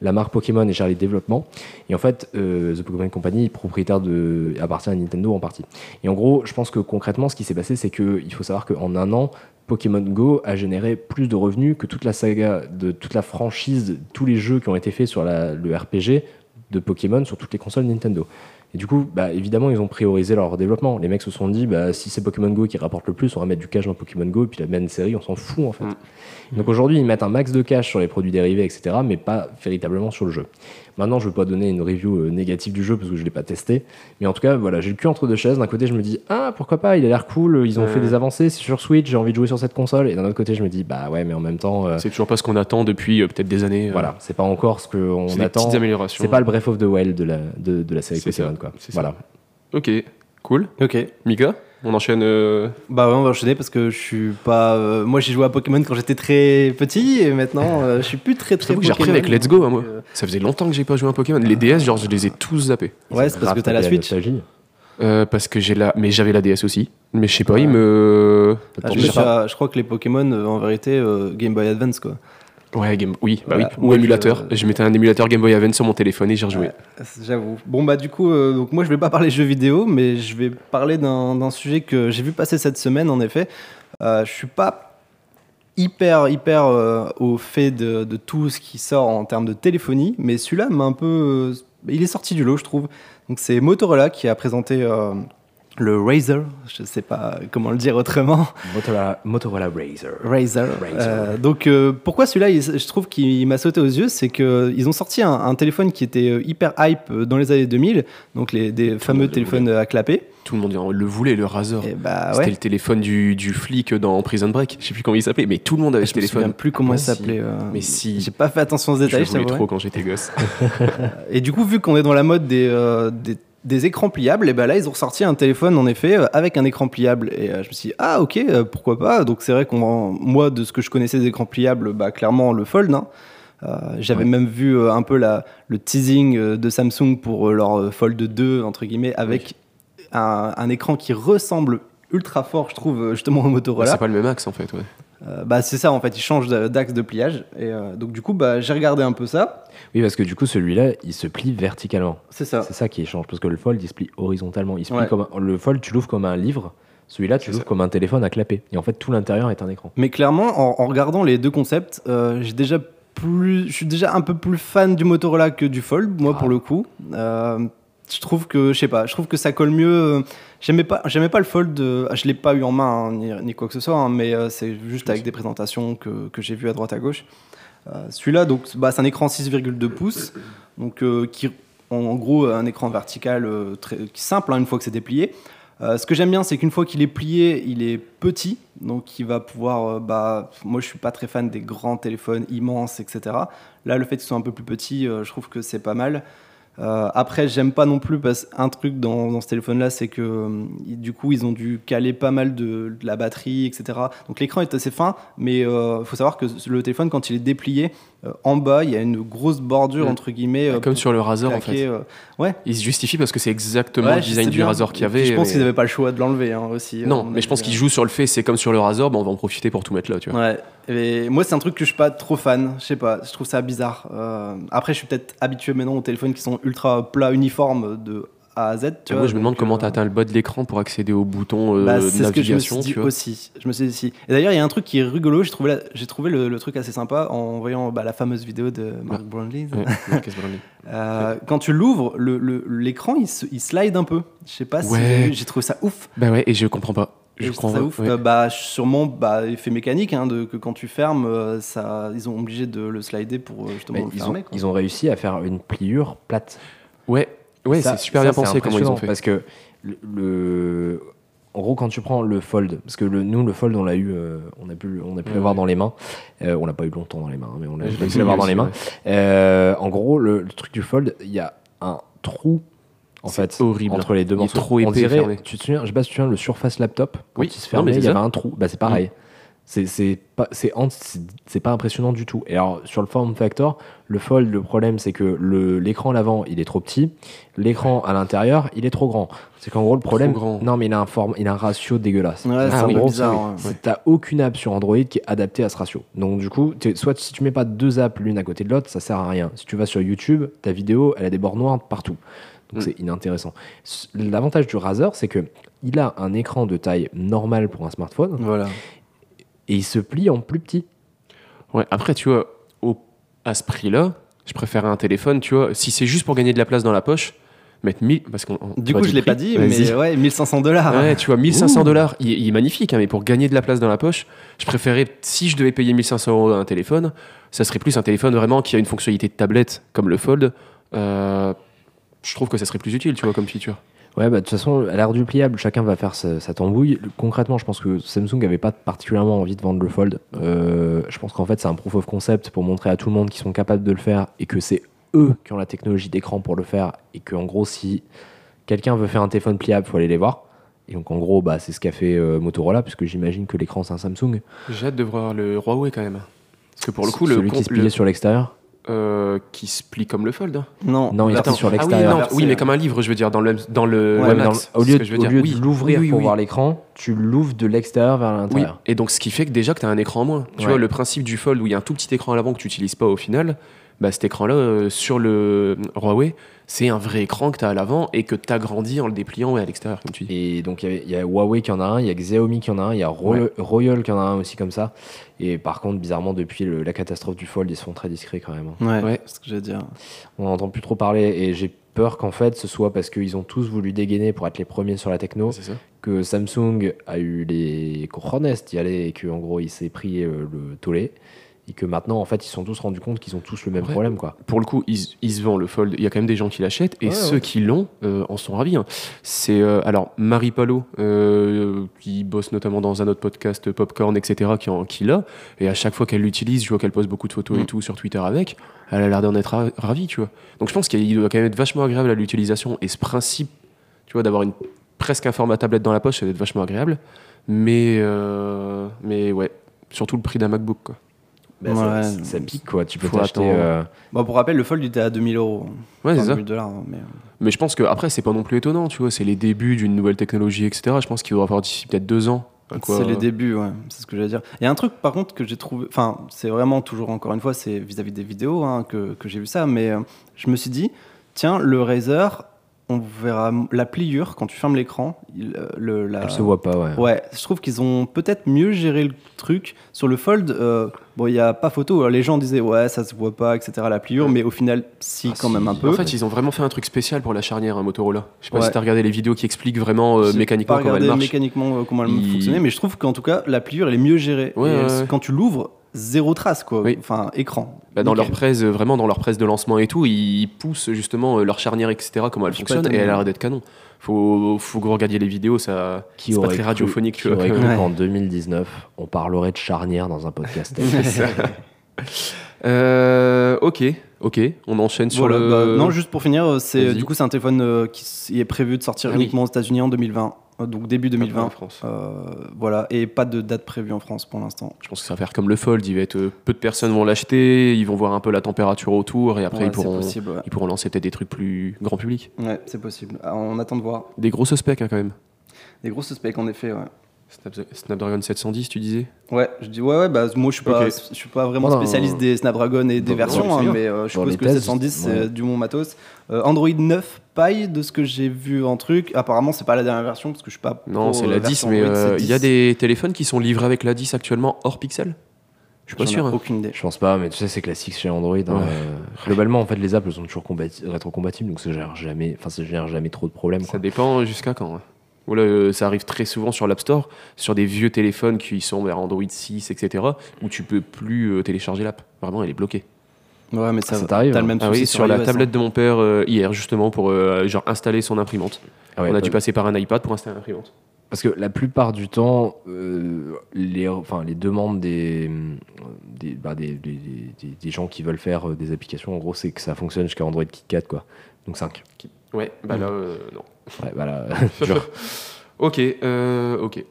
[0.00, 1.46] la marque Pokémon et gère les développements.
[1.88, 5.64] Et en fait, euh, The Pokémon Company propriétaire de, appartient à Nintendo en partie.
[6.04, 8.66] Et en gros, je pense que concrètement, ce qui s'est passé, c'est qu'il faut savoir
[8.66, 9.30] qu'en un an,
[9.66, 13.98] Pokémon Go a généré plus de revenus que toute la saga, de toute la franchise,
[14.12, 16.22] tous les jeux qui ont été faits sur le RPG
[16.70, 18.26] de Pokémon sur toutes les consoles Nintendo.
[18.76, 20.98] Et du coup, bah, évidemment, ils ont priorisé leur développement.
[20.98, 23.40] Les mecs se sont dit, bah, si c'est Pokémon Go qui rapporte le plus, on
[23.40, 25.64] va mettre du cash dans Pokémon Go, et puis la même série, on s'en fout
[25.64, 25.86] en fait.
[26.52, 29.48] Donc aujourd'hui, ils mettent un max de cash sur les produits dérivés, etc., mais pas
[29.64, 30.44] véritablement sur le jeu.
[30.98, 33.20] Maintenant, je ne veux pas donner une review euh, négative du jeu parce que je
[33.20, 33.84] ne l'ai pas testé.
[34.20, 35.58] Mais en tout cas, voilà, j'ai le cul entre deux chaises.
[35.58, 38.00] D'un côté, je me dis, ah, pourquoi pas, il a l'air cool, ils ont fait
[38.00, 40.08] des avancées, c'est sur Switch, j'ai envie de jouer sur cette console.
[40.08, 42.08] Et d'un autre côté, je me dis, bah ouais, mais en même temps, euh, C'est
[42.10, 43.88] toujours pas ce qu'on attend depuis euh, peut-être des années.
[43.88, 45.64] euh, voilà, c'est pas encore ce qu'on c'est des attend.
[45.64, 46.22] petites améliorations.
[46.22, 48.72] C'est pas le Breath of the Wild de la, de, de la série Pokémon, quoi.
[48.78, 48.88] ça.
[48.92, 49.14] Voilà.
[49.74, 49.90] Ok,
[50.42, 50.68] cool.
[50.80, 50.96] Ok.
[51.26, 52.22] Mika, on enchaîne.
[52.22, 54.74] euh, Bah ouais, on va enchaîner parce que je suis pas.
[54.74, 58.16] euh, moi, j'ai joué à Pokémon quand j'étais très petit et maintenant, euh, je suis
[58.16, 58.74] plus très très.
[58.80, 59.82] J'ai repris avec Let's Go, hein, moi.
[59.86, 61.38] euh, Ça faisait longtemps que j'ai pas joué à Pokémon.
[61.38, 62.92] Les DS, genre, je les ai tous zappés.
[63.10, 64.12] Ouais, c'est parce que t'as la Switch.
[65.02, 65.92] Euh, parce que j'ai la.
[65.94, 66.88] Mais j'avais la DS aussi.
[67.12, 67.62] Mais je sais pas, Ouais.
[67.62, 68.56] il me.
[68.82, 72.00] Ah, je, pas- à- je crois que les Pokémon, en vérité, euh, Game Boy Advance,
[72.00, 72.16] quoi.
[72.76, 73.14] Ouais, Game...
[73.22, 73.70] oui, bah Voilà.
[73.72, 73.74] oui.
[73.82, 74.46] Ou Moi, émulateur.
[74.50, 76.72] je- Je mettais un émulateur Game Boy Advance sur mon téléphone et j'y rejouais.
[76.98, 77.56] Ouais, J'avoue.
[77.66, 80.36] Bon, bah, du coup, euh, donc moi, je vais pas parler jeux vidéo, mais je
[80.36, 83.48] vais parler d'un sujet que j'ai vu passer cette semaine, en effet.
[84.02, 84.98] Euh, je suis pas
[85.76, 90.14] hyper, hyper euh, au fait de, de tout ce qui sort en termes de téléphonie,
[90.18, 91.06] mais celui-là m'a un peu.
[91.06, 91.54] euh,
[91.88, 92.88] il est sorti du lot, je trouve.
[93.28, 94.86] Donc, c'est Motorola qui a présenté.
[95.80, 98.46] Euh, le Razer, je sais pas comment le dire autrement.
[98.74, 100.10] Motorola, Motorola Razer.
[100.24, 100.66] Razer.
[100.80, 100.96] Razer.
[101.00, 104.72] Euh, donc euh, pourquoi celui-là, il- je trouve qu'il m'a sauté aux yeux, c'est que
[104.76, 107.66] ils ont sorti un, un téléphone qui était euh, hyper hype euh, dans les années
[107.66, 110.22] 2000, donc les des fameux le téléphones à clapper.
[110.44, 111.84] Tout le monde le voulait, le Razer.
[111.84, 112.50] Et bah C'était ouais.
[112.52, 114.76] le téléphone du, du flic dans Prison Break.
[114.78, 116.40] Je sais plus comment il s'appelait, mais tout le monde avait ce Je me souviens
[116.42, 116.52] téléphone.
[116.56, 117.32] plus comment Ah il s'appelait.
[117.34, 117.40] si.
[117.40, 118.20] euh, Mais si.
[118.20, 120.30] J'ai pas fait attention aux Je détails, je voulais trop quand j'étais gosse.
[121.30, 123.36] Et du coup, vu qu'on est dans la mode des, euh, des,
[123.66, 126.56] des écrans pliables, et ben là, ils ont ressorti un téléphone, en effet, euh, avec
[126.56, 127.30] un écran pliable.
[127.36, 129.24] Et euh, je me suis dit, ah, ok, euh, pourquoi pas.
[129.24, 132.52] Donc, c'est vrai qu'on, moi, de ce que je connaissais des écrans pliables, bah, clairement,
[132.52, 132.94] le Fold.
[132.94, 133.06] hein.
[133.98, 138.84] J'avais même vu un peu la, le teasing de Samsung pour leur Fold 2, entre
[138.86, 139.54] guillemets, avec
[140.12, 141.80] un, un écran qui ressemble
[142.12, 143.90] ultra fort, je trouve, justement, au Motorola.
[143.90, 144.82] C'est pas le même axe en fait, ouais.
[145.26, 147.44] Euh, bah, c'est ça, en fait, ils changent de- d'axe de pliage.
[147.58, 149.64] Et euh, donc, du coup, bah, j'ai regardé un peu ça.
[149.94, 152.18] Oui, parce que du coup, celui-là, il se plie verticalement.
[152.30, 152.62] C'est ça.
[152.62, 154.76] C'est ça qui change, parce que le fold, il se plie horizontalement.
[154.78, 155.06] Il se plie Ouais.
[155.08, 156.72] comme un- le fold, tu l'ouvres comme un livre.
[157.08, 158.62] Celui-là, tu l'ouvres comme un téléphone à clapper.
[158.72, 159.92] Et en fait, tout l'intérieur est un écran.
[159.96, 162.78] Mais clairement, en, en regardant les deux concepts, euh, j'ai déjà
[163.14, 166.38] plus, je suis déjà un peu plus fan du Motorola que du Fold, moi Ah.
[166.38, 166.84] pour le coup.
[168.08, 169.88] Je trouve que, je sais pas, je trouve que ça colle mieux.
[169.92, 170.22] euh,
[170.60, 171.78] J'aimais pas, j'aimais pas le Fold.
[171.80, 174.08] euh, je l'ai pas eu en main hein, ni, ni quoi que ce soit, hein,
[174.08, 177.24] mais euh, c'est juste avec des présentations que, que j'ai vues à droite à gauche.
[177.92, 180.32] Euh, Celui-là, donc, bah, c'est un écran 6,2 pouces,
[180.78, 181.50] donc euh, qui,
[181.90, 185.34] en, en gros, un écran vertical euh, très simple hein, une fois que c'est déplié.
[185.78, 189.26] Ce que j'aime bien, c'est qu'une fois qu'il est plié, il est petit, donc il
[189.26, 190.00] va pouvoir.
[190.00, 193.20] bah, moi, je suis pas très fan des grands téléphones immenses, etc.
[193.84, 196.22] Là, le fait qu'ils soient un peu plus petits, je trouve que c'est pas mal.
[196.78, 200.64] Euh, après, j'aime pas non plus parce un truc dans, ce téléphone-là, c'est que euh,
[200.84, 203.98] du coup, ils ont dû caler pas mal de, la batterie, etc.
[204.28, 207.40] Donc l'écran est assez fin, mais il faut savoir que le téléphone, quand il est
[207.40, 210.10] déplié, euh, en bas, il y a une grosse bordure Mm.
[210.10, 210.68] entre guillemets.
[210.68, 211.86] euh, Comme pour sur le Razer en fait.
[211.86, 212.00] euh,
[212.38, 212.54] ouais.
[212.66, 214.62] Il se justifie parce que c'est exactement Ouais, le design du.
[214.62, 215.26] Razer qu'il y puis, avait.
[215.26, 217.04] Je pense mais- qu'ils n'avaient pas le choix de l'enlever hein, aussi.
[217.06, 219.18] Non, mais je pense qu'ils jouent sur le fait, c'est comme sur le Razer, bah
[219.18, 220.40] on va en profiter pour tout mettre là, tu vois.
[220.40, 220.58] Ouais.
[220.88, 222.74] Et moi, c'est un truc que je suis pas trop fan.
[222.78, 223.18] Je sais pas.
[223.24, 224.06] Je trouve ça bizarre.
[224.14, 228.28] Euh, après, je suis peut-être habitué maintenant aux téléphones qui sont ultra plats, uniformes de
[228.56, 228.92] A à Z.
[229.04, 230.78] Tu moi, vois, je me demande comment euh, tu atteint le bas de l'écran pour
[230.78, 232.94] accéder au bouton euh, bah, de c'est ce que je me suis navigation, dit tu
[232.98, 233.04] vois.
[233.08, 233.50] aussi.
[233.60, 234.06] Je me suis dit si.
[234.28, 235.42] Et d'ailleurs, il y a un truc qui est rigolo.
[235.42, 238.44] J'ai trouvé, la- j'ai trouvé le, le truc assez sympa en voyant bah, la fameuse
[238.44, 239.68] vidéo de Mark Brownlee.
[239.76, 240.20] Ouais.
[240.88, 244.22] Euh, quand tu l'ouvres, le- le- l'écran il, se- il slide un peu.
[244.46, 246.08] Je sais pas si j'ai trouvé ça ouf.
[246.16, 247.14] Bah ouais, et je comprends pas.
[247.38, 247.98] Je Je trouve comprends ça ouf.
[247.98, 248.16] ouais.
[248.16, 252.38] Bah, sûrement, bah, effet mécanique, hein, de, que quand tu fermes, euh, ça, ils ont
[252.38, 254.42] obligé de le slider pour justement Mais le ils, ont, fermer.
[254.42, 254.50] quoi.
[254.54, 256.58] ils ont réussi à faire une pliure plate.
[257.08, 257.28] Ouais,
[257.82, 259.06] Ça- c'est super ça, bien pensé comment ils ont fait.
[259.06, 259.42] Parce que
[259.82, 261.00] le, le-
[261.54, 263.94] en gros, quand tu prends le fold, parce que le, nous, le fold, on l'a
[263.94, 265.56] eu, euh, on a pu, on a pu Ouais, l'avoir ouais.
[265.56, 265.94] dans les mains.
[266.42, 268.04] Euh, on l'a pas eu longtemps dans les mains, hein, mais on a Ouais, je
[268.04, 268.70] pu l'avoir dans les mains.
[269.06, 272.60] Euh, en gros, le, le truc du fold, il y a un trou.
[273.22, 273.94] En fait, horrible.
[273.94, 274.58] entre les deux morceaux.
[274.58, 275.36] trop On épais dirait-.
[275.42, 277.48] Tu te souviens, je sais pas si tu te souviens, le Surface Laptop, quand Oui.
[277.48, 278.54] il se fermait, il y avait un trou.
[278.56, 279.10] Bah, c'est pareil.
[279.12, 279.25] C'est
[279.68, 280.48] c'est pas,
[281.62, 282.44] pas impressionnant du tout.
[282.46, 285.24] Et alors, sur le form factor, le fold, le problème, c'est que
[285.80, 287.10] l'écran à l'avant, il est trop petit.
[287.56, 289.28] L'écran à l'intérieur, il est trop grand.
[289.58, 290.32] C'est qu'en gros, le problème.
[290.32, 290.62] grand.
[290.62, 292.44] Non, mais il a, un form, il a un ratio dégueulasse.
[292.44, 293.72] Ouais, c'est peu gros, bizarre, ouais.
[293.82, 296.02] T'as aucune app sur Android qui est adaptée à ce ratio.
[296.14, 298.88] Donc, du coup, soit si tu mets pas deux apps l'une à côté de l'autre,
[298.88, 299.50] ça sert à rien.
[299.56, 302.16] Si tu vas sur YouTube, ta vidéo, elle a des bords noirs partout.
[302.72, 302.84] Donc, Mm.
[302.84, 303.52] c'est inintéressant.
[304.14, 305.44] L'avantage du Razer, c'est que
[305.82, 308.66] il a un écran de taille normale pour un smartphone Voilà.
[309.68, 310.84] Et il se plie en plus petit.
[311.74, 312.46] Ouais, après, tu vois,
[312.82, 312.98] au,
[313.44, 314.14] à ce prix-là,
[314.46, 316.92] je préfère un téléphone, tu vois, si c'est juste pour gagner de la place dans
[316.92, 317.34] la poche,
[317.82, 320.60] mettre 1000 parce qu'on on- Du coup, je l'ai prix pas dit, mais ouais, 1500
[320.60, 320.94] dollars.
[320.94, 323.62] Ouais, tu vois, 1500 dollars, il, il est magnifique, hein, mais pour gagner de la
[323.62, 324.26] place dans la poche,
[324.58, 327.12] je préférais, si je devais payer 1500 euros un téléphone,
[327.50, 330.52] ça serait plus un téléphone vraiment qui a une fonctionnalité de tablette comme le Fold.
[330.94, 331.52] Euh,
[332.22, 333.76] je trouve que ça serait plus utile, tu vois, comme feature.
[334.16, 336.98] Ouais, bah, de toute façon, à l'ère du pliable, chacun va faire sa, sa tambouille.
[337.18, 340.20] Concrètement, je pense que Samsung n'avait pas particulièrement envie de vendre le Fold.
[340.40, 343.14] Euh, je pense qu'en fait, c'est un proof of concept pour montrer à tout le
[343.14, 344.82] monde qu'ils sont capables de le faire et que c'est
[345.14, 346.92] eux qui ont la technologie d'écran pour le faire.
[347.12, 348.02] Et qu'en gros, si
[348.64, 350.44] quelqu'un veut faire un téléphone pliable, faut aller les voir.
[350.88, 353.82] Et donc, en gros, bah, c'est ce qu'a fait euh, Motorola, puisque j'imagine que l'écran,
[353.82, 354.40] c'est un Samsung.
[354.70, 356.20] J'ai hâte de voir le Huawei quand même.
[356.74, 358.54] Parce que pour le coup, le, Celui qui se pliait le- sur l'extérieur.
[358.88, 360.56] Euh, qui se plie comme le Fold.
[360.56, 360.64] hein.
[360.84, 362.10] Non, Non, il était sur ah oui, l'extérieur.
[362.12, 364.34] non, Versé, oui, mais comme un livre, je veux dire, dans le, dans le Ouais,
[364.34, 366.24] dans au lieu, de, au lieu Oui, de l'ouvrir oui, pour oui.
[366.24, 368.80] voir l'écran, tu l'ouvres de l'extérieur vers Oui, l'intérieur.
[368.86, 370.46] et donc ce qui fait que déjà que tu as un écran en moins.
[370.56, 370.70] Tu Ouais.
[370.72, 372.52] vois, le principe du Fold où il y a un tout petit écran à l'avant
[372.52, 373.56] que tu n'utilises pas au final,
[374.00, 376.34] bah, cet écran-là, euh, sur le Huawei,
[376.68, 379.12] c'est un vrai écran que tu as à l'avant et que tu agrandis en le
[379.12, 380.34] dépliant ouais, à l'extérieur, comme tu dis.
[380.58, 382.70] Et donc, il y a Huawei qui en a un, il y a Xiaomi qui
[382.72, 384.92] en a un, il y a Roy- Royal qui en a un aussi comme ça.
[385.38, 388.52] Et par contre, bizarrement, depuis le- la catastrophe du Fold, ils sont très discrets quand
[388.54, 388.70] même.
[388.80, 388.86] hein.
[389.00, 389.20] Ouais, Ouais.
[389.26, 389.78] c'est ce que j'allais dire.
[390.38, 393.42] On n'entend plus trop parler et j'ai peur qu'en fait, ce soit parce qu'ils ont
[393.44, 395.72] tous voulu dégainer pour être les premiers sur la techno, ça.
[396.02, 400.46] que Samsung a eu les cojones d'y aller et qu'en gros, il s'est pris euh,
[400.52, 401.12] le tollé.
[401.68, 403.72] Et que maintenant, en fait, ils se sont tous rendus compte qu'ils ont tous le
[403.72, 403.90] même Ouais.
[403.90, 404.36] problème, quoi.
[404.46, 405.94] Pour le coup, ils, ils se vendent le Fold.
[405.98, 407.40] Il y a quand même des gens qui l'achètent et Ouais, ceux ouais.
[407.40, 408.76] qui l'ont euh, en sont ravis.
[408.76, 408.84] hein.
[409.24, 414.52] C'est euh, alors Marie Palo, euh, qui bosse notamment dans un autre podcast Popcorn, etc.,
[414.60, 415.24] qui, en- qui l'a.
[415.58, 417.66] Et à chaque fois qu'elle l'utilise, je vois qu'elle poste beaucoup de photos et Mm.
[417.66, 418.56] tout sur Twitter avec.
[418.92, 420.30] Elle a l'air d'en être ra- ravie, tu vois.
[420.60, 422.78] Donc je pense qu'il doit quand même être vachement agréable à l'utilisation.
[422.80, 423.50] Et ce principe,
[424.06, 424.52] tu vois, d'avoir une
[424.98, 426.98] presque un format tablette dans la poche, ça doit être vachement agréable.
[427.48, 428.00] Mais,
[429.02, 429.50] mais ouais,
[429.90, 430.94] surtout le prix d'un MacBook, quoi.
[431.62, 432.02] Bah, ça- Ouais.
[432.02, 432.84] ça, ça pique, quoi.
[432.84, 433.40] Tu peux t'acheter.
[433.40, 433.54] attendre.
[433.58, 435.66] euh, Bon, pour rappel, le Fold il était à 2000 euros.
[436.04, 436.32] Ouais, Enfin, c'est ça.
[436.34, 436.66] 2000 dollars.
[436.66, 436.98] hein, Mais...
[437.40, 439.76] Mais je pense que après c'est pas non plus étonnant, tu vois, c'est les débuts
[439.76, 440.96] d'une nouvelle technologie, etc.
[441.02, 442.44] Je pense qu'il va avoir d'ici peut-être deux ans.
[442.82, 443.68] C'est les débuts, ouais.
[443.90, 444.40] C'est ce que j'allais dire.
[444.60, 445.86] Il y a un truc, par contre, que j'ai trouvé.
[445.88, 449.38] Enfin, c'est vraiment toujours, encore une fois, c'est vis-à-vis des vidéos hein, que, que j'ai
[449.38, 449.66] vu ça.
[449.66, 450.00] Mais euh,
[450.34, 450.90] je me suis dit,
[451.34, 452.42] tiens, le Razer,
[452.88, 455.18] on verra la pliure quand tu fermes l'écran.
[455.36, 456.22] il, euh, le, la...
[456.22, 456.94] Elle se voit pas, ouais.
[456.96, 459.74] Ouais, je trouve qu'ils ont peut-être mieux géré le truc.
[459.92, 461.96] Sur le Fold, euh, bon, il n'y a pas photo.
[461.98, 464.28] Alors, les gens disaient, ouais, ça se voit pas, etc., la pliure.
[464.28, 465.54] Mais au final, si, Ah, quand si.
[465.54, 465.88] même un peu.
[465.88, 468.28] En fait, ils ont vraiment fait un truc spécial pour la charnière, un Motorola.
[468.40, 468.64] Je sais pas Ouais.
[468.66, 471.18] si t'as regardé les vidéos qui expliquent vraiment euh, mécaniquement pas comment elle marche.
[471.18, 474.16] mécaniquement comment elle fonctionnait, mais je trouve qu'en tout cas, la pliure, elle est mieux
[474.16, 474.52] gérée.
[474.54, 475.06] Ouais, Et ouais, elle- ouais.
[475.08, 476.82] Quand tu l'ouvres, zéro trace, quoi.
[476.82, 476.96] Oui.
[476.98, 477.80] Enfin, écran.
[477.94, 480.90] Bah, dans leur presse, euh, vraiment dans leur presse de lancement et tout, ils poussent
[480.92, 482.26] justement euh, leur charnière, etc.
[482.30, 483.62] Comment elle Je fonctionne et elle a l'air d'être canon.
[483.98, 486.06] Faut, faut que vous regardiez les vidéos, ça.
[486.18, 487.36] Qui C'est pas aurait très cru- radiophonique, tu qui vois.
[487.38, 487.74] aurait cru Ouais.
[487.76, 490.78] qu'en 2019, on parlerait de charnière dans un podcast.
[492.64, 493.84] Euh, ok,
[494.20, 495.48] ok, on enchaîne sur Voilà, le.
[495.50, 496.94] bah, non, juste pour finir, c'est Vas-y.
[496.96, 499.22] du coup c'est un téléphone euh, qui est prévu de sortir Ah oui.
[499.22, 500.30] uniquement aux États-Unis en 2020, euh,
[500.64, 501.50] donc début en 2020.
[501.50, 501.82] France.
[501.84, 502.12] Euh,
[502.56, 504.74] voilà, et pas de date prévue en France pour l'instant.
[504.80, 505.84] Je pense que ça va faire comme le Fold.
[505.86, 508.40] Il va être, euh, peu de personnes vont l'acheter, ils vont voir un peu la
[508.40, 510.30] température autour et après Ouais, ils, pourront, possible.
[510.30, 512.30] Ouais, ils pourront lancer peut-être des trucs plus grand public.
[512.38, 513.18] Ouais, c'est possible.
[513.22, 514.04] Ah, on attend de voir.
[514.16, 515.12] Des gros suspects hein, quand même.
[515.82, 516.72] Des gros suspects en effet.
[516.72, 516.84] Ouais.
[517.28, 519.06] Snap- Snapdragon 710, tu disais?
[519.32, 522.16] Ouais, je dis ouais, ouais bah, moi je suis pas, je suis pas vraiment spécialiste
[522.18, 524.60] des Snapdragon et des versions, c'est hein, mais euh, je Dans suppose que le tests,
[524.66, 525.28] 710 c'est ouais.
[525.28, 525.96] du bon matos.
[526.30, 529.10] Euh, Android 9 paille de ce que j'ai vu en truc.
[529.14, 530.84] Apparemment c'est pas la dernière version parce que je suis pas.
[530.86, 532.42] Non, c'est la 10, version mais Android, euh, c'est il y a 10.
[532.42, 535.16] des téléphones qui sont livrés avec la 10 actuellement hors pixel?
[535.86, 536.26] Je suis pas sûr.
[536.26, 536.32] hein.
[536.34, 536.70] Aucune idée.
[536.74, 538.36] Je pense pas, mais tu sais, c'est classique chez Android.
[538.38, 538.54] hein.
[538.56, 538.62] Ouais.
[539.24, 540.44] Globalement, en fait, les apps elles sont toujours
[540.84, 543.62] rétrocompatibles, donc ça gère jamais, enfin, ça gère jamais trop de problèmes.
[543.62, 543.78] Ça quoi.
[543.78, 544.80] dépend jusqu'à quand.
[545.26, 548.82] Voilà, euh, ça arrive très souvent sur l'App Store, sur des vieux téléphones qui sont
[548.84, 550.04] vers Android 6, etc.,
[550.42, 552.02] où tu peux plus euh, télécharger l'app.
[552.22, 552.84] Vraiment, elle est bloquée.
[553.52, 555.52] Ouais, mais ça, Ça t'arrive, T'as le hein même Ah oui, sur la tablette hein.
[555.52, 558.60] de mon père euh, hier, justement, pour euh, genre installer son imprimante.
[558.96, 560.72] Ah ouais, On a dû passer par un iPad pour installer l'imprimante.
[561.10, 565.30] Parce que la plupart du temps, euh, les, enfin, les demandes des,
[566.18, 566.98] des, bah, des, des-
[567.40, 570.06] des- des gens qui veulent faire euh, des applications, en gros, c'est que ça fonctionne
[570.06, 571.04] jusqu'à Android KitKat, quoi.
[571.46, 571.84] Donc 5.
[572.34, 573.42] Ouais, bah là, euh, non.
[573.82, 574.26] Ouais, voilà.
[575.58, 576.84] Ok, euh, ok.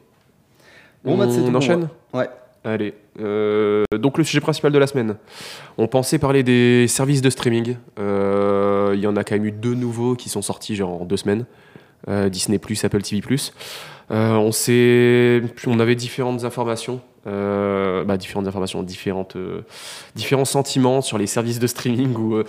[1.04, 1.88] Bon, bah, on pour enchaîne.
[2.12, 2.28] Ouais.
[2.64, 2.94] Allez.
[3.20, 5.14] euh, donc le sujet principal de la semaine.
[5.78, 7.76] On pensait parler des services de streaming.
[8.00, 11.04] Euh, Il y en a quand même eu deux nouveaux qui sont sortis genre en
[11.04, 11.46] deux semaines.
[12.08, 13.20] Euh, Disney⁇ Apple TV⁇
[14.10, 17.00] Euh, on, s'est- on avait différentes informations.
[17.28, 19.62] euh, bah, différentes informations, différentes, euh,
[20.16, 22.44] différents sentiments sur les services de streaming où euh,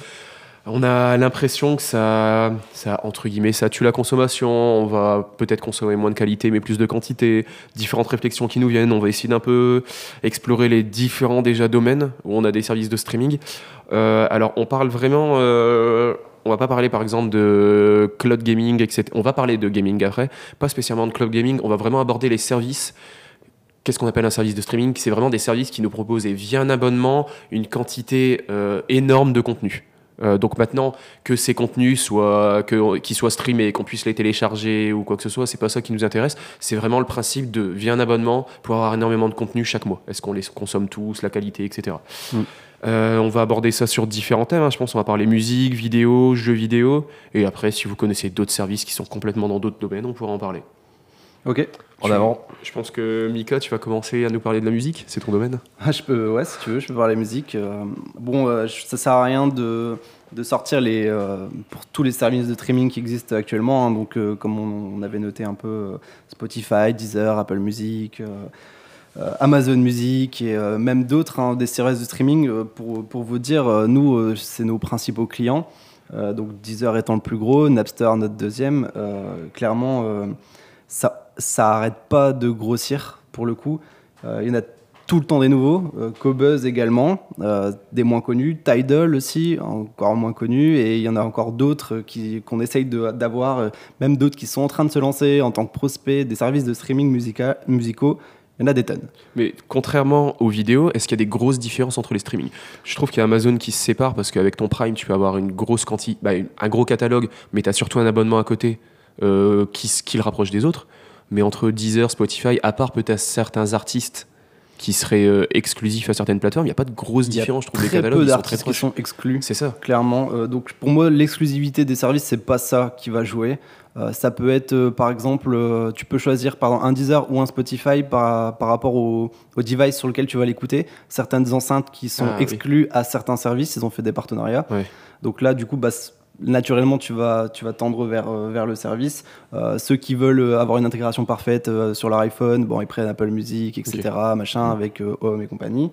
[0.69, 4.49] on a l'impression que ça, ça, entre guillemets, ça tue la consommation.
[4.49, 7.45] On va peut-être consommer moins de qualité, mais plus de quantité.
[7.75, 8.91] Différentes réflexions qui nous viennent.
[8.91, 9.83] On va essayer d'un peu
[10.23, 13.39] explorer les différents déjà domaines où on a des services de streaming.
[13.91, 18.81] Euh, alors, on parle vraiment, euh, on va pas parler par exemple de cloud gaming,
[18.81, 19.05] etc.
[19.13, 21.59] On va parler de gaming après, pas spécialement de cloud gaming.
[21.63, 22.93] On va vraiment aborder les services.
[23.83, 24.93] Qu'est-ce qu'on appelle un service de streaming?
[24.97, 29.39] C'est vraiment des services qui nous proposent via un abonnement une quantité euh, énorme de
[29.39, 29.85] contenu.
[30.21, 35.03] Euh, donc maintenant que ces contenus soient qu'ils soient streamés, qu'on puisse les télécharger ou
[35.03, 36.35] quoi que ce soit, c'est pas ça qui nous intéresse.
[36.59, 40.01] C'est vraiment le principe de via un abonnement pour avoir énormément de contenu chaque mois.
[40.07, 41.97] Est-ce qu'on les consomme tous, la qualité, etc.
[42.33, 42.39] Mm.
[42.85, 44.61] Euh, on va aborder ça sur différents thèmes.
[44.61, 44.69] hein.
[44.69, 48.51] Je pense on va parler musique, vidéo, jeux vidéo, et après si vous connaissez d'autres
[48.51, 50.61] services qui sont complètement dans d'autres domaines, on pourra en parler.
[51.45, 51.67] Ok.
[52.01, 52.45] En avant.
[52.61, 55.03] Je pense que Mika, tu vas commencer à nous parler de la musique.
[55.07, 55.59] C'est ton domaine.
[55.79, 57.55] Ah, je peux, ouais, si tu veux, je peux parler musique.
[57.55, 57.83] Euh,
[58.19, 59.95] bon, euh, ça sert à rien de,
[60.31, 63.87] de sortir les, euh, pour tous les services de streaming qui existent actuellement.
[63.87, 63.91] hein.
[63.91, 68.27] donc, euh, comme on, on avait noté un peu euh, Spotify, Deezer, Apple Music, euh,
[69.17, 72.47] euh, Amazon Music et euh, même d'autres, hein, des services de streaming.
[72.47, 75.67] euh, pour, pour vous dire, euh, nous, euh, c'est nos principaux clients.
[76.13, 78.91] Euh, donc, Deezer étant le plus gros, Napster notre deuxième.
[78.95, 80.27] Euh, clairement, euh,
[80.87, 83.79] ça, ça arrête pas de grossir pour le coup.
[84.25, 84.61] Euh, il y en a
[85.05, 90.15] tout le temps des nouveaux, euh, Cobuzz également, euh, des moins connus, Tidal aussi, encore
[90.17, 92.03] moins connus, et il y en a encore d'autres
[92.45, 93.71] qu'on essaye de- d'avoir,
[94.01, 96.65] même d'autres qui sont en train de se lancer en tant que prospects des services
[96.65, 98.19] de streaming musica- musicaux.
[98.59, 99.07] Il y en a des tonnes.
[99.35, 102.49] Mais contrairement aux vidéos, est-ce qu'il y a des grosses différences entre les streamings?
[102.83, 105.13] Je trouve qu'il y a Amazon qui se sépare parce qu'avec ton Prime, tu peux
[105.13, 108.43] avoir une grosse quantité, bah, un gros catalogue, mais tu as surtout un abonnement à
[108.43, 108.79] côté
[109.19, 110.87] qui le rapproche des autres.
[111.31, 114.27] Mais entre Deezer, Spotify, à part peut-être certains artistes
[114.77, 117.65] qui seraient euh, exclusifs à certaines plateformes, il n'y a pas de a différences.
[117.65, 119.39] Je trouve les catalogues peu d'artistes qui sont exclus.
[119.41, 119.75] C'est ça.
[119.81, 120.29] clairement.
[120.33, 123.57] Euh, donc pour moi, l'exclusivité des services, c'est pas ça qui va jouer.
[123.97, 125.57] Euh, ça peut être, par exemple,
[125.95, 129.97] tu peux choisir pardon, un Deezer ou un Spotify par, par rapport au, au device
[129.97, 130.85] sur lequel tu vas l'écouter.
[131.09, 132.43] Certaines enceintes qui sont Ah, oui.
[132.43, 134.67] exclues à certains services, ils ont fait des partenariats.
[134.69, 134.85] Ouais.
[135.23, 135.89] Donc là, du coup, bah,
[136.39, 139.23] naturellement, tu vas, tu vas tendre vers, euh, vers le service.
[139.53, 142.87] Euh, ceux qui veulent euh, avoir une intégration parfaite euh, sur leur iPhone, bon, ils
[142.87, 145.91] prennent Apple Music, etc., machin, avec euh, Home et compagnie.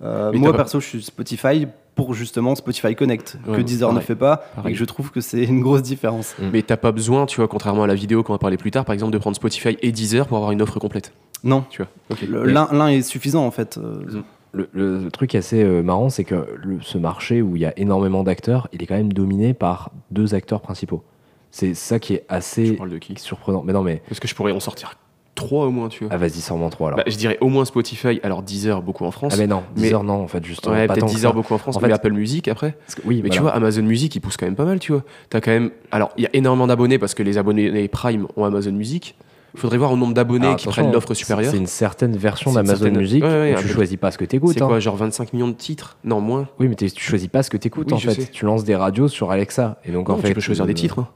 [0.00, 1.66] Moi, perso, je suis Spotify
[1.96, 4.70] pour justement Spotify Connect, Ouais, que Deezer ne fait pas, Pareil.
[4.70, 6.36] et que je trouve que c'est une grosse différence.
[6.52, 8.84] Mais t'as pas besoin, tu vois, contrairement à la vidéo qu'on va parler plus tard,
[8.84, 11.12] par exemple, de prendre Spotify et Deezer pour avoir une offre complète.
[11.42, 11.90] Non, Tu vois.
[12.10, 12.22] Ok.
[12.28, 13.78] le- Mais- l'un l'un est suffisant en fait.
[13.78, 14.22] Euh,
[14.52, 18.22] Le, truc assez euh, marrant, c'est que le- ce marché où il y a énormément
[18.24, 21.02] d'acteurs, il est quand même dominé par deux acteurs principaux.
[21.50, 23.14] C'est ça qui est assez parles de qui?
[23.18, 23.62] surprenant.
[23.64, 24.02] Mais non, mais.
[24.08, 24.94] Parce que je pourrais en sortir
[25.34, 26.12] trois au moins, tu vois.
[26.12, 26.96] Ah, vas-y, sors-moi trois alors.
[26.98, 29.34] Bah, je dirais au moins Spotify, alors Deezer beaucoup en France.
[29.36, 30.74] ah, mais non, mais- Deezer, non, en fait, justement.
[30.74, 32.72] Ouais, peut-être Deezer beaucoup en France, En mais fait- Apple Music après.
[32.96, 35.04] Que- oui, Mais tu vois, Amazon Music, il pousse quand même pas mal, tu vois.
[35.30, 35.70] T'as quand même.
[35.92, 39.14] Alors, il y a énormément d'abonnés parce que les abonnés Prime ont Amazon Music.
[39.54, 41.50] Il faudrait voir le nombre d'abonnés Alors, qui prennent l'offre c'est- supérieure.
[41.50, 44.24] C'est une certaine version d'Amazon certaine- Music Ouais, ouais, où tu choisis pas ce que
[44.24, 44.54] t'écoutes.
[44.54, 44.66] C'est hein.
[44.68, 46.48] quoi, genre 25 millions de titres Non, moins.
[46.60, 48.12] Oui, mais tu choisis pas ce que t'écoutes Oui, en fait.
[48.22, 48.26] sais.
[48.30, 49.80] Tu lances des radios sur Alexa.
[49.84, 50.98] Et donc, en fait, tu peux choisir des euh, titres.
[50.98, 51.08] hein.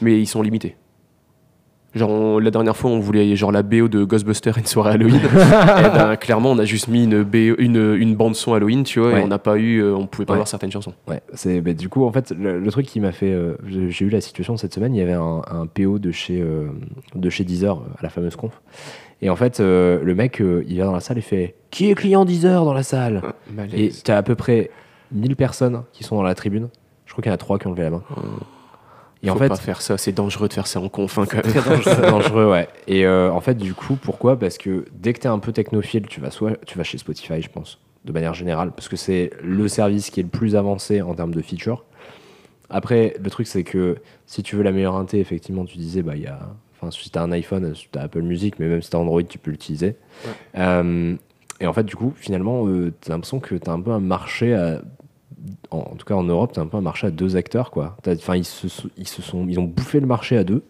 [0.00, 0.76] Mais ils sont limités.
[1.98, 5.16] Genre, on- la dernière fois, on voulait genre la BO de Ghostbusters, une soirée Halloween.
[5.24, 9.12] et ben, clairement, on a juste mis une, BO, une, une bande-son Halloween, tu vois,
[9.12, 9.20] Ouais.
[9.20, 10.38] et on n'a pas eu, euh, on pouvait pas Ouais.
[10.38, 10.94] voir certaines chansons.
[11.08, 14.04] Ouais, c'est bah, du coup en fait le, le truc qui m'a fait euh, j'ai
[14.06, 16.68] eu la situation cette semaine, il y avait un, un PO de chez euh,
[17.14, 18.60] de chez Deezer à la fameuse conf.
[19.20, 21.94] Et en fait euh, le mec il vient dans la salle et fait qui est
[21.94, 23.22] client Deezer dans la salle?
[23.50, 24.02] Et Malaise.
[24.04, 24.70] tu as à peu près
[25.12, 26.68] 1000 personnes qui sont dans la tribune.
[27.06, 28.02] Je crois qu'il y en a trois qui ont levé la main.
[29.22, 31.18] Et en fait pas faire ça, c'est dangereux de faire ça en conf.
[31.18, 31.52] hein, quand même.
[31.52, 31.82] très dangereux.
[31.96, 32.68] c'est dangereux, ouais.
[32.86, 34.38] Et euh, en fait, du coup, pourquoi?
[34.38, 36.98] Parce que dès que tu es un peu technophile, tu vas soit tu vas chez
[36.98, 40.54] Spotify, je pense, de manière générale, parce que c'est le service qui est le plus
[40.54, 41.84] avancé en termes de features.
[42.70, 43.96] Après, le truc, c'est que
[44.26, 46.38] si tu veux la meilleure inté, effectivement, tu disais, bah, il y a.
[46.80, 49.00] Enfin, si tu as un iPhone, tu as Apple Music, mais même si tu as
[49.00, 49.96] Android, tu peux l'utiliser.
[50.56, 51.16] Euh,
[51.60, 53.98] et en fait, du coup, finalement, tu as l'impression que tu as un peu un
[53.98, 54.80] marché à
[55.70, 57.96] en, en tout cas en Europe, c'est un peu un marché à deux acteurs, quoi.
[58.02, 58.66] T'as- Enfin, ils se,
[58.96, 60.62] ils se sont, ils ont bouffé le marché à deux,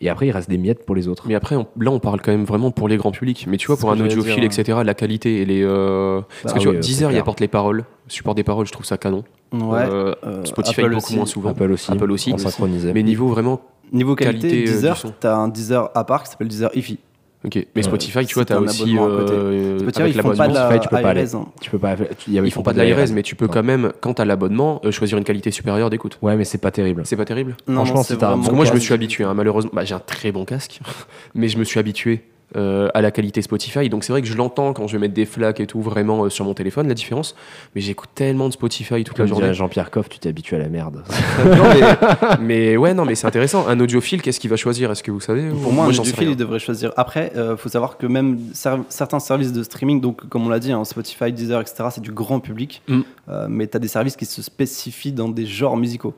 [0.00, 1.24] et après il reste des miettes pour les autres.
[1.26, 3.46] Mais après, on- là, on parle quand même vraiment pour les grands publics.
[3.48, 5.62] Mais tu vois, pour un que audiophile, dire, etc., la qualité et les.
[5.62, 7.84] euh, Parce que Ah tu oui, vois, euh, Deezer, il apporte les paroles.
[8.08, 9.24] Support des paroles, je trouve ça canon.
[9.52, 9.84] Ouais.
[9.90, 11.16] Euh, Spotify, Apple beaucoup aussi.
[11.16, 11.50] moins souvent.
[11.50, 12.34] Apple aussi, Apple aussi.
[12.38, 12.92] synchronisé.
[12.92, 13.60] Mais niveau vraiment.
[13.92, 16.98] Niveau qualité, Qualité, Deezer, tu as un Deezer à part qui s'appelle Deezer IFI.
[17.44, 17.64] Ok.
[17.76, 18.96] Mais Spotify, tu vois, t'as un aussi.
[18.98, 21.34] euh, Spotify, avec ils font pas de la Spotify, tu peux pas aller.
[21.34, 21.46] Hein.
[21.60, 21.94] Tu peux pas.
[22.26, 23.52] il y a- Ils font pas de l'ARS, mais tu peux Non.
[23.52, 26.18] quand même, quand t'as l'abonnement, euh, choisir une qualité supérieure d'écoute.
[26.22, 27.02] Ouais, mais c'est pas terrible.
[27.04, 29.24] C'est pas terrible Non, Franchement, c'est un Parce que moi, je me pas- suis habitué,
[29.24, 29.70] hein, malheureusement.
[29.74, 30.80] Bah, j'ai un très bon casque,
[31.34, 32.22] mais je me suis habitué
[32.54, 33.88] euh, à la qualité Spotify.
[33.88, 36.24] Donc, c'est vrai que je l'entends quand je vais mettre des flaques et tout, vraiment
[36.24, 37.34] euh, sur mon téléphone, la différence.
[37.74, 39.52] Mais j'écoute tellement de Spotify toute la journée.
[39.52, 41.02] Jean-Pierre Coff, tu t'es habitué à la merde.
[41.44, 43.66] non, mais, mais ouais, non, mais c'est intéressant.
[43.66, 44.90] Un audiophile, qu'est-ce qu'il va choisir?
[44.92, 46.92] Est-ce que vous savez Pour moi, un audiophile, il devrait choisir.
[46.96, 50.60] Après, il faut savoir que même ser- certains services de streaming, donc comme on l'a
[50.60, 52.82] dit, hein, Spotify, Deezer, etc., c'est du grand public.
[52.88, 53.00] Mm.
[53.28, 56.14] Euh, mais tu as des services qui se spécifient dans des genres musicaux.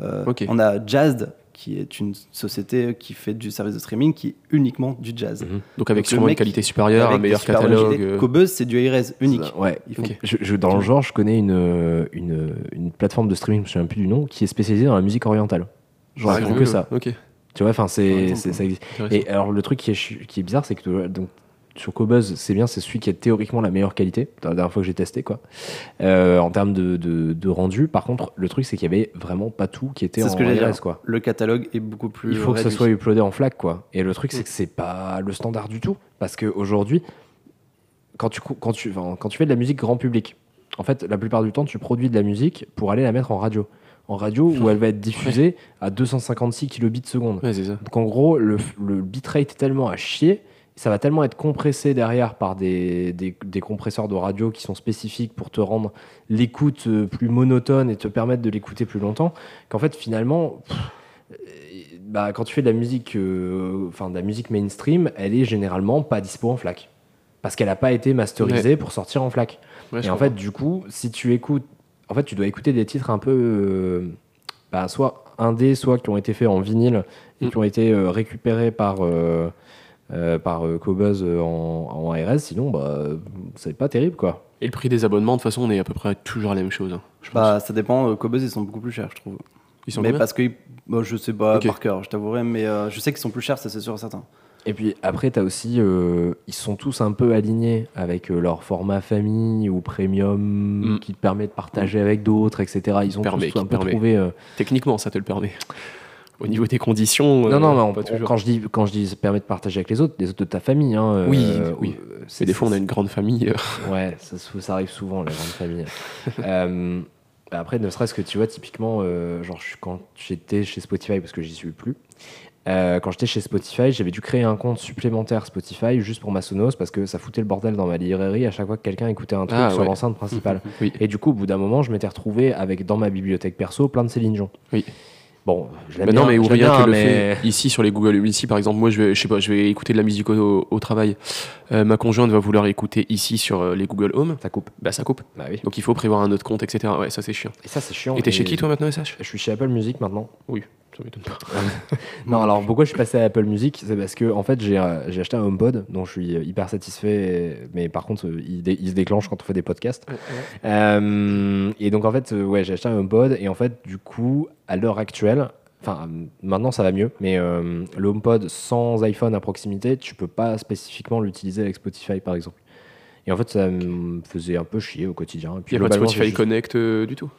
[0.00, 0.44] Euh, Ok.
[0.48, 4.34] On a Jazzed, qui est une société qui fait du service de streaming qui est
[4.50, 5.42] uniquement du jazz.
[5.42, 5.60] Mhm.
[5.78, 8.00] Donc avec Donc, sûrement le une mec, qualité supérieure, un meilleur catalogue.
[8.00, 9.52] euh, Cobuzz, c'est du iRes unique.
[9.56, 9.78] Ouais.
[9.94, 10.16] Font- Ok.
[10.22, 13.68] Je, je- dans le genre, je connais une, une, une plateforme de streaming, je me
[13.68, 15.66] souviens plus du nom, qui est spécialisée dans la musique orientale.
[16.16, 16.88] Genre, Ah, que ça.
[16.90, 17.08] Ok.
[17.54, 18.82] Tu vois, enfin, c'est, ça existe.
[19.10, 21.28] Et alors, le truc qui est, qui est bizarre, c'est que euh, donc,
[21.76, 24.28] sur Cobuzz, c'est bien, c'est celui qui a théoriquement la meilleure qualité.
[24.42, 25.40] La dernière fois que j'ai testé, quoi.
[26.00, 27.88] Euh, en termes de, de, de rendu.
[27.88, 30.32] Par contre, le truc, c'est qu'il y avait vraiment pas tout qui était C'est en
[30.32, 31.00] ce que RS, quoi.
[31.04, 32.32] Le catalogue est beaucoup plus.
[32.32, 33.88] Il faut que ça soit uploadé en FLAC, quoi.
[33.92, 35.96] Et le truc, c'est que c'est pas le standard du tout.
[36.18, 37.02] Parce qu'aujourd'hui,
[38.18, 40.36] quand tu, quand, tu, enfin, quand tu fais de la musique grand public,
[40.78, 43.32] en fait, la plupart du temps, tu produis de la musique pour aller la mettre
[43.32, 43.68] en radio.
[44.08, 47.38] En radio, où elle va être diffusée à 256 kilobits seconde.
[47.42, 47.52] Ouais.
[47.52, 50.42] Donc en gros, le, le bitrate est tellement à chier,
[50.76, 54.74] ça va tellement être compressé derrière par des, des, des compresseurs de radio qui sont
[54.74, 55.92] spécifiques pour te rendre
[56.30, 59.34] l'écoute euh, plus monotone et te permettre de l'écouter plus longtemps,
[59.68, 60.76] qu'en fait finalement, pff,
[62.00, 65.44] bah, quand tu fais de la musique, euh, enfin de la musique mainstream, elle est
[65.44, 66.88] généralement pas dispo en FLAC.
[67.42, 69.58] Parce qu'elle n'a pas été masterisée pour sortir en FLAC.
[69.92, 70.26] Ouais, Et en comprends.
[70.26, 71.64] fait, du coup, si tu écoutes,
[72.08, 74.08] en fait, tu dois écouter des titres un peu, euh,
[74.70, 77.04] bah, soit indés, soit qui ont été faits en vinyle
[77.40, 77.50] et Mm.
[77.50, 78.98] qui ont été euh, récupérés par
[80.12, 82.38] euh, par euh, Cobuzz euh, en, en RS.
[82.38, 82.98] Sinon, bah,
[83.56, 84.44] c'est pas terrible, quoi.
[84.60, 86.54] Et le prix des abonnements, de toute façon, on est à peu près toujours à
[86.54, 86.92] la même chose.
[86.92, 87.34] hein, je pense.
[87.42, 88.10] Bah, ça dépend.
[88.10, 89.38] euh, Cobuzz, ils sont beaucoup plus chers, je trouve.
[89.86, 90.50] Ils sont mais combien parce que
[91.02, 91.66] je sais pas Ok.
[91.66, 93.94] par cœur, je t'avouerai, mais euh, je sais qu'ils sont plus chers, ça c'est sûr
[93.94, 94.22] et certain.
[94.64, 98.38] Et puis après, tu as aussi, euh, ils sont tous un peu alignés avec euh,
[98.38, 100.38] leur format famille ou premium
[100.94, 100.98] Mm.
[101.00, 102.98] qui te permet de partager avec d'autres, etc.
[103.04, 103.90] Ils ont Permet, tous un qui peu permet.
[103.90, 104.16] trouvé.
[104.16, 105.50] euh, Techniquement, ça te le permet.
[106.42, 107.42] Au niveau des conditions.
[107.48, 108.26] Non, euh, non, mais on- pas toujours.
[108.28, 110.38] quand je dis quand je dis ça permet de partager avec les autres, les autres
[110.44, 110.94] de ta famille.
[110.94, 111.46] Hein, euh, Oui,
[111.80, 111.96] oui.
[112.00, 113.48] euh, C'est des fois, on a une grande famille.
[113.48, 113.54] euh,
[113.92, 115.84] Ouais, ça, ça arrive souvent, les grandes familles.
[116.44, 117.00] Euh,
[117.50, 121.42] après, ne serait-ce que tu vois, typiquement, euh, genre, quand j'étais chez Spotify, parce que
[121.42, 121.94] j'y suis plus,
[122.68, 126.40] euh, quand j'étais chez Spotify, j'avais dû créer un compte supplémentaire Spotify juste pour ma
[126.42, 129.08] Sonos parce que ça foutait le bordel dans ma librairie à chaque fois que quelqu'un
[129.08, 129.84] écoutait un truc Ah, sur ouais.
[129.86, 130.60] l'enceinte principale.
[130.80, 130.92] Oui.
[131.00, 133.88] Et du coup, au bout d'un moment, je m'étais retrouvé avec dans ma bibliothèque perso
[133.88, 134.48] plein de Céline Dion.
[134.72, 134.84] Oui.
[135.44, 137.38] Bon, je l'aime Mais non, bien, mais ou rien bien, que le fait.
[137.42, 139.68] Ici, sur les Google ici, par exemple, moi, je vais, je sais pas, je vais
[139.68, 141.16] écouter de la musique au, au travail.
[141.72, 144.36] Euh, ma conjointe va vouloir écouter ici sur euh, les Google Home.
[144.40, 144.70] Ça coupe.
[144.80, 145.22] Bah, ça coupe.
[145.36, 145.60] Bah oui.
[145.64, 146.92] Donc, il faut prévoir un autre compte, etc.
[146.98, 147.50] Ouais, ça, c'est chiant.
[147.64, 148.14] Et ça, c'est chiant.
[148.16, 150.30] Et t'es chez qui, toi, maintenant, SH Je suis chez Apple Music maintenant.
[150.46, 150.62] Oui,
[150.96, 151.38] ça m'étonne pas.
[152.26, 154.78] Non, alors pourquoi je suis passé à Apple Music C'est parce que en fait j'ai
[154.78, 158.62] euh, acheté un HomePod dont je suis euh, hyper satisfait, mais par contre euh, il,
[158.62, 160.06] dé- il se déclenche quand on fait des podcasts.
[160.64, 164.48] Euh, et donc en fait, ouais, j'ai acheté un HomePod et en fait du coup
[164.68, 165.48] à l'heure actuelle,
[165.80, 166.08] enfin
[166.42, 170.58] maintenant ça va mieux, mais euh, le HomePod sans iPhone à proximité, tu peux pas
[170.58, 172.60] spécifiquement l'utiliser avec Spotify par exemple.
[173.26, 175.56] Et en fait ça me faisait un peu chier au quotidien.
[175.58, 177.30] Et puis Il n'y a pas de Spotify juste- Connect euh, du tout?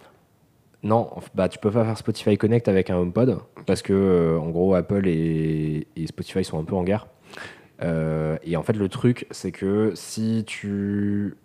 [0.84, 4.50] Non, bah tu peux pas faire Spotify Connect avec un HomePod parce que euh, en
[4.50, 7.08] gros Apple et, Spotify sont un peu en guerre.
[7.82, 11.36] Euh, et en fait le truc c'est que si tu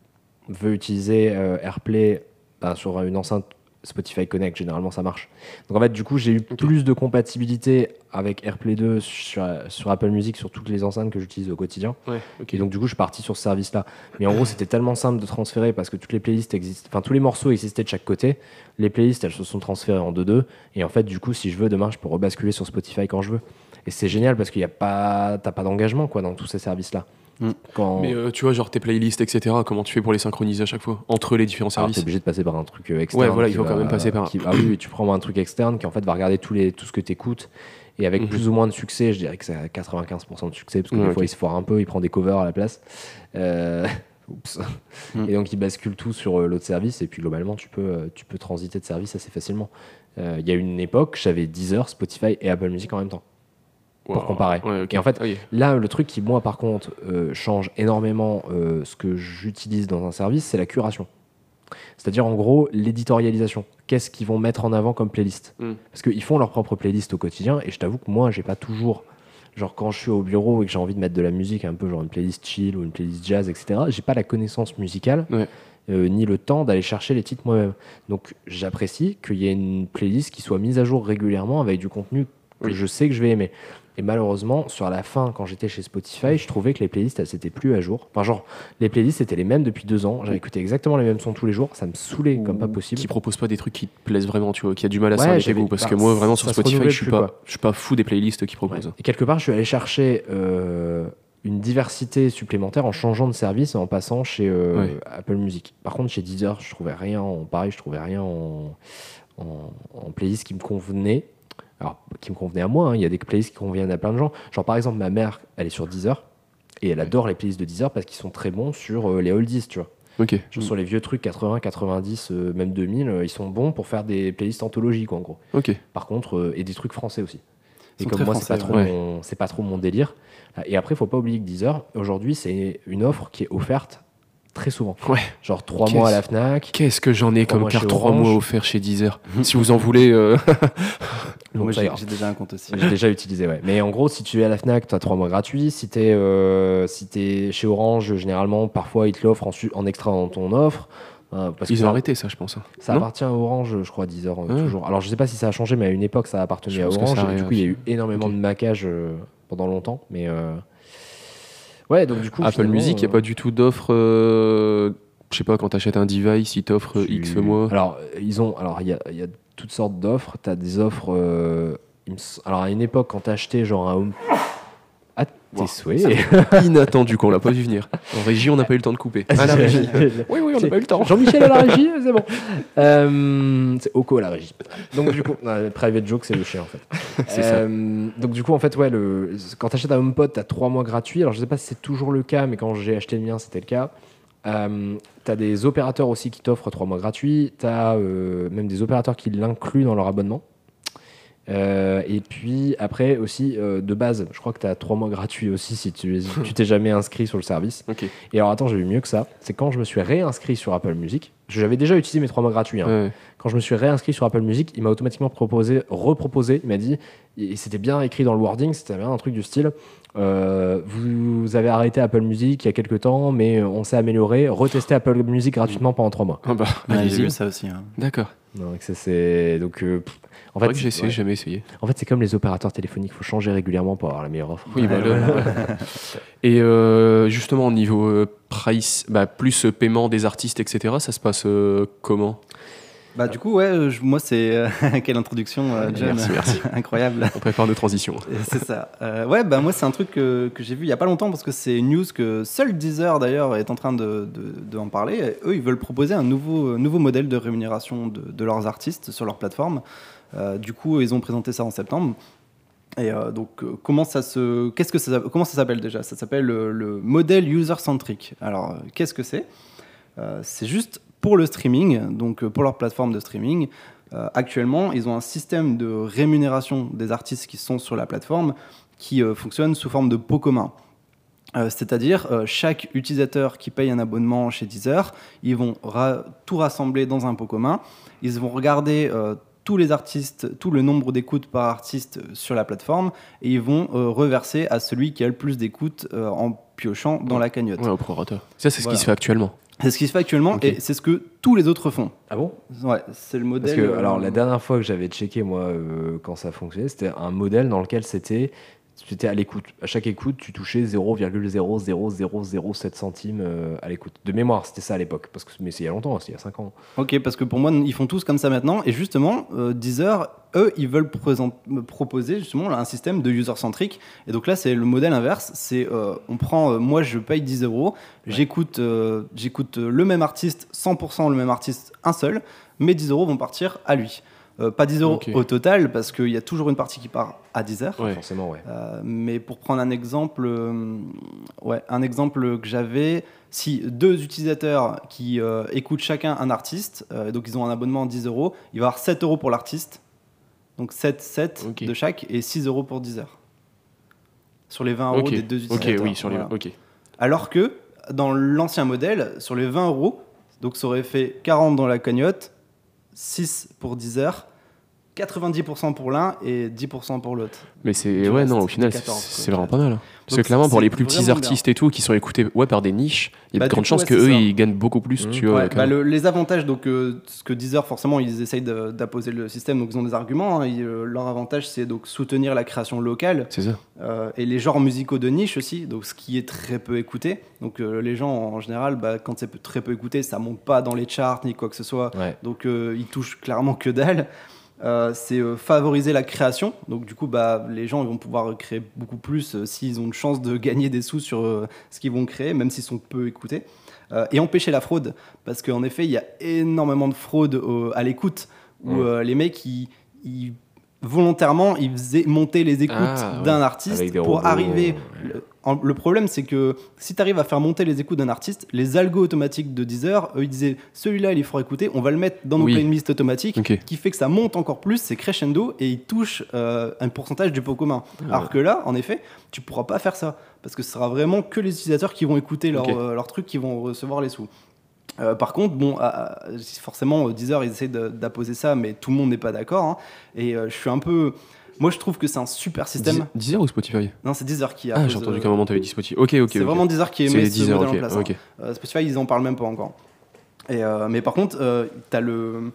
[0.48, 2.24] veux utiliser euh, AirPlay
[2.60, 3.46] bah, sur une enceinte
[3.88, 5.28] Spotify Connect, généralement ça marche.
[5.68, 9.90] Donc en fait du coup j'ai eu plus de compatibilité avec AirPlay 2 sur, sur
[9.90, 11.94] Apple Music sur toutes les enceintes que j'utilise au quotidien.
[12.06, 12.20] Ouais.
[12.52, 13.84] Et donc du coup, je suis parti sur ce service-là.
[14.18, 17.02] Mais en gros, c'était tellement simple de transférer parce que toutes les playlists existent, enfin
[17.02, 18.38] tous les morceaux existaient de chaque côté.
[18.78, 20.44] Les playlists, elles se sont transférées en 2-2.
[20.74, 23.22] Et en fait, du coup, si je veux, demain, je peux rebasculer sur Spotify quand
[23.22, 23.40] je veux.
[23.86, 26.58] Et c'est génial parce qu'il n'y a pas, t'as pas d'engagement quoi dans tous ces
[26.58, 27.06] services-là.
[27.40, 27.50] Mm.
[27.74, 30.62] Quand Mais euh, tu vois, genre tes playlists, etc., comment tu fais pour les synchroniser
[30.62, 32.98] à chaque fois Entre les différents t'es services obligé de passer par un truc euh,
[33.00, 33.22] externe.
[33.22, 35.12] Ouais, voilà, il faut va- quand même passer par un- qui- Ah oui, tu prends
[35.12, 37.48] un truc externe qui en fait va regarder les, tout ce que tu écoutes.
[38.00, 38.28] Et avec Mhm.
[38.28, 40.96] plus ou moins de succès, je dirais que c'est à 95% de succès, parce que
[41.08, 42.80] des fois il se foire un peu, il prend des covers à la place.
[43.34, 43.86] Euh,
[44.28, 44.58] Oups.
[45.14, 45.28] Mhm.
[45.28, 48.38] Et donc il bascule tout sur l'autre service, et puis globalement tu peux, tu peux
[48.38, 49.68] transiter de service assez facilement.
[50.18, 53.22] Euh, Il y a une époque, j'avais Deezer, Spotify et Apple Music en même temps.
[54.14, 54.60] Pour comparer.
[54.64, 54.94] Ouais, ok.
[54.94, 55.20] Et en fait.
[55.52, 60.04] Là, le truc qui, moi, par contre, euh, change énormément euh, ce que j'utilise dans
[60.06, 61.06] un service, c'est la curation.
[61.96, 63.64] C'est-à-dire, en gros, l'éditorialisation.
[63.86, 65.54] Qu'est-ce qu'ils vont mettre en avant comme playlist?
[65.58, 65.72] Mm.
[65.92, 68.56] Parce qu'ils font leur propre playlist au quotidien, et je t'avoue que moi, j'ai pas
[68.56, 69.04] toujours.
[69.56, 71.64] Genre, quand je suis au bureau et que j'ai envie de mettre de la musique,
[71.64, 74.78] un peu genre une playlist chill ou une playlist jazz, etc., j'ai pas la connaissance
[74.78, 75.26] musicale.
[75.30, 75.48] Ouais.
[75.90, 77.72] euh, ni le temps d'aller chercher les titres moi-même.
[78.10, 81.88] Donc j'apprécie qu'il y ait une playlist qui soit mise à jour régulièrement avec du
[81.88, 82.26] contenu
[82.60, 82.74] que Oui.
[82.74, 83.50] je sais que je vais aimer.
[83.98, 87.26] Et malheureusement, sur la fin, quand j'étais chez Spotify, je trouvais que les playlists, elles
[87.26, 88.06] s'étaient plus à jour.
[88.12, 88.44] Enfin, genre,
[88.78, 90.20] les playlists étaient les mêmes depuis deux ans.
[90.24, 91.70] J'avais écouté exactement les mêmes sons tous les jours.
[91.72, 93.00] Ça me saoulait comme pas possible.
[93.00, 95.12] Qui propose pas des trucs qui te plaisent vraiment, tu vois, qui a du mal
[95.14, 95.66] à Ouais, s'arrêter vous.
[95.66, 97.96] Parce bah, que moi, vraiment, sur Spotify, je suis plus, pas, je suis pas fou
[97.96, 98.68] des playlists qui Ouais.
[98.68, 98.92] proposent.
[98.98, 101.08] Et quelque part, je suis allé chercher euh,
[101.42, 104.94] une diversité supplémentaire en changeant de service et en passant chez euh.
[105.06, 105.74] Apple Music.
[105.82, 108.76] Par contre, chez Deezer, je trouvais rien en pareil, je trouvais rien en,
[109.38, 111.24] en, en playlist qui me convenait.
[111.80, 113.98] Alors, qui me convenait à moi, hein, il y a des playlists qui conviennent à
[113.98, 114.32] plein de gens.
[114.50, 116.24] Genre, par exemple, ma mère, elle est sur Deezer,
[116.82, 119.30] et elle adore les playlists de Deezer parce qu'ils sont très bons sur euh, les
[119.32, 119.88] oldies, tu vois.
[120.18, 120.34] Ok.
[120.50, 123.86] Genre sur les vieux trucs 80, 90, euh, même 2000, euh, ils sont bons pour
[123.86, 125.38] faire des playlists anthologies, quoi, en gros.
[125.54, 125.70] Ok.
[125.92, 127.40] Par contre, et des trucs français aussi.
[128.00, 128.92] Ils Et comme moi, c'est pas, français, trop ouais.
[128.92, 130.14] mon- c'est pas trop mon délire.
[130.66, 134.02] Et après, faut pas oublier que Deezer, aujourd'hui, c'est une offre qui est offerte
[134.54, 134.96] très souvent.
[135.08, 135.18] Ouais.
[135.42, 136.70] Genre 3 Qu'est-ce- mois à la Fnac.
[136.72, 138.20] Qu'est-ce que j'en ai Trois comme carte chez 3 Orange.
[138.26, 140.10] mois offert chez Deezer Si vous en voulez.
[140.10, 140.36] euh,
[141.54, 142.72] Donc Moi, j'ai déjà un compte aussi.
[142.76, 143.60] J'ai déjà utilisé, ouais.
[143.64, 145.70] Mais en gros, si tu es à la Fnac, tu as 3 mois gratuits.
[145.70, 150.88] Si tu es, chez Orange, généralement, parfois, ils te l'offrent en, extra dans ton offre.
[151.34, 152.56] Euh, parce que Ils ont ça- arrêté ça, je pense.
[152.56, 152.62] hein.
[152.78, 154.54] Ça Non appartient à Orange, je crois, 10 heures Ah.
[154.54, 154.86] toujours.
[154.86, 156.88] Alors, je sais pas si ça a changé, mais à une époque, ça appartenait à
[156.88, 157.18] Orange.
[157.32, 159.14] et du coup, il y a eu énormément de maquage euh,
[159.48, 160.00] pendant longtemps.
[160.10, 160.54] Mais euh,
[161.90, 162.42] ouais, donc du coup.
[162.44, 163.88] Apple Music, il n'y a euh, pas du tout d'offre.
[163.94, 164.90] euh,
[165.32, 167.68] Je sais pas, quand tu achètes un device, ils t'offrent tu- X mois.
[167.70, 168.56] Alors, euh, ils ont.
[168.56, 169.26] Alors, il y a, y a
[169.56, 170.36] toutes sortes d'offres.
[170.42, 171.14] Tu as des offres.
[171.14, 171.76] euh,
[172.44, 174.12] Alors, à une époque, quand tu achetais genre un Home.
[175.56, 176.04] Tes souhaits.
[176.64, 177.88] Inattendu qu'on l'a pas vu venir.
[178.16, 179.24] En régie, on n'a pas eu le temps de couper.
[179.28, 179.88] À la régie.
[180.28, 181.04] Oui, oui, on n'a pas eu le temps.
[181.04, 182.22] Jean-Michel à la régie, c'est bon.
[182.78, 184.54] Euh, c'est Oko à la régie.
[184.94, 186.78] Donc du coup, non, private joke, c'est le chien en fait.
[187.28, 187.54] C'est ça.
[187.56, 189.36] Euh, Donc du coup, en fait, ouais, le...
[189.58, 191.22] quand tu achètes un HomePod, tu as 3 mois gratuits.
[191.22, 193.38] Alors je sais pas si c'est toujours le cas, mais quand j'ai acheté le mien,
[193.38, 193.90] c'était le cas.
[194.46, 197.52] Euh, tu as des opérateurs aussi qui t'offrent 3 mois gratuits.
[197.58, 200.42] Tu as même des opérateurs qui l'incluent dans leur abonnement.
[201.48, 205.08] Euh, et puis après aussi, euh, de base, je crois que tu as 3 mois
[205.08, 207.84] gratuits aussi si tu tu t'es jamais inscrit sur le service.
[208.32, 209.26] Et alors attends, j'ai eu mieux que ça.
[209.40, 211.32] C'est quand je me suis réinscrit sur Apple Music.
[211.48, 212.82] J'avais déjà utilisé mes trois mois gratuits.
[212.82, 212.86] hein.
[213.04, 213.12] Ouais.
[213.38, 216.60] Quand je me suis réinscrit sur Apple Music, il m'a automatiquement proposé, reproposé.
[216.62, 216.98] Il m'a dit,
[217.38, 219.70] et c'était bien écrit dans le wording, c'était bien un truc du style.
[220.16, 224.48] Euh, vous avez arrêté Apple Music il y a quelques temps, mais on s'est amélioré.
[224.48, 226.40] Retestez Apple Music gratuitement pendant trois mois.
[226.44, 227.10] Ah bah, allez-y.
[227.10, 227.68] j'ai vu ça aussi.
[227.68, 227.82] hein.
[227.98, 228.28] D'accord.
[228.54, 230.02] Donc c'est- c'est donc euh,
[230.54, 231.10] en fait, j'ai essayé, ouais.
[231.10, 231.62] j'ai jamais essayé.
[231.82, 234.50] en fait c'est comme les opérateurs téléphoniques, il faut changer régulièrement pour avoir la meilleure
[234.50, 234.66] offre.
[234.74, 235.76] Oui, bah, là-
[236.42, 241.12] Et euh, justement, au niveau euh, price, bah, plus euh, paiement des artistes, etc., ça
[241.12, 242.40] se passe euh, comment?
[243.18, 244.54] Bah, du coup, ouais, euh, je- moi, c'est.
[244.56, 244.68] euh,
[245.04, 246.14] quelle introduction, euh, John.
[246.14, 246.60] Merci, merci.
[246.72, 247.28] Incroyable.
[247.34, 248.16] On prépare nos transitions.
[248.30, 248.90] Et C'est ça.
[249.02, 251.04] Euh, ouais, bah moi c'est un truc que, que j'ai vu il y a pas
[251.04, 254.54] longtemps parce que c'est une news que seul Deezer d'ailleurs est en train de, de,
[254.70, 255.16] de en parler.
[255.16, 259.10] Et eux, ils veulent proposer un nouveau, nouveau modèle de rémunération de, de leurs artistes
[259.10, 259.82] sur leur plateforme.
[260.60, 262.14] Du coup, ils ont présenté ça en septembre.
[262.98, 266.02] Et euh, donc, euh, comment ça se, qu'est-ce que ça, comment ça s'appelle déjà?
[266.02, 268.34] Ça s'appelle le, le modèle user-centric.
[268.40, 269.46] Alors, euh, qu'est-ce que c'est?
[270.42, 273.68] C'est juste pour le streaming, donc euh, pour leur plateforme de streaming.
[274.14, 278.54] Euh, actuellement, ils ont un système de rémunération des artistes qui sont sur la plateforme
[278.96, 280.72] qui euh, fonctionne sous forme de pot commun.
[281.56, 287.06] Euh, C'est-à-dire, chaque utilisateur qui paye un abonnement chez Deezer, ils vont ra- tout rassembler
[287.06, 287.80] dans un pot commun.
[288.22, 289.10] Ils vont regarder
[289.64, 293.12] tous les artistes, tout le nombre d'écoutes par artiste sur la plateforme,
[293.42, 297.48] et ils vont reverser à celui qui a le plus d'écoutes en piochant dans la
[297.50, 297.80] cagnotte.
[297.80, 298.36] Ouais, au prorata.
[298.58, 298.96] Ça, c'est ce Voilà.
[298.96, 299.52] qui se fait actuellement.
[299.80, 302.10] C'est ce qui se fait actuellement, et c'est ce que tous les autres font.
[302.30, 302.52] Ah bon?
[302.82, 303.76] Ouais, c'est le Parce modèle.
[303.76, 307.12] que, euh, alors, la dernière fois que j'avais checké, moi, euh, quand ça fonctionnait, c'était
[307.16, 308.50] un modèle dans lequel c'était.
[309.06, 309.64] C'était à l'écoute.
[309.80, 314.14] À chaque écoute, tu touchais 0,00007 centimes euh, à l'écoute.
[314.24, 315.28] De mémoire, c'était ça à l'époque.
[315.32, 316.72] Parce que, mais c'est il y a longtemps, c'est il y a 5 ans.
[316.96, 318.82] Ok, parce que pour moi, ils font tous comme ça maintenant.
[318.84, 321.10] Et justement, euh, Deezer, eux, ils veulent
[321.66, 324.00] me proposer justement un système de user-centric.
[324.26, 325.52] Et donc là, c'est le modèle inverse.
[325.54, 327.94] C'est euh, on prend, euh, moi, je paye 10 euros,
[328.26, 328.80] j'écoute,
[329.34, 332.42] j'écoute le même artiste, 100% le même artiste, un seul.
[332.80, 334.22] Mes 10 euros vont partir à lui.
[334.60, 335.30] Euh, pas 10 euros Ok.
[335.34, 337.94] au total, parce qu'il y a toujours une partie qui part à Deezer.
[338.00, 338.14] Ouais.
[338.14, 338.58] Forcément, ouais.
[338.68, 340.98] Euh, mais pour prendre un exemple, euh,
[341.62, 347.30] ouais, un exemple que j'avais, si deux utilisateurs qui euh, écoutent chacun un artiste, euh,
[347.30, 349.50] donc ils ont un abonnement à 10 euros, il va y avoir 7 euros pour
[349.52, 350.00] l'artiste,
[350.76, 351.84] donc 7, 7 Ok.
[351.84, 353.38] de chaque, et 6 euros pour 10 heures.
[354.68, 356.02] Sur les 20 euros Ok, des deux ok, utilisateurs.
[356.04, 356.36] oui, sur les.
[356.36, 356.52] Voilà.
[356.52, 356.68] Ok.
[357.20, 357.74] Alors que
[358.12, 360.20] dans l'ancien modèle, sur les 20 euros,
[360.62, 362.50] donc ça aurait fait 40 dans la cagnotte,
[363.18, 364.46] 6 pour 10 heures,
[365.18, 367.58] 90% pour l'un et 10% pour l'autre.
[367.84, 368.28] Mais c'est.
[368.28, 369.92] Ouais, non, au final, 14, c'est vraiment pas mal.
[369.92, 370.00] hein.
[370.26, 372.66] Parce Donc, que clairement, pour les plus petits artistes et tout, qui sont écoutés ouais,
[372.66, 374.30] par des niches, il y a Bah, de du grandes chances ouais, que eux, ça.
[374.32, 375.30] ils gagnent beaucoup plus, Mmh.
[375.30, 375.60] tu vois.
[375.60, 379.30] Ouais, quand bah, le- les avantages, donc euh, ce que Deezer, forcément, ils essayent d'apposer
[379.32, 380.60] le système, donc ils ont des arguments.
[380.60, 380.68] hein.
[380.68, 383.78] Euh, leur avantage, c'est donc soutenir la création locale C'est ça.
[384.02, 387.40] euh, et les genres musicaux de niche aussi, donc ce qui est très peu écouté.
[387.62, 390.94] Donc les gens, en général, bah, quand c'est très peu écouté, ça monte pas dans
[390.94, 392.14] les charts ni quoi que ce soit.
[392.16, 392.36] Ouais.
[392.42, 394.26] Donc ils touchent clairement que dalle.
[394.84, 396.72] Euh, c'est euh, favoriser la création.
[396.88, 400.04] Donc du coup, bah, les gens ils vont pouvoir créer beaucoup plus euh, s'ils ont
[400.04, 403.26] une chance de gagner des sous sur ce qu'ils vont créer, même s'ils sont peu
[403.26, 403.62] écoutés.
[404.32, 405.12] Et empêcher la fraude,
[405.44, 408.48] parce qu'en effet, il y a énormément de fraude au- à l'écoute.
[408.82, 409.88] où les mecs, ils,
[410.24, 410.54] ils-
[411.02, 413.42] volontairement, ils faisaient monter les écoutes Ah, ouais.
[413.44, 414.94] d'un artiste pour robots, arriver.
[415.22, 418.28] Le, en- le problème, c'est que si tu arrives à faire monter les écoutes d'un
[418.28, 422.00] artiste, les algos automatiques de Deezer, eux, ils disaient celui-là, il est fort écouter, on
[422.00, 422.74] va le mettre dans nos Oui.
[422.74, 426.92] playlists automatiques, qui fait que ça monte encore plus, c'est crescendo et il touche euh,
[427.00, 428.02] un pourcentage du pot commun.
[428.28, 431.42] Alors que là, en effet, tu pourras pas faire ça parce que ce sera vraiment
[431.42, 432.94] que les utilisateurs qui vont écouter leur, Ok.
[432.96, 434.48] euh, leur truc qui vont recevoir les sous.
[435.20, 436.48] Euh, par contre, bon, ah, ah,
[436.80, 439.84] forcément, euh, Deezer, ils essaient d'apposer ça, mais tout le monde n'est pas d'accord.
[439.84, 439.96] hein.
[440.36, 441.32] Et je suis un peu.
[441.80, 443.26] Moi, je trouve que c'est un super système.
[443.36, 444.10] Deezer- ou Spotify?
[444.24, 444.96] Non, c'est Deezer qui a.
[444.98, 446.14] Ah, j'ai entendu qu'à un moment t'avais dit Spotify.
[446.16, 446.50] Ok, ok.
[446.52, 448.16] C'est vraiment Deezer qui C'est émet ce modèle en place.
[448.16, 448.24] hein.
[448.60, 449.94] Euh, Spotify, ils en parlent même pas encore.
[450.68, 452.72] Et, euh, mais par contre, euh, t'as le,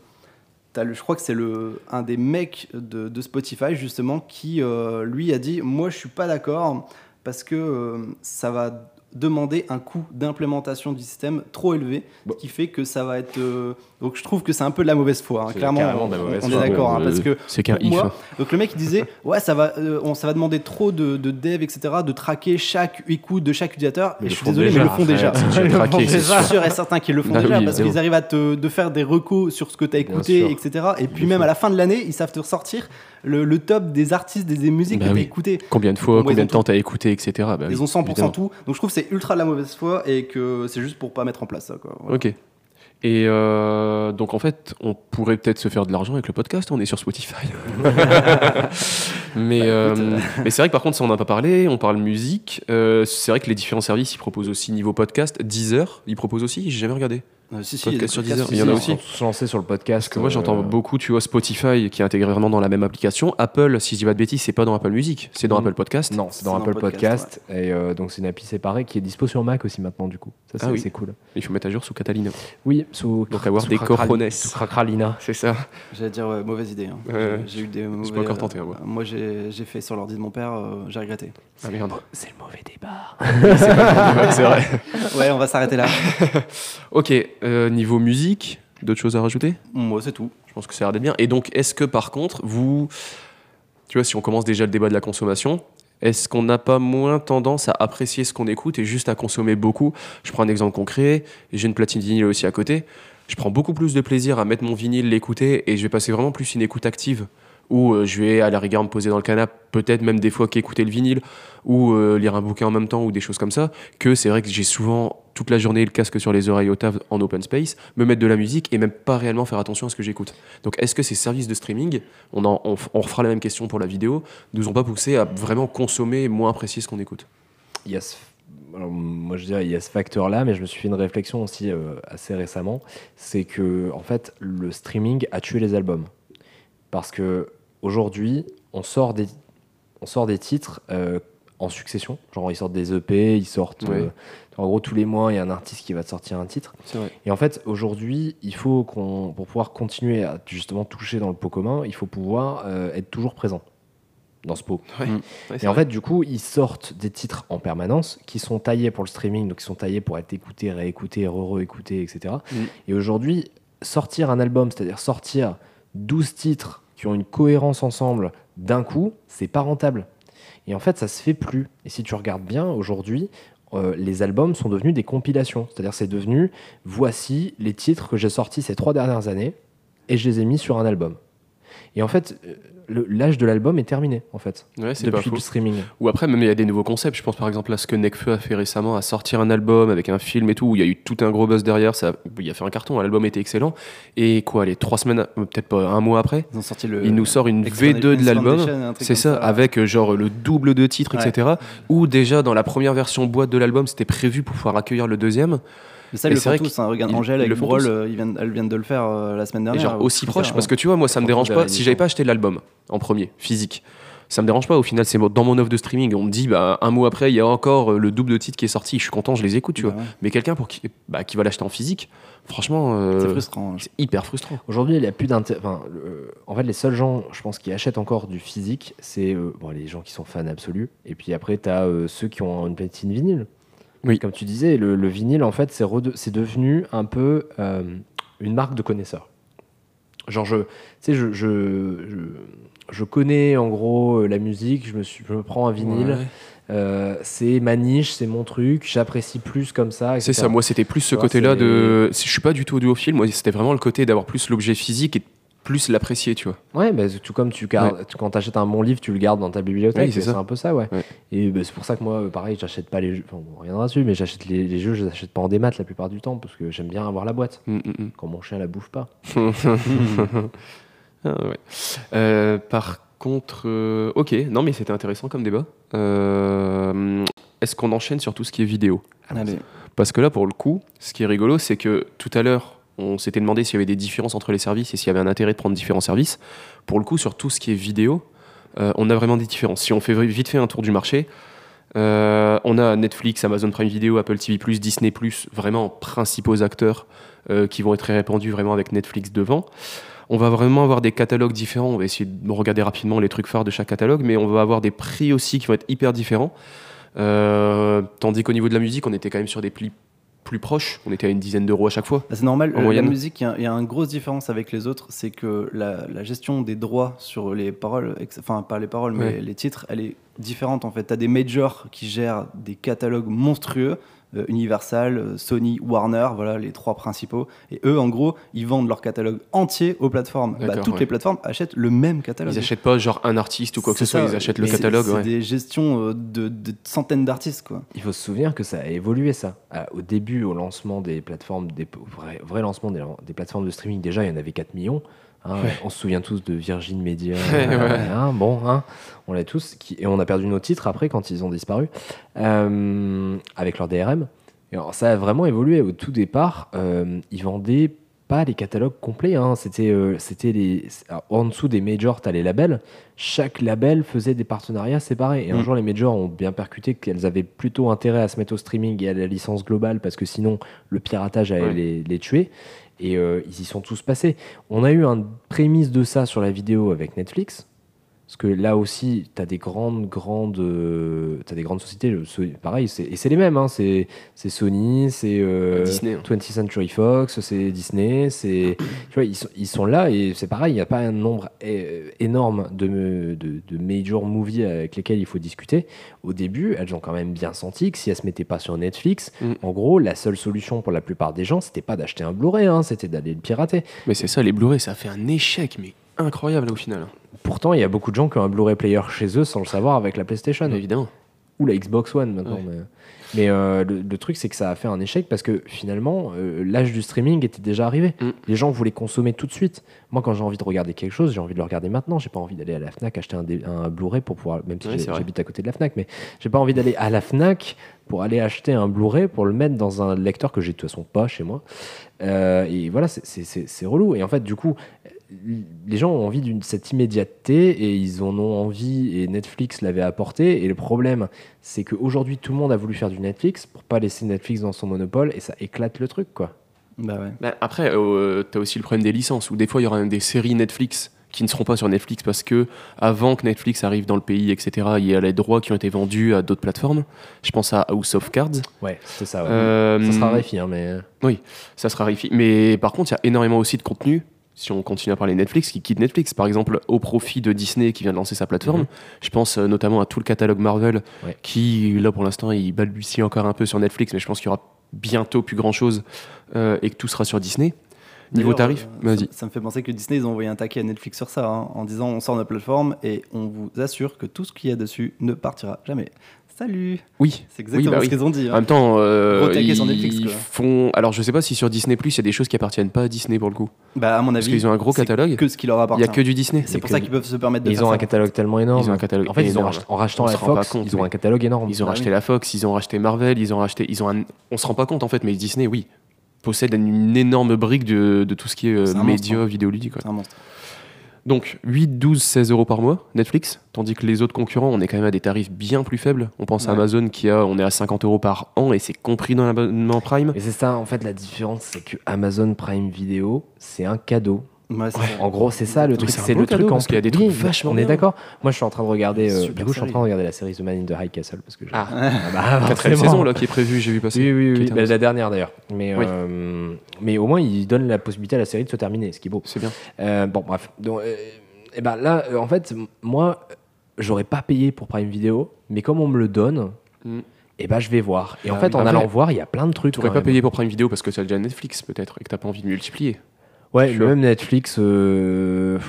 [0.73, 4.61] t'as le, je crois que c'est le un des mecs de, de Spotify justement qui
[4.63, 6.89] euh, lui a dit, moi je suis pas d'accord
[7.23, 12.33] parce que euh, ça va demander un coût d'implémentation du système trop élevé, Bon.
[12.33, 13.37] ce qui fait que ça va être.
[13.37, 15.41] euh, donc je trouve que c'est un peu de la mauvaise foi.
[15.43, 16.65] hein, C'est clairement, carrément de la on- mauvaise on, foi.
[16.65, 17.89] est d'accord, hein, parce que C'est qu'un if.
[17.89, 18.11] moi, hein.
[18.37, 21.17] donc le mec il disait ouais ça va euh, on, ça va demander trop de,
[21.17, 24.67] de dev etc de traquer chaque écoute de chaque utilisateur Mais et je suis désolé
[24.69, 25.63] mais ils le font déjà c'est sûr.
[25.99, 28.21] Je suis sûr et certain qu'ils le font Ah déjà oui, parce qu'ils arrivent à
[28.21, 31.41] te de faire des recos sur ce que tu as écouté etc et puis même
[31.41, 32.89] à la fin de l'année ils savent te ressortir
[33.23, 35.21] le, le top des artistes des, des musiques Bah que tu as oui.
[35.21, 37.31] écouté Combien de fois, combien de temps t'as écouté, etc.
[37.57, 38.29] Bah ils oui, ont 100% évidemment.
[38.31, 40.99] tout donc je trouve que c'est ultra de la mauvaise foi et que c'est juste
[40.99, 42.15] pour pas mettre en place ça quoi Voilà.
[42.17, 42.33] Ok.
[43.03, 46.71] Et euh, donc en fait, on pourrait peut-être se faire de l'argent avec le podcast.
[46.71, 47.47] On est sur Spotify.
[49.35, 51.67] mais euh, mais c'est vrai que par contre, ça on n'a pas parlé.
[51.67, 52.63] On parle musique.
[52.69, 55.41] Euh, c'est vrai que les différents services, ils proposent aussi niveau podcast.
[55.43, 56.71] Deezer, ils proposent aussi.
[56.71, 57.23] J'ai jamais regardé.
[57.53, 58.79] Euh, si si il y a Podcast des sur podcasts, Deezer, il y en a
[58.79, 59.17] si, aussi.
[59.17, 60.07] sont lancés sur le podcast.
[60.07, 62.69] Parce que moi, j'entends euh, beaucoup, tu vois, Spotify qui est intégré vraiment dans la
[62.69, 63.35] même application.
[63.37, 65.67] Apple, si je dis pas de bêtises, c'est pas dans Apple Music, c'est dans Mm.
[65.67, 66.13] Apple Podcast.
[66.15, 67.41] Non, c'est dans Apple Podcast, Podcast.
[67.49, 70.17] Et euh, donc, c'est une appli séparée qui est dispo sur Mac aussi maintenant, du
[70.17, 70.31] coup.
[70.51, 70.79] Ça, c'est Ah oui.
[70.79, 71.13] c'est cool.
[71.35, 72.29] Il faut mettre à jour sous Catalina.
[72.65, 73.27] Oui, sous.
[73.29, 73.77] Donc avoir des
[74.31, 75.17] sous Cracralina.
[75.19, 75.55] C'est ça.
[75.93, 76.87] J'allais dire ouais, mauvaise idée.
[76.87, 76.97] hein.
[77.11, 78.77] Ouais, J'ai- eu des mauvais, pas encore tenté, moi.
[78.83, 81.31] Moi j'ai fait sur l'ordi de mon père, euh, j'ai regretté.
[81.63, 81.93] Ah merde.
[82.11, 83.17] C'est le mauvais débat.
[84.31, 84.63] C'est vrai.
[85.17, 85.85] Ouais, on va s'arrêter là.
[86.91, 87.11] Ok,
[87.43, 90.29] euh, niveau musique, d'autres choses à rajouter Moi c'est tout.
[90.47, 91.15] Je pense que ça a l'air d'être bien.
[91.17, 92.87] Et donc, est-ce que par contre, vous,
[93.87, 95.61] tu vois, si on commence déjà le débat de la consommation,
[96.03, 99.55] est-ce qu'on n'a pas moins tendance à apprécier ce qu'on écoute et juste à consommer
[99.55, 99.93] beaucoup?
[100.23, 102.83] Je prends un exemple concret, j'ai une platine vinyle aussi à côté.
[103.27, 106.11] Je prends beaucoup plus de plaisir à mettre mon vinyle, l'écouter, et je vais passer
[106.11, 107.25] vraiment plus une écoute active
[107.69, 110.29] où euh, je vais à la rigueur me poser dans le canapé, peut-être même des
[110.29, 111.21] fois qu'écouter le vinyle,
[111.65, 114.29] ou euh, lire un bouquin en même temps, ou des choses comme ça, que c'est
[114.29, 117.19] vrai que j'ai souvent toute la journée le casque sur les oreilles au taf en
[117.21, 119.95] open space, me mettre de la musique et même pas réellement faire attention à ce
[119.95, 120.35] que j'écoute.
[120.63, 122.01] Donc est-ce que ces services de streaming,
[122.33, 124.23] on, en, on, f- on refera la même question pour la vidéo,
[124.53, 127.25] nous ont pas poussé à vraiment consommer et moins apprécier ce qu'on écoute?
[127.85, 128.15] Il y a ce-
[128.75, 130.87] alors, moi je dirais il y a ce facteur là mais je me suis fait
[130.87, 132.81] une réflexion aussi euh, assez récemment.
[133.15, 136.05] C'est que en fait le streaming a tué les albums.
[136.91, 137.49] Parce que
[137.81, 139.27] aujourd'hui on sort des
[140.01, 141.19] on sort des titres euh,
[141.59, 142.17] en succession.
[142.33, 144.09] Genre ils sortent des EP ils sortent euh,
[144.57, 146.45] en gros tous les mois il y a un artiste qui va te sortir un
[146.45, 147.11] titre vrai.
[147.25, 151.35] et en fait aujourd'hui il faut qu'on pour pouvoir continuer à justement toucher dans le
[151.35, 153.61] pot commun il faut pouvoir euh, être toujours présent
[154.45, 154.81] dans ce pot
[155.61, 159.03] et en fait, du coup, ils sortent des titres en permanence qui sont taillés pour
[159.03, 162.35] le streaming, donc qui sont taillés pour être écoutés, réécoutés, re-réécoutés, etc.
[162.51, 162.55] Mm.
[162.89, 163.51] Et aujourd'hui,
[163.81, 165.57] sortir un album, c'est-à-dire sortir
[165.95, 170.07] 12 titres qui ont une cohérence ensemble d'un coup, c'est pas rentable.
[170.67, 171.69] Et en fait, ça se fait plus.
[171.85, 173.29] Et si tu regardes bien, aujourd'hui,
[173.73, 175.67] euh, les albums sont devenus des compilations.
[175.69, 176.51] C'est-à-dire, c'est devenu
[176.85, 179.53] voici les titres que j'ai sortis ces trois dernières années
[180.09, 181.15] et je les ai mis sur un album.
[181.95, 182.35] Et en fait,
[183.07, 185.75] l'âge de l'album est terminé, en fait, Ouais, depuis le streaming.
[185.99, 187.15] Ou après, même il y a des nouveaux concepts.
[187.15, 189.89] Je pense par exemple à ce que Nekfeu a fait récemment, à sortir un album
[189.91, 191.93] avec un film et tout, où il y a eu tout un gros buzz derrière.
[191.95, 193.75] Ça, il a fait un carton, l'album était excellent.
[194.17, 197.05] Et quoi, les trois semaines, peut-être pas un mois après, Ils ont sorti le.
[197.05, 198.93] il nous sort une Extended- V2 de l'album.
[198.99, 201.27] C'est ça, avec euh, genre le double de titres, Ouais.
[201.27, 201.53] etc.
[201.89, 205.15] Ou déjà dans la première version boîte de l'album, c'était prévu pour pouvoir accueillir le
[205.17, 205.59] deuxième.
[206.13, 206.79] Mais ça, ils le c'est font vrai tous.
[206.79, 206.85] hein.
[206.87, 207.85] Regarde, Angèle avec le tous.
[207.87, 209.81] euh, ils viennent- elle vient de le faire euh, la semaine Et dernière.
[209.91, 211.83] genre au aussi proche, parce que tu vois, moi ça me Franchement, dérange pas si
[211.83, 212.59] j'avais pas acheté l'album
[212.89, 213.83] en premier, physique.
[214.29, 216.15] Ça me dérange pas, au final, c'est dans mon offre de streaming.
[216.15, 218.37] On me dit, bah, un mois après, il y a encore euh, le double de
[218.37, 218.97] titres qui est sorti.
[218.97, 219.99] Je suis content, je les écoute, tu Bah vois.
[220.01, 220.07] ouais.
[220.23, 222.09] Mais quelqu'un pour qui, bah, qui va l'acheter en physique,
[222.45, 223.73] franchement, euh, C'est frustrant.
[223.73, 223.77] hein.
[223.79, 224.57] c'est hyper frustrant.
[224.67, 225.59] Aujourd'hui, il n'y a plus d'intérêt.
[225.59, 229.35] Enfin, le- en fait, les seuls gens, je pense, qui achètent encore du physique, c'est
[229.35, 230.89] euh, bon, les gens qui sont fans absolus.
[231.05, 233.45] Et puis après, tu as ceux qui ont une platine vinyle.
[234.03, 234.19] Oui.
[234.19, 237.83] Comme tu disais, le, le vinyle, en fait, c'est devenu un peu euh,
[238.39, 239.29] une marque de connaisseur.
[240.27, 240.63] Genre, je, tu
[241.01, 242.17] sais, je, je, je,
[242.91, 246.07] je connais en gros euh, la musique, je me, suis, je me prends un vinyle,
[246.11, 246.27] Ouais.
[246.69, 250.17] euh, c'est ma niche, c'est mon truc, j'apprécie plus comme ça.
[250.21, 252.07] C'est ça, moi c'était plus ce côté-là de.
[252.11, 255.17] Je suis pas du tout audiophile, moi c'était vraiment le côté d'avoir plus l'objet physique
[255.17, 255.21] et
[255.63, 256.57] plus l'apprécier, tu vois.
[256.73, 259.39] Ouais, bah, tout comme tu gardes, quand tu achètes un bon livre, tu le gardes
[259.39, 260.11] dans ta bibliothèque.
[260.13, 260.87] Oui, c'est un peu ça, ouais.
[260.91, 261.03] Ouais.
[261.31, 263.23] Et bah, c'est pour ça que moi, euh, pareil, j'achète pas les jeux.
[263.27, 265.71] Enfin, on reviendra dessus, mais j'achète les, les jeux, je les achète pas en démat
[265.77, 268.11] la plupart du temps parce que j'aime bien avoir la boîte Mm, mm, mm.
[268.17, 269.07] quand mon chien la bouffe pas.
[271.25, 271.57] Ah, ouais.
[272.13, 275.65] Euh, par contre, euh, ok, non mais c'était intéressant comme débat.
[275.93, 277.23] Euh,
[277.61, 279.01] Est-ce qu'on enchaîne sur tout ce qui est vidéo?
[279.29, 279.57] Allez.
[279.95, 282.79] Parce que là, pour le coup, ce qui est rigolo, c'est que tout à l'heure,
[282.97, 285.19] on s'était demandé s'il y avait des différences entre les services et s'il y avait
[285.19, 286.39] un intérêt de prendre différents services.
[286.85, 288.23] Pour le coup, sur tout ce qui est vidéo,
[288.79, 289.81] euh, on a vraiment des différences.
[289.81, 291.27] Si on fait vite fait un tour du marché,
[291.95, 295.13] euh, on a Netflix, Amazon Prime Video, Apple TV+, Disney+,
[295.53, 297.05] vraiment principaux acteurs
[297.49, 299.65] euh, qui vont être répandus vraiment avec Netflix devant.
[300.29, 301.89] On va vraiment avoir des catalogues différents.
[301.89, 304.61] On va essayer de regarder rapidement les trucs phares de chaque catalogue, mais on va
[304.61, 306.53] avoir des prix aussi qui vont être hyper différents.
[307.15, 309.91] Tandis qu'au niveau de la musique, on était quand même sur des prix
[310.43, 310.99] plus proches.
[311.05, 312.19] On était à une dizaine d'euros à chaque fois.
[312.29, 314.09] Bah, C'est normal, En euh, la musique, il y a- il y, a une grosse
[314.09, 318.61] différence avec les autres, c'est que la, la gestion des droits sur les paroles, enfin
[318.61, 319.41] pas les paroles, mais Ouais.
[319.41, 321.05] les titres, elle est différente en fait.
[321.07, 323.97] Tu as des majors qui gèrent des catalogues monstrueux,
[324.47, 327.47] Universal, euh, Sony, Warner, voilà les trois principaux.
[327.71, 330.57] Et eux, en gros, ils vendent leur catalogue entier aux plateformes.
[330.59, 330.99] Bah, toutes ouais.
[331.01, 332.53] les plateformes achètent le même catalogue.
[332.53, 335.05] Ils achètent pas genre un artiste ou quoi que ce soit, ils achètent le catalogue.
[335.05, 335.23] C'est ouais.
[335.23, 337.83] des gestions euh, de, de centaines d'artistes, quoi.
[337.95, 339.55] Il faut se souvenir que ça a évolué ça.
[339.91, 343.71] Au début, au lancement des plateformes, des au vrai, vrai lancement des, des plateformes de
[343.71, 345.01] streaming, déjà il y en avait 4 millions.
[345.45, 345.55] Hein.
[345.83, 347.35] On se souvient tous de Virgin Media.
[348.13, 348.83] Hein, bon, hein,
[349.27, 349.75] on l'a tous.
[349.75, 351.89] Qui, et on a perdu nos titres après quand ils ont disparu
[352.37, 354.27] euh, avec leur DRM.
[354.71, 355.81] Et alors, ça a vraiment évolué.
[355.81, 357.91] Au tout départ, euh, ils vendaient
[358.27, 359.35] pas les catalogues complets.
[359.55, 362.79] C'était euh, c'était les alors, en dessous des majors, tu as les labels.
[363.15, 365.45] Chaque label faisait des partenariats séparés.
[365.47, 365.63] Et un Mm.
[365.63, 369.03] jour, les majors ont bien percuté qu'elles avaient plutôt intérêt à se mettre au streaming
[369.03, 370.57] et à la licence globale parce que sinon,
[370.89, 371.73] le piratage allait Ouais.
[371.73, 372.49] les, les tuer.
[372.99, 374.35] Et euh, ils y sont tous passés.
[374.69, 377.67] On a eu un prémisse de ça sur la vidéo avec Netflix.
[378.33, 382.17] Parce que là aussi, tu as des grandes, grandes, euh, des grandes sociétés,
[382.63, 383.57] pareil, et c'est les mêmes.
[383.57, 386.23] hein, c'est Sony, c'est euh, Disney, hein.
[386.27, 390.47] 20th Century Fox, c'est Disney, c'est tu vois, ils sont, ils sont là et c'est
[390.47, 391.49] pareil, il n'y a pas un nombre
[392.19, 395.85] énorme de, de, de major movies avec lesquels il faut discuter.
[396.23, 398.75] Au début, elles ont quand même bien senti que si elles se mettaient pas sur
[398.79, 399.53] Netflix, Mm.
[399.61, 402.65] en gros, la seule solution pour la plupart des gens, c'était pas d'acheter un Blu-ray,
[402.65, 403.83] hein, c'était d'aller le pirater.
[404.07, 407.07] Mais c'est ça, les Blu-ray, ça a fait un échec, mais incroyable au final.
[407.43, 409.59] Pourtant, il y a beaucoup de gens qui ont un Blu-ray player chez eux sans
[409.59, 410.69] le savoir avec la PlayStation.
[410.71, 411.07] Évidemment.
[411.59, 412.55] ou la Xbox One maintenant.
[412.55, 412.63] Ouais.
[412.67, 412.77] Mais,
[413.35, 416.31] mais, euh, le, le truc, c'est que ça a fait un échec parce que finalement,
[416.35, 418.13] euh, l'âge du streaming était déjà arrivé.
[418.21, 418.29] Mm.
[418.47, 419.83] Les gens voulaient consommer tout de suite.
[420.11, 422.19] Moi, quand j'ai envie de regarder quelque chose, j'ai envie de le regarder maintenant.
[422.19, 425.39] J'ai pas envie d'aller à la Fnac acheter un, Blu-ray pour pouvoir, même si j'habite
[425.39, 426.07] à côté de la Fnac, mais
[426.39, 427.75] j'ai pas envie d'aller à la Fnac
[428.07, 430.89] pour aller acheter un Blu-ray pour le mettre dans un lecteur que j'ai de toute
[430.89, 431.63] façon pas chez moi.
[432.21, 434.15] Euh, et voilà, c'est relou.
[434.15, 434.75] Et en fait, du coup,
[435.87, 440.01] les gens ont envie d'une cette immédiateté et ils en ont envie et Netflix l'avait
[440.01, 441.27] apporté et le problème
[441.61, 444.73] c'est qu'aujourd'hui tout le monde a voulu faire du Netflix pour pas laisser Netflix dans
[444.73, 446.55] son monopole et ça éclate le truc quoi.
[446.97, 447.31] Bah ouais.
[447.41, 450.03] Bah, après, euh, t'as aussi le problème des licences, où des fois il y aura
[450.03, 452.67] des séries Netflix qui ne seront pas sur Netflix parce que
[452.99, 455.75] avant que Netflix arrive dans le pays, etc., il y a les droits qui ont
[455.75, 457.05] été vendus à d'autres plateformes.
[457.41, 458.61] Je pense à House of Cards.
[458.83, 459.43] Ouais, c'est ça.
[459.43, 459.49] ouais.
[459.49, 460.99] Euh, ça sera réfi hein, mais
[461.75, 462.29] ça se raréfie.
[462.31, 464.21] Mais par contre, il y a énormément aussi de contenu,
[464.55, 466.33] si on continue à parler Netflix, qui quitte Netflix.
[466.33, 468.81] Par exemple, au profit de Disney qui vient de lancer sa plateforme.
[468.81, 468.87] Mhm.
[469.21, 471.37] Je pense euh, notamment à tout le catalogue Marvel, Ouais.
[471.41, 474.45] qui, là, pour l'instant, il balbutie encore un peu sur Netflix, mais je pense qu'il
[474.45, 474.61] y aura
[474.93, 476.03] bientôt plus grand-chose
[476.55, 477.73] euh, et que tout sera sur Disney.
[478.31, 479.19] Niveau tarif, euh, vas-y.
[479.19, 481.29] Ça, ça me fait penser que Disney, ils ont envoyé un taquet à Netflix sur
[481.29, 484.51] ça, hein, en disant on sort notre plateforme et on vous assure que tout ce
[484.51, 486.09] qu'il y a dessus ne partira jamais.
[486.55, 487.45] Salut Oui.
[487.49, 488.09] C'est exactement bah ce oui.
[488.09, 488.47] qu'ils ont dit.
[488.47, 488.55] En hein.
[488.57, 490.31] même temps, euh, ils sur Netflix, quoi.
[490.31, 490.91] font.
[490.93, 492.91] Alors, je sais pas si sur Disney Plus, il y a des choses qui appartiennent
[492.91, 493.69] pas à Disney pour le coup.
[493.95, 495.35] Bah, à mon Parce avis, qu'ils ont un gros catalogue.
[495.35, 496.01] que ce qui leur Il appartient.
[496.01, 496.63] y a que du Disney.
[496.67, 497.95] C'est pour que- ça qu'ils peuvent se permettre de ils faire ont ça.
[497.95, 498.83] un catalogue tellement énorme.
[498.85, 500.47] Ils ont un catalogue En fait, ils ont rach- en rachetant On la se rend
[500.53, 501.69] pas Fox, compte, ils ont mais- un catalogue énorme.
[501.71, 502.11] Ils ont Bah racheté oui.
[502.11, 504.23] la Fox, ils ont racheté Marvel, ils ont racheté, ils ont un...
[504.51, 505.87] on se rend pas compte en fait, mais Disney, oui,
[506.43, 509.93] possède une énorme brique de, de tout ce qui est euh, un médias, monstre, vidéoludique.
[509.93, 510.01] quoi.
[510.03, 510.35] C'est un monstre.
[511.25, 514.87] Donc 8, 12, 16 euros par mois, Netflix, tandis que les autres concurrents, on est
[514.87, 516.29] quand même à des tarifs bien plus faibles.
[516.37, 516.73] On pense à.
[516.73, 520.01] Amazon qui a, on est à 50 euros par an et c'est compris dans l'abonnement
[520.01, 520.33] Prime.
[520.35, 524.43] Et c'est ça, en fait, la différence, c'est que Amazon Prime Video, c'est un cadeau.
[524.73, 526.09] Ouais, En gros, c'est ça le truc.
[526.09, 527.85] c'est le truc cadeau, en parce qu'il y a des trucs Oui, vachement On est
[527.85, 528.13] d'accord.
[528.43, 529.31] Moi, je suis en train de regarder.
[529.31, 530.97] euh, du coup, je suis en train de regarder la série The Man in the
[530.99, 531.65] High Castle parce que.
[531.65, 531.87] je- Ah.
[532.33, 534.19] bah, Quatrième saison là qui est prévue, j'ai vu passer.
[534.33, 534.71] Oui, oui, oui.
[534.73, 535.51] Bah, la dernière d'ailleurs.
[535.73, 536.05] Mais, Oui.
[536.07, 539.19] euh, mais au moins, il donne la possibilité à la série de se terminer, ce
[539.19, 539.41] qui est beau.
[539.45, 539.71] C'est bien.
[539.99, 540.69] Euh, bon, bref.
[540.79, 541.15] Donc, euh,
[541.75, 543.47] et ben là, euh, en fait, moi,
[543.97, 546.71] j'aurais pas payé pour Prime Video, mais comme on me le donne,
[547.05, 547.19] Mm.
[547.59, 548.37] et ben je vais voir.
[548.45, 548.75] Et en Bah fait, oui.
[548.75, 549.93] en Après, allant voir, il y a plein de trucs.
[549.93, 550.25] Tu aurais quand pas même.
[550.25, 552.47] payé pour Prime Video parce que tu as déjà Netflix peut-être et que t'as pas
[552.47, 553.17] envie de multiplier.
[553.73, 554.75] Ouais, le même Netflix.
[554.79, 555.79] euh,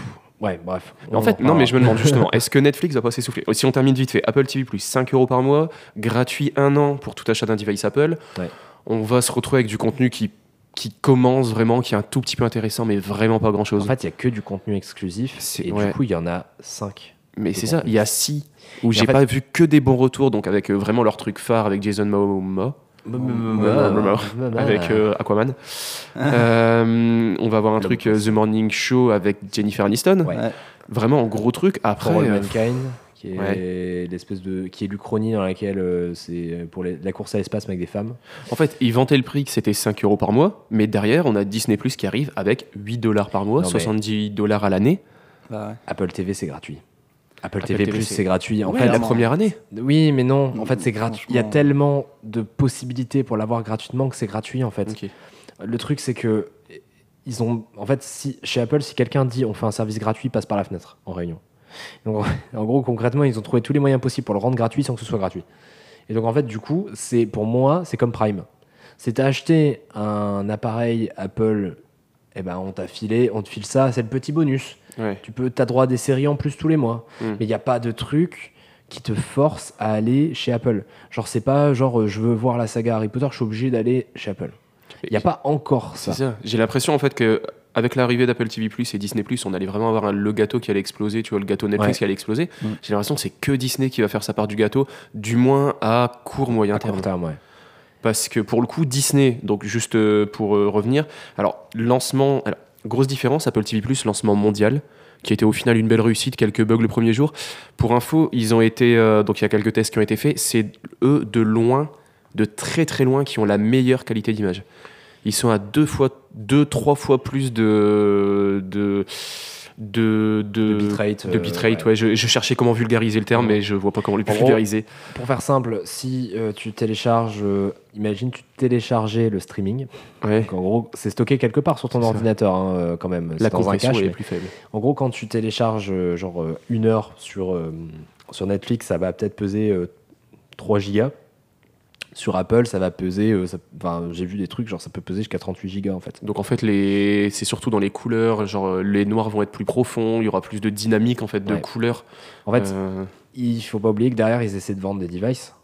[0.41, 0.95] Ouais, bref.
[1.13, 3.45] En fait, en non, mais je me demande justement, est-ce que Netflix va pas s'essouffler?
[3.53, 7.15] Si on termine vite fait, Apple TV, 5 euros par mois, gratuit un an pour
[7.15, 8.51] tout achat d'un device Apple, Ouais.
[8.87, 10.31] on va se retrouver avec du contenu qui,
[10.75, 13.65] qui commence vraiment, qui est un tout petit peu intéressant, mais vraiment pas grand En
[13.65, 13.87] chose.
[13.87, 15.39] fait, il y a que du contenu exclusif.
[15.65, 15.87] Et ouais.
[15.87, 17.15] du coup, il y en a 5.
[17.39, 18.45] mais c'est ça, il y a 6
[18.83, 21.17] où en j'ai fait- pas vu que des bons retours, donc avec euh, vraiment leur
[21.17, 22.75] truc phare avec Jason Momoa.
[24.57, 25.55] Avec euh, Aquaman.
[26.17, 30.21] Euh, on va avoir un truc euh, The Morning Show avec Jennifer Aniston.
[30.21, 30.37] Ouais.
[30.89, 31.81] Vraiment un gros truc.
[31.83, 32.77] Après, For All euh, Mankind,
[33.17, 34.07] qui est Ouais.
[34.09, 37.65] l'espèce de qui est l'Uchronie dans laquelle euh, c'est pour les- la course à l'espace
[37.67, 38.15] avec des femmes.
[38.51, 41.35] en fait, ils vantaient le prix que c'était 5 euros par mois, mais derrière, on
[41.35, 44.71] a Disney Plus qui arrive avec 8 dollars par mois, Non, mais- 70 dollars à
[44.71, 45.01] l'année.
[45.51, 45.75] Bah ouais.
[45.89, 46.79] Apple TV c'est gratuit.
[47.45, 48.65] Apple, Apple TV, c'est- gratuit.
[48.65, 49.55] En Ouais, fait, la première année.
[49.77, 50.53] oui, mais non.
[50.59, 51.27] En fait, c'est gratuit.
[51.29, 54.95] Il y a tellement de possibilités pour l'avoir gratuitement que c'est gratuit en fait.
[55.65, 56.49] Le truc, c'est que
[57.27, 60.29] ils ont, en fait, si chez Apple, si quelqu'un dit on fait un service gratuit,
[60.29, 61.39] passe par la fenêtre en réunion.
[62.05, 62.25] Donc,
[62.57, 64.95] en gros, concrètement, ils ont trouvé tous les moyens possibles pour le rendre gratuit sans
[64.95, 65.45] que ce soit gratuit.
[66.09, 68.45] Et donc, en fait, du coup, c'est pour moi, c'est comme Prime.
[68.99, 71.77] C'est acheté un appareil Apple,
[72.37, 74.77] et ben on t'a filé, on te file ça, c'est le petit bonus.
[74.99, 75.19] Ouais.
[75.23, 77.07] Tu peux, t'as droit à des séries en plus tous les mois.
[77.21, 77.25] Mm.
[77.25, 78.53] Mais il n'y a pas de truc
[78.89, 80.85] qui te force à aller chez Apple.
[81.11, 83.71] Genre, c'est pas genre euh, je veux voir la saga Harry Potter, je suis obligé
[83.71, 84.51] d'aller chez Apple.
[85.05, 86.13] Il n'y a pas encore ça.
[86.13, 86.37] ça.
[86.45, 87.43] J'ai l'impression en fait que
[87.75, 90.61] avec l'arrivée d'Apple TV Plus et Disney Plus, on allait vraiment avoir un- le gâteau
[90.61, 91.99] qui allait exploser, tu vois, le gâteau Netflix Ouais.
[91.99, 92.49] qui allait exploser.
[92.63, 92.67] Mm.
[92.83, 95.75] J'ai l'impression que c'est que Disney qui va faire sa part du gâteau, du moins
[95.81, 96.93] à court moyen À terme.
[96.95, 97.35] court terme, ouais.
[98.03, 101.07] Parce que pour le coup, Disney, donc juste euh, pour euh, revenir,
[101.39, 104.83] alors lancement, alors, grosse différence, Apple TV Plus, lancement mondial,
[105.23, 107.33] qui a été au final une belle réussite, quelques bugs le premier jour.
[107.77, 110.17] Pour info, ils ont été, euh, donc il y a quelques tests qui ont été
[110.17, 110.73] faits, c'est
[111.03, 111.91] eux de loin,
[112.35, 114.63] de très très loin, qui ont la meilleure qualité d'image.
[115.25, 118.63] Ils sont à deux fois, deux, trois fois plus de.
[118.65, 119.07] de
[119.79, 121.91] de, de, De bitrate, de euh, bitrate, ouais.
[121.91, 121.97] ouais.
[121.97, 123.55] Je, je cherchais comment vulgariser le terme, Ouais.
[123.55, 124.85] mais je vois pas comment le vulgariser.
[125.15, 129.87] Pour faire simple, si euh, tu télécharges, euh, imagine tu téléchargeais le streaming.
[130.23, 133.35] Donc, en gros, c'est stocké quelque part sur ton ordinateur hein, quand même.
[133.41, 134.47] La compression cache, est mais- plus faible.
[134.73, 137.61] En gros, quand tu télécharges genre une heure sur,
[138.31, 139.91] sur Netflix, ça va peut-être peser euh,
[140.57, 141.11] 3 gigas.
[142.15, 143.33] Sur Apple, ça va peser.
[143.33, 143.59] euh, ça-
[144.13, 146.25] j'ai vu des trucs, genre ça peut peser jusqu'à 38 gigas en fait.
[146.25, 147.29] Donc en fait, les...
[147.31, 150.29] c'est surtout dans les couleurs, genre euh, les noirs vont être plus profonds, il y
[150.29, 151.61] aura plus de dynamique en fait de Ouais.
[151.61, 152.05] couleurs.
[152.47, 153.05] En fait, Euh,
[153.35, 155.55] il faut pas oublier que derrière, ils essaient de vendre des devices.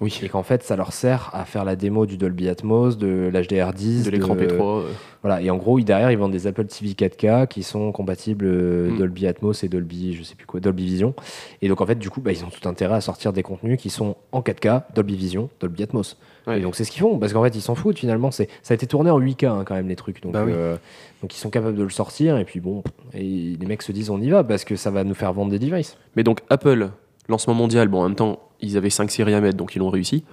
[0.00, 3.30] Oui, Et qu'en fait, ça leur sert à faire la démo du Dolby Atmos, de
[3.32, 4.60] l'HDR10, de l'écran P3.
[4.62, 4.82] euh,
[5.22, 8.90] Voilà, et en gros, derrière, ils vendent des Apple TV 4K qui sont compatibles euh,
[8.92, 8.98] Mm.
[8.98, 11.14] Dolby Atmos et Dolby, je sais plus quoi, Dolby Vision.
[11.62, 13.78] Et donc, en fait, du coup, bah, ils ont tout intérêt à sortir des contenus
[13.80, 16.16] qui sont en 4K, Dolby Vision, Dolby Atmos.
[16.46, 16.58] Ouais.
[16.58, 18.30] Et donc, c'est ce qu'ils font, parce qu'en fait, ils s'en foutent finalement.
[18.30, 20.22] C'est, ça a été tourné en 8K hein, quand même, les trucs.
[20.22, 20.52] Donc, Bah oui.
[20.54, 20.76] euh,
[21.22, 22.84] donc, ils sont capables de le sortir, et puis bon,
[23.14, 25.50] et les mecs se disent, on y va, parce que ça va nous faire vendre
[25.50, 25.96] des devices.
[26.14, 26.88] Mais donc Apple,
[27.28, 29.90] lancement mondial, bon en même temps, ils avaient 5 séries à mettre, donc ils l'ont
[29.90, 30.24] réussi.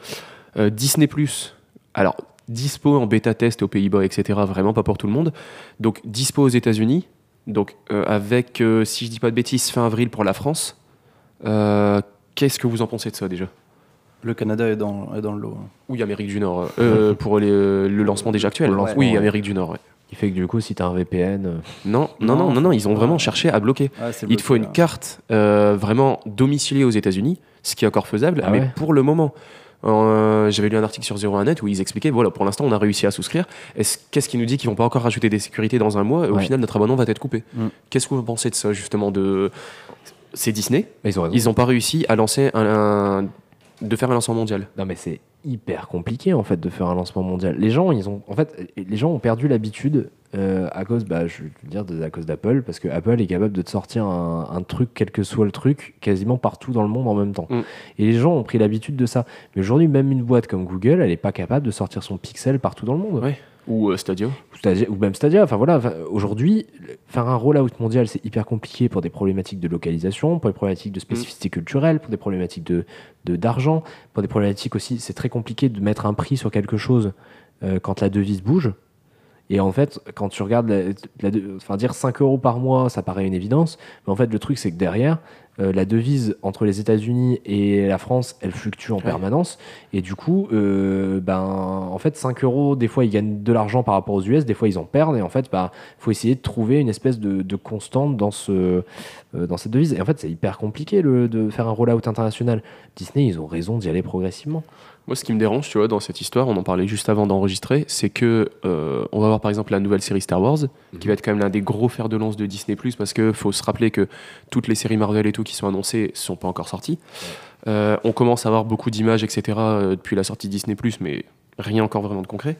[0.57, 1.07] Euh, Disney⁇
[1.93, 2.15] alors
[2.47, 5.33] dispo en bêta test aux Pays-Bas, etc., vraiment pas pour tout le monde.
[5.79, 7.07] Donc dispo aux États-Unis,
[7.47, 10.77] donc euh, avec, euh, si je dis pas de bêtises, fin avril pour la France.
[11.45, 12.01] Euh,
[12.35, 13.45] Qu'est-ce que vous en pensez de ça déjà?
[14.21, 15.57] Le Canada est dans, est dans le lot.
[15.87, 17.47] Oui, Amérique du Nord, euh, pour les-
[17.87, 18.71] le lancement déjà actuel.
[18.97, 19.17] Oui, ouais.
[19.17, 19.77] Amérique du Nord, ouais.
[20.11, 21.53] Il fait que du coup, si tu as un VPN, euh,
[21.85, 23.89] Non, non, non, non, non, ils ont vraiment cherché à bloquer.
[24.01, 28.07] Ah, Il te faut une carte euh, vraiment domiciliée aux États-Unis, ce qui est encore
[28.07, 29.33] faisable, Ah mais ouais pour le moment.
[29.83, 32.77] Euh, J'avais lu un article sur 01net où ils expliquaient voilà, pour l'instant, on a
[32.77, 33.45] réussi à souscrire.
[33.75, 36.25] Est-ce- Qu'est-ce qui nous dit qu'ils vont pas encore rajouter des sécurités dans un mois
[36.25, 36.43] et au Ouais.
[36.43, 37.43] final, notre abonnement va être coupé?
[37.53, 37.67] Mm.
[37.89, 39.51] Qu'est-ce que vous pensez de ça, justement de...
[40.33, 40.87] C'est Disney?
[41.03, 41.35] ils ont raison.
[41.35, 43.25] Ils n'ont pas réussi à lancer un, un-
[43.81, 44.67] de faire un lancement mondial.
[44.77, 47.55] Non mais c'est hyper compliqué en fait de faire un lancement mondial.
[47.57, 51.27] Les gens, ils ont en fait, les gens ont perdu l'habitude euh, à cause, bah,
[51.27, 54.05] je veux dire, de- à cause d'Apple, parce que Apple est capable de te sortir
[54.05, 57.31] un, un truc, quel que soit le truc, quasiment partout dans le monde en même
[57.31, 57.47] temps.
[57.49, 57.61] Mm.
[57.99, 59.25] Et les gens ont pris l'habitude de ça.
[59.55, 62.59] Mais aujourd'hui, même une boîte comme Google, elle n'est pas capable de sortir son Pixel
[62.59, 63.21] partout dans le monde.
[63.67, 64.27] Ou euh, Stadia.
[64.27, 65.43] Ou Stadia- ou même Stadia.
[65.43, 66.67] Enfin voilà, aujourd'hui,
[67.07, 70.91] faire un rollout mondial, c'est hyper compliqué pour des problématiques de localisation, pour des problématiques
[70.93, 72.85] de spécificité culturelle, pour des problématiques de
[73.25, 74.99] de- d'argent, pour des problématiques aussi.
[74.99, 77.13] C'est très compliqué de mettre un prix sur quelque chose
[77.63, 78.71] euh, quand la devise bouge.
[79.49, 80.81] Et en fait, quand tu regardes, la,
[81.21, 83.77] la de- enfin dire 5 euros par mois, ça paraît une évidence.
[84.05, 85.19] Mais en fait, le truc, c'est que derrière,
[85.59, 89.57] euh, la devise entre les États-Unis et la France, elle fluctue en permanence.
[89.93, 93.81] Et du coup, euh, ben, en fait, 5 euros, des fois, ils gagnent de l'argent
[93.81, 95.15] par rapport aux US, des fois, ils en perdent.
[95.15, 98.51] Et en fait, il faut essayer de trouver une espèce de, de constante dans, ce,
[99.35, 99.93] euh, dans cette devise.
[99.93, 102.61] Et en fait, c'est hyper compliqué le, de faire un rollout international.
[102.95, 104.63] Disney, ils ont raison d'y aller progressivement.
[105.07, 107.27] Moi, ce qui me dérange, tu vois, dans cette histoire, on en parlait juste avant
[107.27, 110.57] d'enregistrer, c'est que euh, on va voir par exemple la nouvelle série Star Wars,
[110.99, 113.31] qui va être quand même l'un des gros fers de lance de Disney+, parce que
[113.31, 114.07] faut se rappeler que
[114.49, 116.97] toutes les séries Marvel et tout qui sont annoncées sont pas encore sorties.
[117.67, 119.57] Euh, on commence à avoir beaucoup d'images, etc.
[119.59, 121.23] euh, depuis la sortie de Disney+, mais
[121.59, 122.57] rien encore vraiment de concret.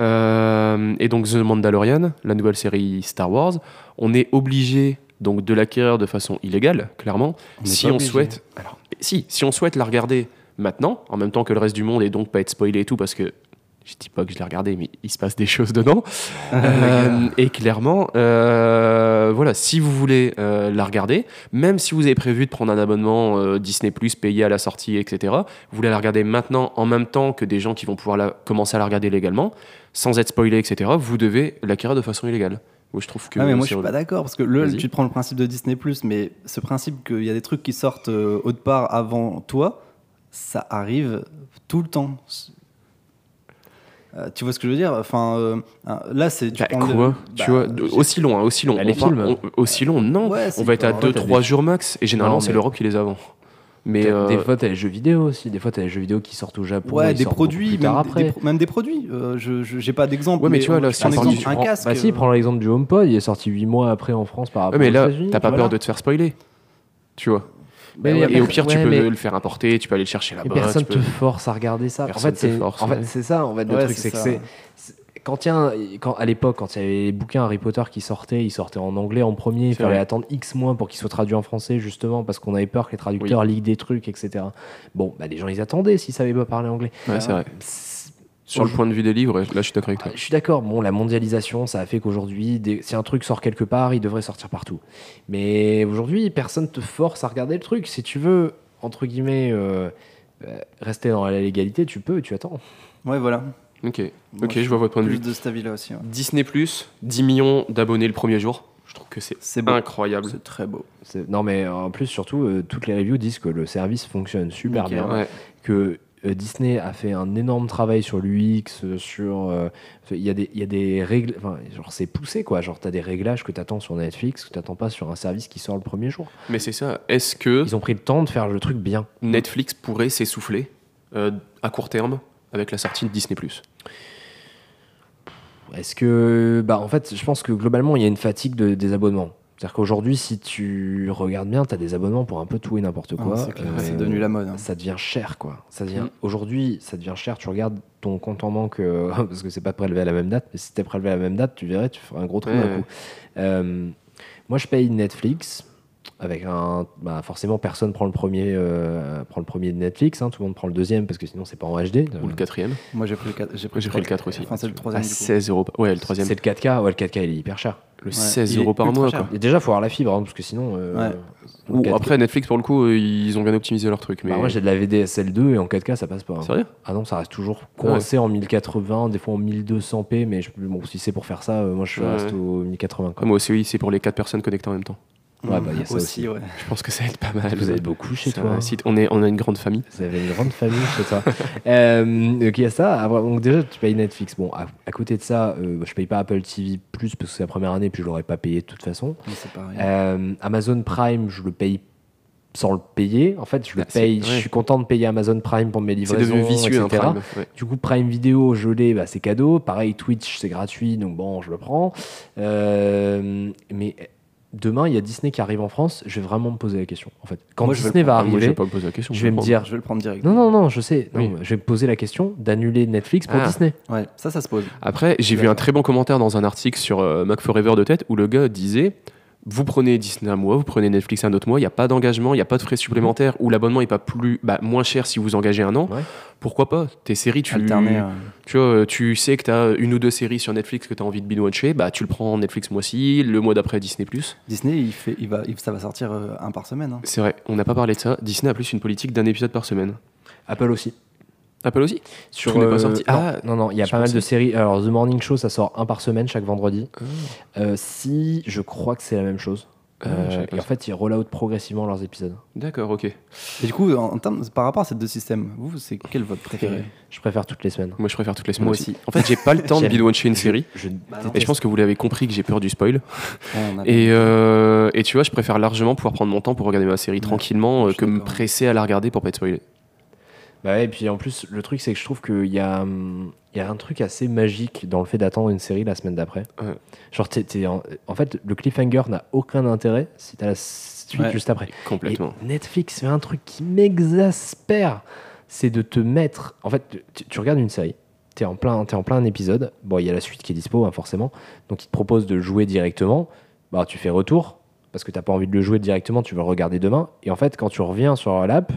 [0.00, 3.54] Euh, et donc The Mandalorian, la nouvelle série Star Wars,
[3.98, 8.10] on est obligé donc de l'acquérir de façon illégale, clairement, On si on obligé.
[8.10, 8.44] souhaite.
[8.56, 10.28] Alors, si, si on souhaite la regarder
[10.58, 12.84] maintenant, en même temps que le reste du monde, et donc pas être spoilé et
[12.84, 13.32] tout, parce que
[13.84, 16.02] je dis pas que je l'ai regardé, mais il se passe des choses dedans.
[16.52, 22.14] Euh, et clairement, euh, voilà, si vous voulez euh, la regarder, même si vous avez
[22.14, 25.96] prévu de prendre un abonnement Disney Plus payé à la sortie, etc., vous voulez la
[25.96, 28.84] regarder maintenant en même temps que des gens qui vont pouvoir la, commencer à la
[28.84, 29.52] regarder légalement,
[29.92, 32.60] sans être spoilé, etc., vous devez l'acquérir de façon illégale.
[32.92, 33.40] Moi, je trouve que.
[33.40, 35.38] Ah mais moi je suis pas d'accord parce que le, tu te prends le principe
[35.38, 39.40] de Disney mais ce principe qu'il y a des trucs qui sortent autre part avant
[39.40, 39.82] toi,
[40.34, 41.24] ça arrive
[41.68, 42.16] tout le temps.
[44.16, 44.92] Euh, tu vois ce que je veux dire?
[44.92, 45.56] Enfin, euh,
[45.88, 46.52] euh, là c'est.
[46.52, 47.08] tu Bah, le- quoi?
[47.08, 47.66] Bah, Tu vois,
[47.96, 48.76] aussi long, hein, aussi long.
[48.76, 49.36] Bah, les On films.
[49.56, 50.28] on- aussi long, non.
[50.28, 52.74] Ouais, on va être à pas- 2-3 t'as des- jours max, et généralement, c'est l'Europe
[52.76, 53.16] qui les a avant.
[53.84, 54.06] Mais.
[54.06, 55.50] Euh, Des fois, t'as les jeux vidéo aussi.
[55.50, 56.94] Des fois, t'as les jeux vidéo qui sortent au Japon.
[56.96, 58.22] Ouais, des produits, tard même des, après.
[58.24, 59.08] des pro- même des produits.
[59.12, 60.42] Euh, je j'ai pas d'exemple.
[60.44, 61.84] Ouais, mais tu vois, là, un un exemple, du- un Prends- casque.
[61.84, 64.64] Bah si, prends l'exemple du HomePod, il est sorti 8 mois après en France par
[64.64, 65.64] rapport Ouais, mais là, t'as pas voilà.
[65.64, 66.34] peur de te faire spoiler.
[67.16, 67.46] Tu vois.
[68.02, 70.54] Ouais, Et au pire, tu peux le faire importer, tu peux aller le chercher là-bas.
[70.54, 72.06] personne te peux- force à regarder ça.
[72.06, 73.46] Personne en fait, te c'est en fait, ça.
[73.46, 74.40] En fait, le truc, c'est que c'est
[75.22, 77.56] quand il y a un- quand à l'époque, quand il y avait les bouquins Harry
[77.58, 79.68] Potter qui sortaient, ils sortaient en anglais en premier.
[79.68, 79.98] Il fallait vrai.
[79.98, 82.92] attendre X mois pour qu'ils soient traduits en français, justement, parce qu'on avait peur que
[82.92, 84.44] les traducteurs liguent des trucs, etc.
[84.94, 86.90] Bon, bah, les gens, ils attendaient s'ils savaient pas parler anglais.
[87.08, 87.44] Ouais, c'est vrai.
[88.46, 90.12] Sur le point de vue des livres, là, je suis d'accord avec toi.
[90.14, 90.60] Je suis d'accord.
[90.60, 94.00] Bon, la mondialisation, ça a fait qu'aujourd'hui, des- si un truc sort quelque part, il
[94.00, 94.80] devrait sortir partout.
[95.28, 97.86] Mais aujourd'hui, personne te force à regarder le truc.
[97.86, 99.88] Si tu veux, entre guillemets, euh,
[100.46, 102.60] euh, rester dans la légalité, tu peux, tu attends.
[103.06, 103.42] Ouais, voilà.
[103.82, 105.18] Ok, Moi, ok, je vois votre point de vue.
[105.18, 105.92] de cet avis-là aussi.
[105.94, 106.00] ouais.
[106.04, 108.64] Disney Plus, 10 millions d'abonnés le premier jour.
[108.86, 110.28] Je trouve que c'est incroyable.
[110.30, 110.84] C'est très beau.
[111.02, 114.50] C'est- Non, mais en plus, surtout, euh, toutes les reviews disent que le service fonctionne
[114.50, 115.10] super Nickel, bien.
[115.12, 115.28] Ouais.
[115.62, 119.68] que euh, Disney a fait un énorme travail sur l'UX, euh, sur euh,
[120.10, 123.52] il y a des règles, enfin genre c'est poussé quoi, genre t'as des réglages que
[123.52, 126.28] t'attends sur Netflix que t'attends pas sur un service qui sort le premier jour.
[126.48, 127.00] Mais c'est ça.
[127.08, 129.06] Est-ce que Ils ont pris le temps de faire le truc bien?
[129.22, 130.70] Netflix pourrait s'essouffler
[131.14, 132.18] à court terme
[132.52, 133.62] avec la sortie de Disney Plus?
[135.76, 138.74] Est-ce que bah en fait je pense que globalement il y a une fatigue de-
[138.74, 139.30] des abonnements.
[139.64, 143.16] C'est-à-dire qu'aujourd'hui si tu regardes bien, t'as des abonnements pour un peu tout et n'importe
[143.16, 143.32] quoi.
[143.34, 144.46] Ah, c'est clair, Euh, c'est devenu la mode.
[144.48, 144.58] hein.
[144.58, 145.64] ça devient cher quoi.
[145.70, 146.10] Ça devient Mm.
[146.20, 147.38] aujourd'hui, ça devient cher.
[147.38, 150.28] Tu regardes ton compte en banque euh, parce que c'est pas prélevé à la même
[150.28, 152.40] date, mais si c'était prélevé à la même date, tu verrais, tu ferais un gros
[152.40, 152.76] trou Ouais, d'un ouais.
[152.82, 152.84] coup.
[153.38, 153.88] Euh,
[154.50, 155.64] moi, je paye Netflix
[156.20, 160.22] avec un, bah, forcément personne prend le premier, euh, prend le premier de Netflix.
[160.22, 162.08] hein, tout le monde prend le deuxième parce que sinon c'est pas en HD.
[162.22, 162.74] ou le quatrième.
[162.94, 163.50] Moi j'ai pris le 4.
[163.56, 164.40] J'ai pris, le 4 aussi.
[164.42, 165.02] Enfin, c'est le À troisième.
[165.02, 165.08] coup.
[165.08, 165.64] 16 euros.
[165.78, 166.26] Ouais, le troisième.
[166.26, 166.80] C'est le 4K.
[166.82, 167.78] Ouais, le 4K il est hyper cher.
[168.02, 168.12] Le Ouais.
[168.12, 169.10] 16 Il est euros par mois.
[169.10, 169.28] Quoi.
[169.32, 170.74] Et déjà, faut avoir la fibre hein, parce que sinon.
[170.76, 171.16] euh, Ouais.
[171.70, 174.22] Ou 4K après, Netflix, pour le coup, euh, ils ont bien optimisé leur truc.
[174.24, 174.30] Mais...
[174.30, 176.34] Bah, moi j'ai de la VDSL 2 et en 4K ça passe pas.
[176.34, 176.42] hein.
[176.42, 176.66] Sérieux?
[176.84, 180.84] Ah non, ça reste toujours coincé en 1080, des fois en 1200p, mais je- bon,
[180.84, 183.12] si c'est pour faire ça, euh, moi je Ouais, reste au 1080.
[183.12, 183.22] quoi.
[183.22, 184.96] Ouais, moi aussi, oui, c'est pour les 4 personnes connectées en même temps.
[185.44, 186.26] Ouais, bah, il y a ça aussi.
[186.28, 186.40] ouais.
[186.62, 187.54] Je pense que ça aide pas mal.
[187.54, 188.52] Vous êtes beaucoup chez Ça, toi.
[188.52, 188.76] hein.
[188.84, 189.82] on, est, on a une grande famille.
[189.96, 191.22] Vous avez une grande famille chez toi.
[191.66, 192.04] euh,
[192.38, 193.00] donc il y a ça.
[193.00, 194.34] Après, donc déjà, tu payes Netflix.
[194.36, 197.36] Bon, à, à côté de ça, euh, je paye pas Apple TV Plus parce que
[197.36, 199.16] c'est la première année, puis je l'aurais pas payé de toute façon.
[199.26, 199.76] Mais C'est pareil.
[199.80, 201.80] Euh, Amazon Prime, je le paye
[202.56, 203.34] sans le payer.
[203.38, 204.22] En fait, je le Ah, paye.
[204.22, 206.98] Je suis content de payer Amazon Prime pour mes C'est livraisons, devenu vicieux, etc.
[207.02, 207.20] Prime.
[207.36, 207.48] ouais.
[207.56, 209.58] Du coup, Prime Video, je l'ai, bah, c'est cadeau.
[209.58, 211.92] Pareil, Twitch, c'est gratuit, donc bon, je le prends.
[212.38, 213.96] Euh, mais
[214.60, 216.02] demain, il y a Disney qui arrive en France.
[216.06, 217.10] Je vais vraiment me poser la question.
[217.22, 218.68] En fait, quand Moi, je vais Disney va Ah, moi, je arriver, vais pas me
[218.70, 219.14] poser la question.
[219.14, 219.64] je vais me dire.
[219.64, 220.24] Je vais le prendre direct.
[220.24, 221.10] Non, non, non, je sais.
[221.14, 221.30] Non, Oui.
[221.42, 223.46] Je vais me poser la question d'annuler Netflix pour Ah.
[223.46, 223.74] Disney.
[223.88, 224.64] Ouais, ça, ça se pose.
[224.82, 227.84] Après, j'ai vu un très bon commentaire dans un article sur euh, Mac Forever de
[227.84, 228.92] tête où le gars disait
[229.46, 231.86] vous prenez Disney un mois, vous prenez Netflix un autre mois, il n'y a pas
[231.88, 234.82] d'engagement, il n'y a pas de frais supplémentaires, ou l'abonnement n'est pas plus, bah, moins
[234.82, 235.88] cher si vous engagez un an.
[235.90, 236.02] Ouais.
[236.40, 236.86] Pourquoi pas?
[237.04, 237.98] Tes séries, tu, Alterner.
[237.98, 238.08] euh,
[238.46, 241.02] tu, vois, tu sais que tu as une ou deux séries sur Netflix que tu
[241.02, 244.06] as envie de binge-watcher, bah, tu le prends en Netflix mois-ci, le mois d'après Disney.
[244.48, 246.92] Disney, il fait, il va, ça va sortir euh, un par semaine.
[246.92, 247.00] hein.
[247.04, 248.16] C'est vrai, on n'a pas parlé de ça.
[248.22, 249.94] Disney a plus une politique d'un épisode par semaine.
[250.46, 250.92] Apple aussi.
[251.64, 253.02] Apple aussi Sur, Tout n'est pas euh, sorti.
[253.08, 254.54] non, Ah, non, non, il y a pas mal de séries.
[254.54, 256.88] Alors, The Morning Show, ça sort un par semaine chaque vendredi.
[256.96, 257.60] Ah.
[257.60, 259.66] Euh, si, je crois que c'est la même chose.
[260.00, 262.34] Ah, Euh, et en fait, ils roll out progressivement leurs épisodes.
[262.56, 263.04] D'accord, ok.
[263.04, 263.14] Et
[263.66, 266.42] du coup, en, en termes, par rapport à ces deux systèmes, vous, c'est quel votre
[266.42, 266.84] préféré?
[267.08, 267.94] Je préfère toutes les semaines.
[267.96, 268.90] Moi, je préfère toutes les semaines Moi aussi.
[268.90, 269.00] aussi.
[269.06, 270.64] En fait, j'ai pas le temps de binge-watcher une série.
[270.74, 272.96] Je Bah, Et je pense que vous l'avez compris que j'ai peur du spoil.
[272.96, 273.00] Ouais,
[273.74, 276.66] on a- Et, euh, et tu vois, je préfère largement pouvoir prendre mon temps pour
[276.66, 279.62] regarder ma série tranquillement euh, que me presser à la regarder pour pas être spoilé.
[280.64, 282.80] Bah ouais, et puis en plus, le truc, c'est que je trouve qu'il y a,
[282.82, 285.94] hum, il y a un truc assez magique dans le fait d'attendre une série la
[285.94, 286.44] semaine d'après.
[286.60, 286.74] Ouais.
[287.12, 291.20] Genre, t'es- t'es en, en fait, le cliffhanger n'a aucun intérêt si t'as la suite
[291.20, 291.30] Ouais.
[291.30, 291.68] juste après.
[291.86, 292.32] Complètement.
[292.42, 295.02] Et Netflix fait un truc qui m'exaspère,
[295.48, 296.54] c'est de te mettre.
[296.62, 296.82] En fait,
[297.14, 297.94] tu, tu regardes une série,
[298.34, 299.70] t'es en plein, t'es en plein épisode.
[299.82, 301.30] Bon, il y a la suite qui est dispo, hein, forcément.
[301.68, 303.28] Donc, il te propose de le jouer directement.
[303.70, 304.58] Bah, tu fais retour
[304.92, 307.10] parce que t'as pas envie de le jouer directement, tu veux le regarder demain.
[307.24, 308.72] Et en fait, quand tu reviens sur l'app,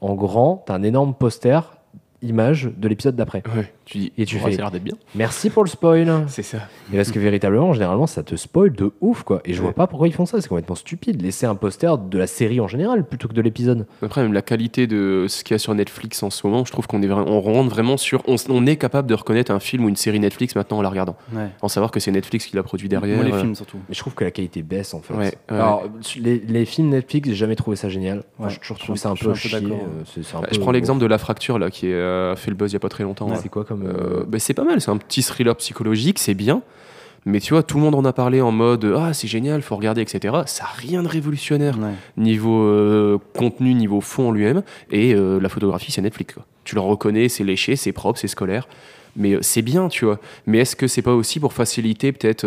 [0.00, 1.76] en grand, t'as un énorme poster
[2.22, 3.42] image de l'épisode d'après.
[3.90, 4.94] Tu dis, Et tu fais- ça a l'air d'être bien.
[5.14, 6.24] Merci pour le spoil.
[6.28, 6.58] C'est ça.
[6.92, 9.40] Et parce que véritablement, généralement, ça te spoil de ouf, quoi.
[9.44, 9.74] Et je vois Ouais.
[9.74, 10.40] pas pourquoi ils font ça.
[10.40, 11.20] C'est complètement stupide.
[11.22, 13.86] Laisser un poster de la série en général plutôt que de l'épisode.
[14.02, 16.72] Après, même la qualité de ce qu'il y a sur Netflix en ce moment, je
[16.72, 18.22] trouve qu'on est vra- on rentre vraiment sur.
[18.26, 20.88] On, on est capable de reconnaître un film ou une série Netflix maintenant en la
[20.90, 21.16] regardant.
[21.32, 21.48] Ouais.
[21.60, 23.16] En savoir que c'est Netflix qui l'a produit derrière.
[23.16, 23.78] Moi, les euh, films surtout.
[23.88, 25.14] Mais je trouve que la qualité baisse en fait.
[25.14, 25.34] Ouais, ouais.
[25.48, 25.82] Alors,
[26.16, 28.22] les, les films Netflix, j'ai jamais trouvé ça génial.
[28.38, 29.56] Moi, Ouais, j'ai toujours je trouvé suis ça un peu un chier.
[29.56, 32.56] euh, un bah, peu- je prends l'exemple de La Fracture là, qui a fait le
[32.56, 33.28] buzz il y a pas très longtemps.
[33.36, 33.79] C'est quoi comme.
[33.84, 36.62] Euh, euh, bah, c'est pas mal, c'est un petit thriller psychologique, c'est bien.
[37.26, 39.76] Mais tu vois, tout le monde en a parlé en mode Ah, c'est génial, faut
[39.76, 40.34] regarder, etc.
[40.46, 41.92] Ça n'a rien de révolutionnaire Ouais.
[42.16, 44.62] niveau euh, contenu, niveau fond en lui-même.
[44.90, 46.32] Et euh, la photographie, c'est Netflix.
[46.32, 46.46] quoi.
[46.64, 48.68] Tu le reconnais, c'est léché, c'est propre, c'est scolaire.
[49.16, 50.18] Mais c'est bien, tu vois.
[50.46, 52.46] Mais est-ce que c'est pas aussi pour faciliter peut-être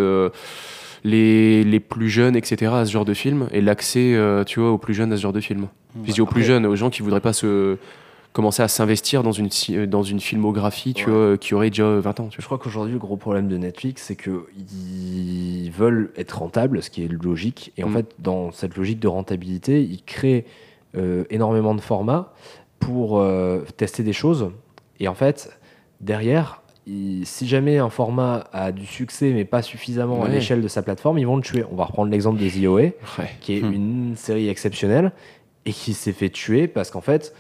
[1.03, 4.77] les, les plus jeunes, etc., à ce genre de film et l'accès, tu vois, aux
[4.77, 5.67] plus jeunes à ce genre de film?
[6.05, 7.77] Je dis aux plus jeunes, aux gens qui voudraient pas se
[8.33, 11.11] commencer à s'investir dans une, euh, dans une filmographie, tu Ouais.
[11.11, 12.27] vois, euh, qui aurait déjà 20 ans.
[12.29, 16.89] Tu Je crois qu'aujourd'hui, le gros problème de Netflix, c'est qu'ils veulent être rentables, ce
[16.89, 17.71] qui est logique.
[17.77, 17.93] Et en Mm.
[17.93, 20.45] fait, dans cette logique de rentabilité, ils créent
[20.95, 22.33] euh, énormément de formats
[22.79, 24.51] pour euh, tester des choses.
[24.99, 25.57] Et en fait,
[26.01, 30.81] derrière, si jamais un format a du succès, mais pas suffisamment à l'échelle de sa
[30.83, 31.63] plateforme, ils vont le tuer.
[31.71, 32.91] On va reprendre l'exemple de The OA,
[33.41, 33.73] qui est Hmm.
[33.73, 35.13] une série exceptionnelle
[35.65, 37.33] et qui s'est fait tuer parce qu'en fait,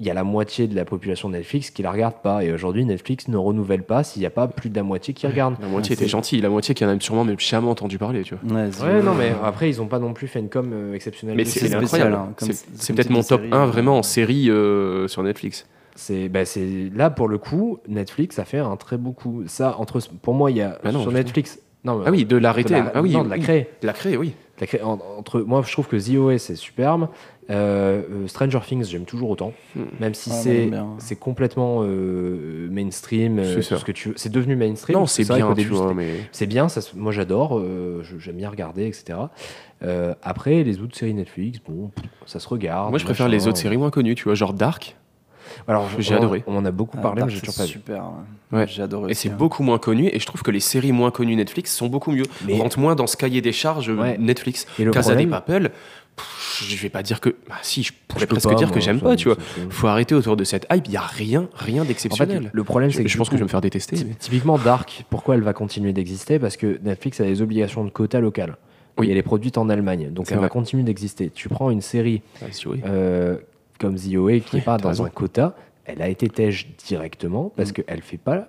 [0.00, 2.42] il y a la moitié de la population de Netflix qui la regarde pas.
[2.42, 5.26] Et aujourd'hui, Netflix ne renouvelle pas s'il n'y a pas plus de la moitié qui
[5.26, 5.54] regarde.
[5.60, 8.22] La moitié Ouais, était gentille, la moitié qui en a sûrement même jamais entendu parler,
[8.22, 8.54] tu vois.
[8.54, 11.36] Ouais, non, mais après, ils ont pas non plus fait une com euh, exceptionnelle.
[11.36, 12.14] Mais c'est spécial, incroyable.
[12.14, 15.66] hein, comme- C'est- peut-être mon top série, 1 euh, vraiment en série euh, sur Netflix.
[15.96, 19.42] C'est bah, c'est- là pour le coup, Netflix a fait un très beau coup.
[19.46, 21.58] Ça entre pour moi, il y a Ah non, sur Netflix.
[21.84, 22.70] Non, mais- Ah oui, de l'arrêter.
[22.70, 23.68] de la- Ah oui, non, de la créer.
[23.82, 24.32] De la créer, oui.
[24.82, 27.08] Entre moi, je trouve que The OA c'est superbe.
[27.50, 29.82] Euh, euh, Stranger Things, j'aime toujours autant, Hmm.
[29.98, 33.42] même si Ah, c'est c'est complètement euh, mainstream.
[33.44, 34.12] C'est ce que tu.
[34.16, 34.96] C'est devenu mainstream.
[34.98, 36.10] Non, c'est vrai bien, mais.
[36.30, 39.18] C'est bien, ça, moi j'adore, euh, j'aime bien regarder, etc.
[39.82, 41.90] Euh, après, les autres séries Netflix, bon,
[42.26, 42.90] ça se regarde.
[42.90, 43.36] Moi, je préfère machin.
[43.36, 44.96] les autres séries moins connues, tu vois, genre Dark.
[45.68, 46.44] Alors, j'ai on- adoré.
[46.46, 47.72] On en a beaucoup Ah, parlé, mais j'ai c'est toujours pas vu.
[47.72, 48.04] super.
[48.52, 48.66] ouais.
[48.66, 49.10] J'ai adoré.
[49.10, 49.34] Et c'est hein.
[49.38, 52.24] beaucoup moins connu, et je trouve que les séries moins connues Netflix sont beaucoup mieux.
[52.46, 54.16] Mais- On rentre moins dans ce cahier des charges euh, Ouais.
[54.18, 54.66] Netflix.
[54.78, 55.70] Et le Casa des problème- Papel,
[56.16, 57.30] pff, je vais pas dire que.
[57.48, 59.36] Bah, si, je pourrais Je presque pas, dire moi, que j'aime pas, tu vois.
[59.70, 62.50] Faut arrêter autour de cette hype, il y a rien, rien En fait, d'exceptionnel.
[62.52, 63.96] le problème, c'est je que je pense que je vais me faire détester.
[64.04, 66.38] mais- Typiquement, Dark, pourquoi elle va continuer d'exister?
[66.38, 68.56] Parce que Netflix a des obligations de quota local.
[68.98, 69.06] Oui.
[69.08, 71.30] Et elle est produite en Allemagne, donc elle va continuer d'exister.
[71.30, 72.80] Tu prends une série Ouais, si, oui.
[72.84, 73.36] euh,
[73.80, 75.04] comme OA qui n'est pas dans raison.
[75.06, 77.72] un quota, elle a été tège directement parce Mm.
[77.72, 78.48] qu'elle fait pas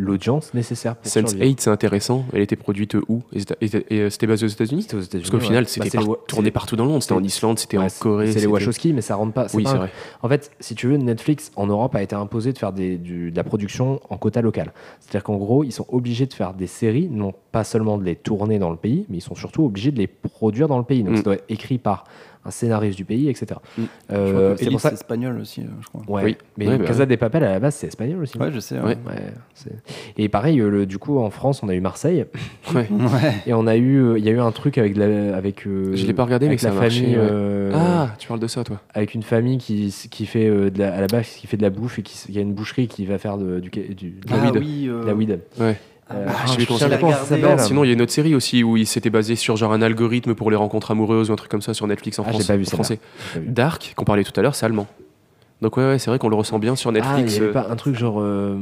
[0.00, 1.44] l'audience nécessaire pour Sense survivre.
[1.50, 2.24] 8, c'est intéressant.
[2.32, 3.24] Elle était produite où?
[3.32, 4.82] Et c'était- basé aux États-Unis?
[4.82, 5.22] C'était aux États-Unis.
[5.22, 5.42] Parce qu'au ouais.
[5.42, 7.02] final, Bah, c'était par- Wa- tourné partout dans le monde.
[7.02, 8.30] C'était en Islande, c'était en Corée.
[8.30, 9.48] C'est les Wachowski, mais ça rentre pas.
[9.54, 9.90] Oui, c'est vrai.
[10.22, 13.32] En fait, si tu veux, Netflix en Europe a été imposé de faire des, du-
[13.32, 14.72] de la production en quota local.
[15.00, 18.14] C'est-à-dire qu'en gros, ils sont obligés de faire des séries, non pas seulement de les
[18.14, 21.02] tourner dans le pays, mais ils sont surtout obligés de les produire dans le pays.
[21.02, 21.16] Donc Mm.
[21.16, 22.04] ça doit être écrit par
[22.48, 23.60] un scénariste du pays, etc.
[23.76, 23.82] Mm.
[24.12, 24.88] Euh, c'est pour ça.
[24.88, 26.02] c'est espagnol aussi, euh, je crois.
[26.08, 26.24] Ouais.
[26.24, 26.36] Oui.
[26.56, 28.36] Mais Ouais, bah Casa des Papel à la base c'est espagnol aussi.
[28.38, 28.76] Ouais, je sais.
[28.76, 28.84] Ouais.
[28.86, 28.96] Ouais.
[29.06, 29.70] Ouais, c'est-
[30.16, 32.24] et pareil, euh, le, du coup en France on a eu Marseille
[33.46, 35.66] et on a eu, euh, il y a eu un truc avec la, avec.
[35.66, 37.16] euh, Je l'ai pas regardé, mais avec ça la a marché, famille.
[37.16, 37.22] ouais.
[37.30, 40.78] euh, Ah, tu parles de ça, toi avec une famille qui, qui fait euh, de
[40.78, 42.88] la, à la base qui fait de la bouffe et qui, qui a une boucherie
[42.88, 44.56] qui va faire de, du, du- de La ah, weed.
[44.56, 44.86] oui.
[44.88, 45.40] euh, la weed.
[45.60, 45.76] Ouais.
[46.10, 47.40] Euh, Ah, ah, je vais penser- s'appelle.
[47.42, 49.72] Non, sinon, il y a une autre série aussi où il s'était basé sur genre
[49.72, 52.26] un algorithme pour les rencontres amoureuses ou un truc comme ça sur Netflix en Ah,
[52.28, 52.98] j'ai France- pas vu français.
[53.34, 53.46] Pas vu.
[53.48, 54.86] Dark, qu'on parlait tout à l'heure, c'est allemand.
[55.60, 57.34] Donc ouais, ouais c'est vrai qu'on le ressent bien sur Ah, il Netflix.
[57.34, 58.20] y avait euh, pas un truc genre.
[58.20, 58.56] euh,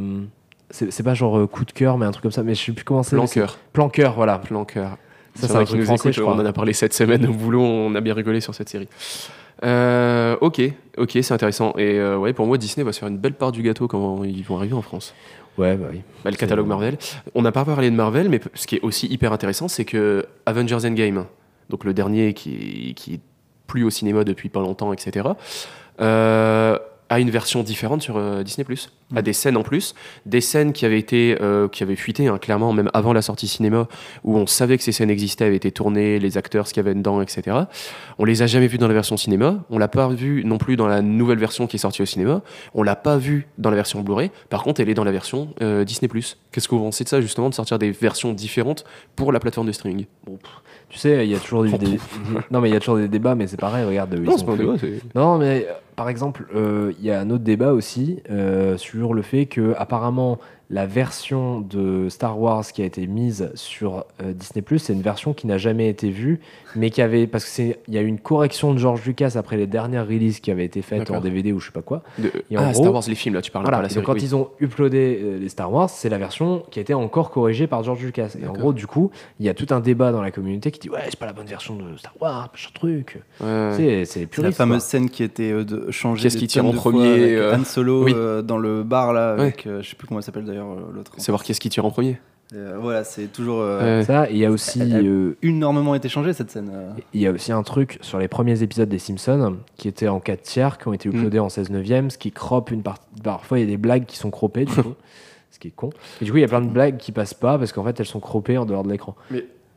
[0.71, 2.43] c'est pas genre euh, coup de cœur, mais un truc comme ça.
[2.43, 3.15] Mais je sais plus comment c'est.
[3.17, 3.59] Plan cœur.
[3.73, 4.39] Plan cœur, voilà.
[4.39, 4.97] Plan cœur.
[5.37, 6.35] Ça, C'est un truc nous français, écoutent, je crois.
[6.35, 8.89] On en a parlé cette semaine au boulot, on a bien rigolé sur cette série.
[9.65, 10.61] Euh, ok,
[10.99, 11.75] ok, c'est intéressant.
[11.79, 14.25] Et euh, ouais, pour moi, Disney va se faire une belle part du gâteau quand
[14.25, 15.15] ils vont arriver en France.
[15.59, 16.03] Ouais, bah oui.
[16.25, 16.99] Bah, le catalogue Marvel.
[17.35, 20.27] On n'a pas parlé de Marvel, mais ce qui est aussi hyper intéressant, c'est que
[20.45, 21.27] Avengers Endgame,
[21.71, 23.21] donc le dernier qui, qui est
[23.67, 25.29] plus au cinéma depuis pas longtemps, etc.,
[26.01, 26.79] euh,
[27.09, 28.67] à une version différente sur euh, Disney+,
[29.15, 32.39] à des scènes en plus, des scènes qui avaient été, euh, qui avaient fuité, hein,
[32.39, 33.87] clairement, même avant la sortie cinéma,
[34.25, 36.87] où on savait que ces scènes existaient, avaient été tournées, les acteurs, ce qu'il y
[36.87, 37.57] avait dedans, etc.
[38.19, 40.77] On les a jamais vus dans la version cinéma, on l'a pas vu non plus
[40.77, 42.43] dans la nouvelle version qui est sortie au cinéma,
[42.75, 45.49] on l'a pas vu dans la version Blu-ray, par contre, elle est dans la version
[45.63, 46.09] euh, Disney+.
[46.51, 48.85] Qu'est-ce que vous pensez de ça, justement, de sortir des versions différentes
[49.15, 50.07] pour la plateforme de streaming?
[50.89, 51.99] Tu sais, il y a toujours des,
[52.51, 53.85] non mais il y a toujours des débats, mais c'est pareil.
[53.85, 54.55] Regarde, Non, pas
[55.15, 55.67] Non, mais
[55.97, 59.75] par exemple, euh, il y a un autre débat aussi euh, sur le fait que
[59.79, 65.03] apparemment la version de Star Wars qui a été mise sur euh, Disney c'est une
[65.03, 66.41] version qui n'a jamais été vue,
[66.75, 69.33] mais qui avait parce que c'est il y a eu une correction de George Lucas
[69.37, 71.21] après les dernières releases qui avaient été faites en.
[71.21, 72.03] DVD ou je sais pas quoi.
[72.19, 73.89] De- Et en Ah, gros- Star Wars, les films, là, tu parles Voilà, pas la
[73.89, 74.05] série.
[74.05, 74.21] quand oui.
[74.23, 77.67] ils ont uploadé euh, les Star Wars, c'est la version qui a été encore corrigée
[77.67, 78.35] par George Lucas.
[78.43, 79.11] Et en gros, du coup,
[79.41, 81.33] il y a tout un débat dans la communauté qui dit ouais, c'est pas la
[81.33, 83.21] bonne version de Star Wars, machin truc.
[83.41, 83.71] Ouais.
[83.77, 84.57] C'est les C'est la puristes.
[84.59, 84.89] fameuse quoi.
[84.89, 88.13] scène qui était euh, de changer Qu'est-ce qui tire en premier, euh, Han Solo oui.
[88.15, 89.41] euh, dans le bar là Ouais.
[89.43, 91.13] avec euh, je sais plus comment elle s'appelle d'ailleurs l'autre.
[91.19, 92.19] Savoir qui est-ce qui tire en premier.
[92.55, 94.03] Euh, voilà, c'est toujours euh.
[94.05, 96.71] Ça, il y a aussi Elle euh, énormément été changée cette scène.
[97.13, 100.21] Il y a aussi un truc sur les premiers épisodes des Simpsons qui étaient en
[100.21, 103.05] 4 tiers, qui ont été uploadés en 16 neuvième, ce qui crop une partie.
[103.23, 104.95] Parfois, il y a des blagues qui sont croppées, du coup,
[105.51, 105.91] ce qui est con.
[106.21, 107.99] Et du coup, il y a plein de blagues qui passent pas parce qu'en fait,
[107.99, 109.17] elles sont croppées en dehors de l'écran.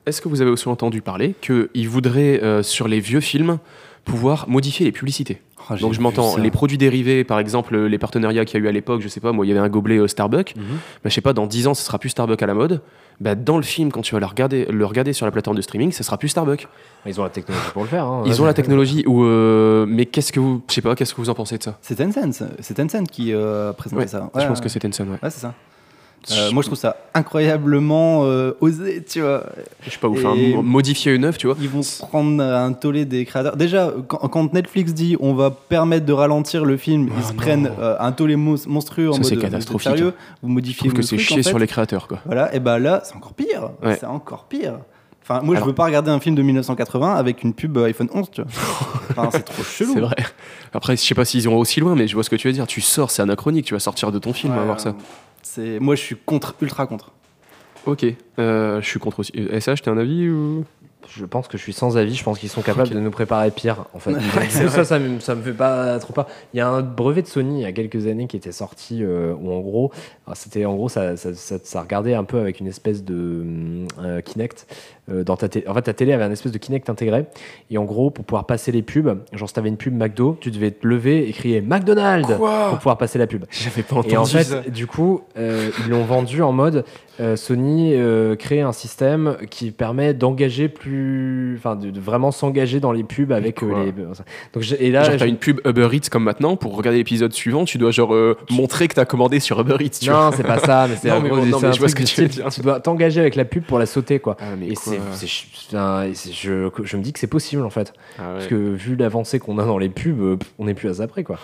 [0.05, 3.57] Est-ce que vous avez aussi entendu parler qu'ils voudraient, euh, sur les vieux films,
[4.05, 8.43] pouvoir modifier les publicités Oh, Donc je m'entends, les produits dérivés, par exemple, les partenariats
[8.45, 9.97] qu'il y a eu à l'époque, je sais pas, moi, il y avait un gobelet
[9.99, 10.63] euh, Starbucks, Mhm.
[11.03, 12.81] bah, je sais pas, dans 10 ans, ce sera plus Starbucks à la mode.
[13.19, 15.61] Bah, dans le film, quand tu vas le regarder, le regarder sur la plateforme de
[15.61, 16.67] streaming, ce sera plus Starbucks.
[17.05, 18.05] Ils ont la technologie pour le faire.
[18.05, 18.23] hein.
[18.25, 21.21] Ils ont la technologie, ou euh, mais qu'est-ce que vous, je sais pas, qu'est-ce que
[21.21, 21.77] vous en pensez de ça?
[21.81, 24.29] C'est Tencent, c'est Tencent qui euh, présentait Ouais, ça.
[24.33, 24.63] Je Ouais, pense ouais.
[24.63, 25.19] que c'est Tencent, ouais.
[25.21, 25.53] Ouais, c'est ça.
[26.31, 29.43] Euh, moi, je trouve ça incroyablement euh, osé, tu vois.
[29.83, 31.55] Je sais pas, ou enfin, Et- mo- modifier une œuvre, tu vois.
[31.61, 33.55] Ils vont prendre un tollé des créateurs.
[33.55, 37.35] Déjà, quand, quand Netflix dit on va permettre de ralentir le film, ils se non.
[37.37, 40.33] prennent euh, un tollé mons- monstrueux en Ça, mode c'est catastrophique, sérieux, hein.
[40.43, 41.43] vous Je modifiez trouve que c'est chier en fait.
[41.49, 42.19] sur les créateurs, quoi.
[42.25, 43.69] Voilà, et bah là, c'est encore pire.
[43.83, 43.95] Ouais.
[43.99, 44.73] C'est encore pire.
[45.23, 48.09] Enfin, moi, Alors- je veux pas regarder un film de 1980 avec une pub iPhone
[48.13, 48.51] 11, tu vois.
[49.11, 49.93] Enfin, c'est trop chelou.
[49.93, 50.15] C'est vrai.
[50.73, 52.53] Après, je sais pas s'ils iront aussi loin, mais je vois ce que tu veux
[52.53, 52.67] dire.
[52.67, 54.93] Tu sors, c'est anachronique, tu vas sortir de ton film, Ouais, voir ça.
[55.41, 57.11] C'est moi, je suis contre, ultra contre.
[57.85, 58.05] Ok,
[58.39, 59.31] euh, je suis contre aussi.
[59.33, 60.65] SH, t'as un avis ou?
[61.07, 62.13] Je pense que je suis sans avis.
[62.13, 63.85] Je pense qu'ils sont capables de nous préparer pire.
[63.93, 64.13] En fait,
[64.49, 66.27] ça, ça, me, ça me fait pas trop pas.
[66.53, 69.03] Il y a un brevet de Sony il y a quelques années qui était sorti
[69.03, 69.91] euh, où en gros,
[70.27, 73.43] alors, c'était en gros ça, ça, ça- ça regardait un peu avec une espèce de
[74.03, 74.67] euh, Kinect
[75.11, 75.67] euh, dans ta télé.
[75.67, 77.25] En fait, ta télé avait un espèce de Kinect intégré
[77.71, 80.51] et en gros pour pouvoir passer les pubs, genre si t'avais une pub McDo, tu
[80.51, 82.29] devais te lever et crier McDonald's
[82.69, 83.45] pour pouvoir passer la pub.
[83.49, 86.85] J'avais pas Et en fait, du coup, euh, ils l'ont vendu en mode
[87.19, 92.79] euh, Sony euh, crée un système qui permet d'engager plus, enfin, de, de vraiment s'engager
[92.79, 93.91] dans les pubs avec euh, les.
[93.91, 96.99] Donc j'ai- et là, genre, t'as je- une pub Uber Eats comme maintenant, pour regarder
[96.99, 98.13] l'épisode suivant, tu dois genre
[98.49, 99.99] montrer que t'as commandé sur Uber Eats.
[100.01, 102.21] Tu non, c'est pas ça, mais c'est un gros- bon, un je truc que tu
[102.21, 102.49] veux style, dire.
[102.49, 104.37] Tu dois t'engager avec la pub pour la sauter, quoi.
[104.39, 108.33] Ah, Et quoi et je, je me dis que c'est possible en fait, Ah ouais.
[108.35, 111.23] parce que vu l'avancée qu'on a dans les pubs, on n'est plus à ça près,
[111.23, 111.37] quoi.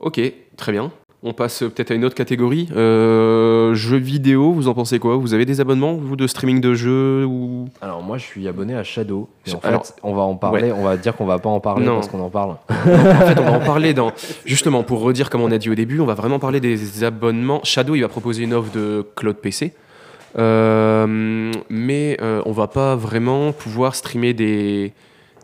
[0.00, 0.20] Ok,
[0.56, 0.92] très bien.
[1.28, 2.68] On passe peut-être à une autre catégorie.
[2.76, 5.16] Euh, jeux vidéo, vous en pensez quoi?
[5.16, 7.68] Vous avez des abonnements, vous, de streaming de jeux ou...
[7.80, 9.28] Alors moi, je suis abonné à Shadow.
[9.44, 10.70] Et en Alors, fait, on va en parler.
[10.70, 11.96] On va dire qu'on va pas en parler Non.
[11.96, 12.54] parce qu'on en parle.
[12.70, 14.12] En fait, on va en parler dans.
[14.44, 17.60] Justement, pour redire comme on a dit au début, on va vraiment parler des abonnements.
[17.64, 19.72] Shadow, il va proposer une offre de cloud PC.
[20.38, 24.92] Euh, mais euh, on va pas vraiment pouvoir streamer des,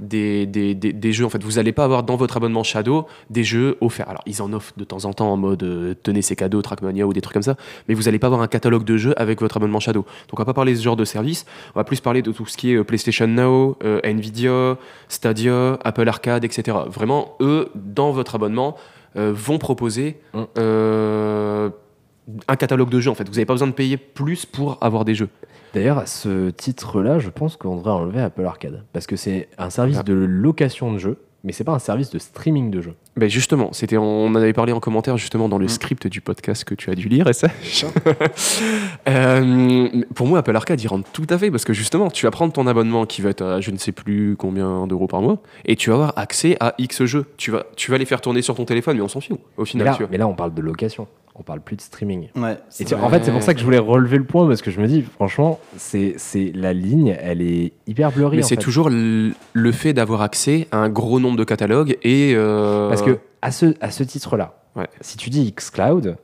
[0.03, 1.25] des, des, des- des jeux.
[1.25, 4.09] En fait, vous n'allez pas avoir dans votre abonnement Shadow des jeux offerts.
[4.09, 7.07] Alors, ils en offrent de temps en temps en mode euh, tenez ces cadeaux, Trackmania
[7.07, 7.57] ou des trucs comme ça.
[7.89, 10.01] Mais vous n'allez pas avoir un catalogue de jeux avec votre abonnement Shadow.
[10.03, 11.47] Donc, on va pas parler de ce genre de service.
[11.75, 14.77] On va plus parler de tout ce qui est euh, PlayStation Now, euh, Nvidia,
[15.09, 16.77] Stadia, Apple Arcade, etc.
[16.89, 18.77] Vraiment, eux, dans votre abonnement,
[19.17, 20.45] euh, vont proposer Mm.
[22.49, 23.11] Un catalogue de jeux.
[23.11, 25.29] En fait, vous n'avez pas besoin de payer plus pour avoir des jeux.
[25.75, 28.85] D'ailleurs, à ce titre-là, je pense qu'on devrait enlever Apple Arcade.
[28.93, 30.03] Parce que c'est un service Ah.
[30.03, 32.95] de location de jeux, mais c'est pas un service de streaming de jeux.
[33.17, 35.51] Ben justement, c'était, on en avait parlé en commentaire justement Mm.
[35.51, 37.49] dans le script du podcast que tu as dû lire, et ça.
[39.09, 42.31] Euh, pour moi, Apple Arcade, il rentre tout à fait parce que justement, tu vas
[42.31, 45.39] prendre ton abonnement qui va être à je ne sais plus combien d'euros par mois
[45.65, 47.27] et tu vas avoir accès à X jeux.
[47.37, 49.63] Tu vas, tu vas les faire tourner sur ton téléphone, mais on s'en fout au
[49.63, 49.87] Mais final.
[49.89, 50.09] là, tu vois.
[50.11, 51.07] mais là, on parle de location.
[51.35, 52.29] On parle plus de streaming.
[52.37, 52.59] Ouais.
[52.79, 54.71] Et tu- en fait, c'est pour ça que je voulais relever le point parce que
[54.71, 58.37] je me dis, franchement, c'est, c'est la ligne, elle est hyper blurry.
[58.37, 58.61] Mais en c'est fait.
[58.61, 62.35] toujours le fait d'avoir accès à un gros nombre de catalogues et.
[62.37, 64.89] euh, Parce que à ce, à ce titre-là, Ouais.
[65.01, 66.17] si tu dis xCloud,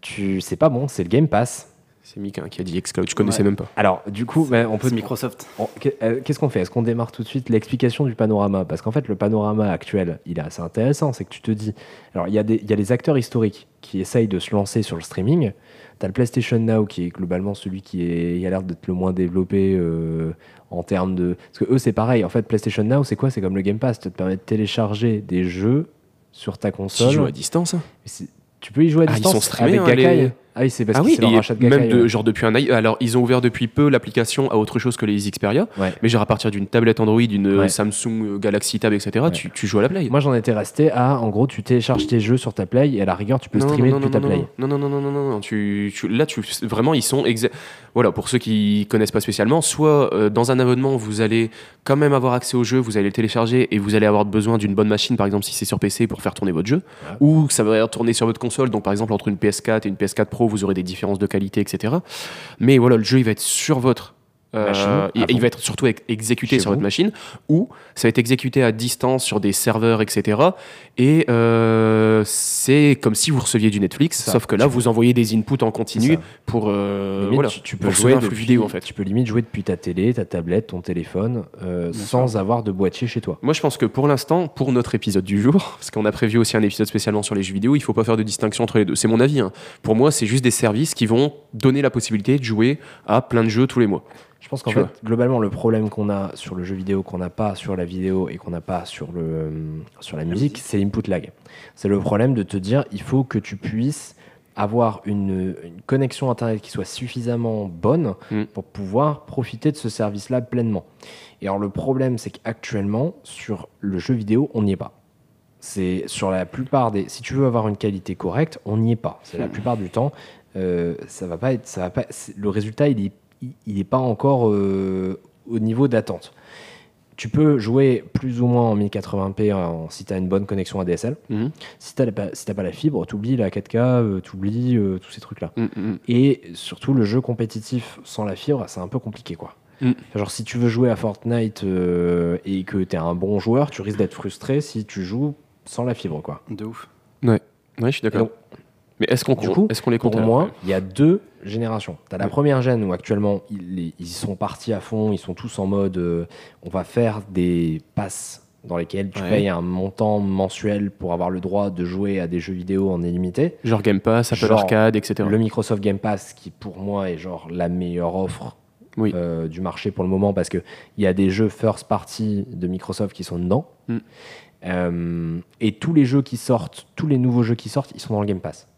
[0.00, 1.66] tu, c'est pas bon, c'est le Game Pass.
[2.02, 3.44] C'est Mika qui a dit xCloud, je connaissais Ouais.
[3.44, 3.66] même pas.
[3.76, 4.88] Alors, du coup, bah, on peut.
[4.88, 5.46] C'est Microsoft.
[6.02, 6.60] euh, Qu'est-ce qu'on fait?
[6.60, 8.64] Est-ce qu'on démarre tout de suite l'explication du panorama?
[8.64, 11.12] Parce qu'en fait, le panorama actuel, il est assez intéressant.
[11.12, 11.72] C'est que tu te dis.
[12.14, 14.52] Alors, il y, a des- il y a les acteurs historiques qui essayent de se
[14.52, 15.52] lancer sur le streaming.
[16.00, 18.94] Tu as le PlayStation Now qui est globalement celui qui est, a l'air d'être le
[18.94, 20.32] moins développé euh,
[20.70, 21.36] en termes de.
[21.52, 22.24] Parce que eux, c'est pareil.
[22.24, 23.28] En fait, PlayStation Now, c'est quoi?
[23.30, 23.98] C'est comme le Game Pass.
[24.02, 25.88] Ça te permet de télécharger des jeux
[26.32, 27.10] sur ta console.
[27.12, 27.74] joue à distance.
[27.74, 27.82] hein.
[28.60, 30.16] Tu peux y jouer à Ah, ils distance sont streamés, avec hein, Gakkai.
[30.16, 31.78] les- Ah oui, c'est parce ah que oui, c'est leur rachat de Gakkai.
[31.78, 32.08] même de, ouais.
[32.08, 35.16] genre depuis un Alors, ils ont ouvert depuis peu l'application à autre chose que les
[35.30, 35.66] Xperia.
[35.78, 35.94] Ouais.
[36.02, 37.68] Mais genre à partir d'une tablette Android, d'une Ouais.
[37.70, 40.08] Samsung euh, Galaxy Tab, etc., tu, tu joues à la Play.
[40.10, 43.00] Moi, j'en étais resté à, en gros, tu télécharges tes jeux sur ta Play et
[43.00, 44.46] à la rigueur, tu peux Non, streamer non, depuis non, ta non, Play.
[44.58, 45.40] Non, non, non, non, non, non, non.
[45.40, 47.24] Tu, tu- là, tu, vraiment, ils sont
[47.94, 51.50] Voilà, pour ceux qui connaissent pas spécialement, soit euh, dans un abonnement, vous allez
[51.84, 54.58] quand même avoir accès au jeu, vous allez le télécharger et vous allez avoir besoin
[54.58, 56.82] d'une bonne machine, par exemple, si c'est sur PC pour faire tourner votre jeu,
[57.20, 58.68] ou ça va tourner sur votre console.
[58.70, 61.26] Donc, par exemple, entre une PS4 et une PS4 Pro, vous aurez des différences de
[61.26, 61.94] qualité, etc.
[62.58, 64.14] Mais voilà, le jeu, il va être sur votre.
[64.54, 67.12] Euh, il, va être surtout ex- exécuté Chez sur votre machine
[67.48, 70.38] ou ça va être exécuté à distance sur des serveurs, etc.
[70.98, 75.14] Et euh, c'est comme si vous receviez du Netflix, Ça, sauf que là, vous envoyez
[75.14, 78.34] des inputs en continu pour, euh, Limite, voilà, tu, tu peux pour jouer un flux
[78.34, 78.80] vidéo en fait.
[78.80, 82.72] Tu peux limite jouer depuis ta télé, ta tablette, ton téléphone, euh, sans avoir de
[82.72, 83.38] boîtier chez toi.
[83.42, 86.38] Moi, je pense que pour l'instant, pour notre épisode du jour, parce qu'on a prévu
[86.38, 88.78] aussi un épisode spécialement sur les jeux vidéo, il faut pas faire de distinction entre
[88.78, 88.94] les deux.
[88.94, 89.40] C'est mon avis.
[89.40, 89.52] hein.
[89.82, 93.44] Pour moi, c'est juste des services qui vont donner la possibilité de jouer à plein
[93.44, 94.04] de jeux tous les mois.
[94.40, 94.90] Je pense qu'en fait, vois.
[95.04, 98.28] globalement, le problème qu'on a sur le jeu vidéo, qu'on n'a pas sur la vidéo
[98.28, 99.50] et qu'on n'a pas sur, le, euh,
[100.00, 101.30] sur la musique, c'est l'input lag.
[101.74, 104.16] C'est le problème de te dire, il faut que tu puisses
[104.56, 108.44] avoir une, une connexion Internet qui soit suffisamment bonne Mm.
[108.44, 110.84] pour pouvoir profiter de ce service-là pleinement.
[111.40, 114.92] Et alors le problème, c'est qu'actuellement, sur le jeu vidéo, on n'y est pas.
[115.60, 117.08] C'est sur la plupart des.
[117.08, 119.20] Si tu veux avoir une qualité correcte, on n'y est pas.
[119.22, 120.10] C'est la plupart du temps,
[120.56, 121.66] euh, ça va pas être.
[121.66, 122.06] Ça va pas.
[122.36, 123.12] Le résultat, il est,
[123.42, 126.32] il- il est pas encore euh, au niveau d'attente.
[127.16, 130.80] Tu peux jouer plus ou moins en 1080p en- si tu as une bonne connexion
[130.80, 131.16] ADSL.
[131.28, 131.50] Mhm.
[131.78, 134.78] Si tu n'as pas, si t'as pas la fibre, tu oublies la 4K, tu oublies
[135.02, 135.52] tous ces trucs-là.
[135.56, 135.98] Mm, mm.
[136.08, 139.34] Et surtout, le jeu compétitif sans la fibre, c'est un peu compliqué.
[139.34, 139.54] quoi.
[139.82, 139.90] Mm.
[140.14, 143.70] Genre, si tu veux jouer à Fortnite euh, et que tu es un bon joueur,
[143.70, 145.34] tu risques d'être frustré si tu joues
[145.66, 146.22] sans la fibre.
[146.22, 146.40] quoi.
[146.50, 146.88] De ouf.
[147.22, 147.38] Ouais,
[147.82, 148.28] je suis d'accord.
[148.98, 149.34] Mais est-ce qu'on
[149.68, 151.96] est-ce qu'on les compte pour moi, ouais il y a deux générations.
[152.08, 155.58] Tu as la première gêne où actuellement, ils, sont partis à fond, ils sont tous
[155.58, 156.26] en mode euh,
[156.62, 159.28] on va faire des passes dans lesquelles tu Ouais.
[159.30, 163.02] payes un montant mensuel pour avoir le droit de jouer à des jeux vidéo en
[163.02, 163.56] illimité.
[163.64, 165.26] Genre Game Pass, Apple Genre, Arcade, etc.
[165.30, 168.56] Le Microsoft Game Pass, qui pour moi est genre la meilleure offre
[168.98, 169.12] Oui.
[169.14, 170.62] euh, du marché pour le moment, parce qu'il
[170.98, 173.66] y a des jeux first party de Microsoft qui sont dedans.
[173.88, 173.98] Mm.
[174.66, 178.12] Euh, et tous les jeux qui sortent, tous les nouveaux jeux qui sortent, ils sont
[178.12, 178.68] dans le Game Pass.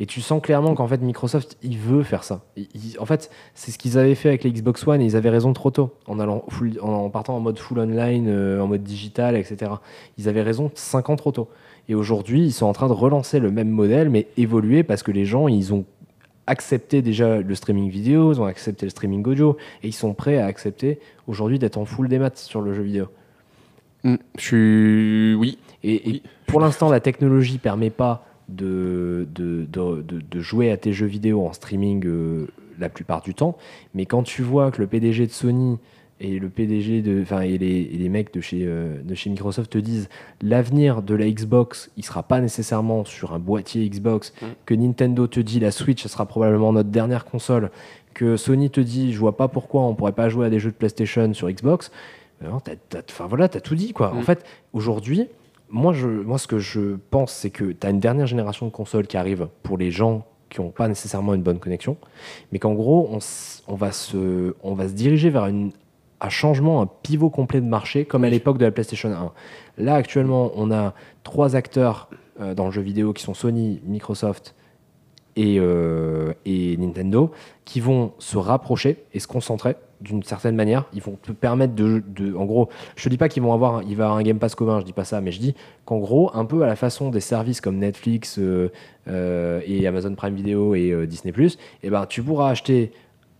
[0.00, 2.42] Et tu sens clairement qu'en fait Microsoft, il veut faire ça.
[2.56, 5.16] Il- il- en fait, c'est ce qu'ils avaient fait avec les Xbox One et ils
[5.16, 8.68] avaient raison trop tôt en allant full- en partant en mode full online, euh, en
[8.68, 9.72] mode digital, etc.
[10.16, 11.48] Ils avaient raison 5 ans trop tôt.
[11.88, 15.10] Et aujourd'hui, ils sont en train de relancer le même modèle, mais évoluer parce que
[15.10, 15.84] les gens, ils ont
[16.46, 20.38] accepté déjà le streaming vidéo, ils ont accepté le streaming audio, et ils sont prêts
[20.38, 23.06] à accepter aujourd'hui d'être en full des maths sur le jeu vidéo.
[24.04, 25.34] Mm, Je suis.
[25.34, 25.58] Oui.
[25.82, 26.22] Et, et Oui.
[26.46, 31.52] pour l'instant, la technologie permet pas de, de, de, jouer à tes jeux vidéo en
[31.52, 32.46] streaming euh,
[32.78, 33.56] la plupart du temps.
[33.94, 35.78] Mais quand tu vois que le PDG de Sony
[36.20, 39.30] et le PDG de, enfin, et les, et les mecs de chez, euh, de chez
[39.30, 40.08] Microsoft te disent
[40.42, 44.32] l'avenir de la Xbox, il sera pas nécessairement sur un boîtier Xbox,
[44.64, 47.70] que Nintendo te dit la Switch, ce sera probablement notre dernière console,
[48.14, 50.70] que Sony te dit je vois pas pourquoi on pourrait pas jouer à des jeux
[50.70, 51.92] de PlayStation sur Xbox.
[52.64, 54.12] T'as- enfin, voilà, t'as tout dit quoi.
[54.12, 54.22] En Mm.
[54.22, 55.26] fait, aujourd'hui,
[55.70, 58.70] moi, je, moi, ce que je pense, c'est que tu as une dernière génération de
[58.70, 61.96] consoles qui arrive pour les gens qui n'ont pas nécessairement une bonne connexion,
[62.52, 63.10] mais qu'en gros,
[63.68, 65.72] on, va se, on va se diriger vers une,
[66.20, 69.32] un changement, un pivot complet de marché, comme à l'époque de la PlayStation 1.
[69.82, 72.08] Là, actuellement, on a trois acteurs
[72.40, 74.54] euh, dans le jeu vidéo qui sont Sony, Microsoft
[75.36, 77.30] et, euh, et Nintendo,
[77.64, 80.84] qui vont se rapprocher et se concentrer d'une certaine manière.
[80.94, 83.82] Ils vont te permettre de, de- en gros, je te dis pas qu'ils vont avoir,
[83.82, 85.54] il va avoir un Game Pass commun, je dis pas ça, mais je dis
[85.84, 88.70] qu'en gros, un peu à la façon des services comme Netflix euh,
[89.08, 91.32] euh, et Amazon Prime Video et euh, Disney+,
[91.82, 92.92] eh ben, tu pourras acheter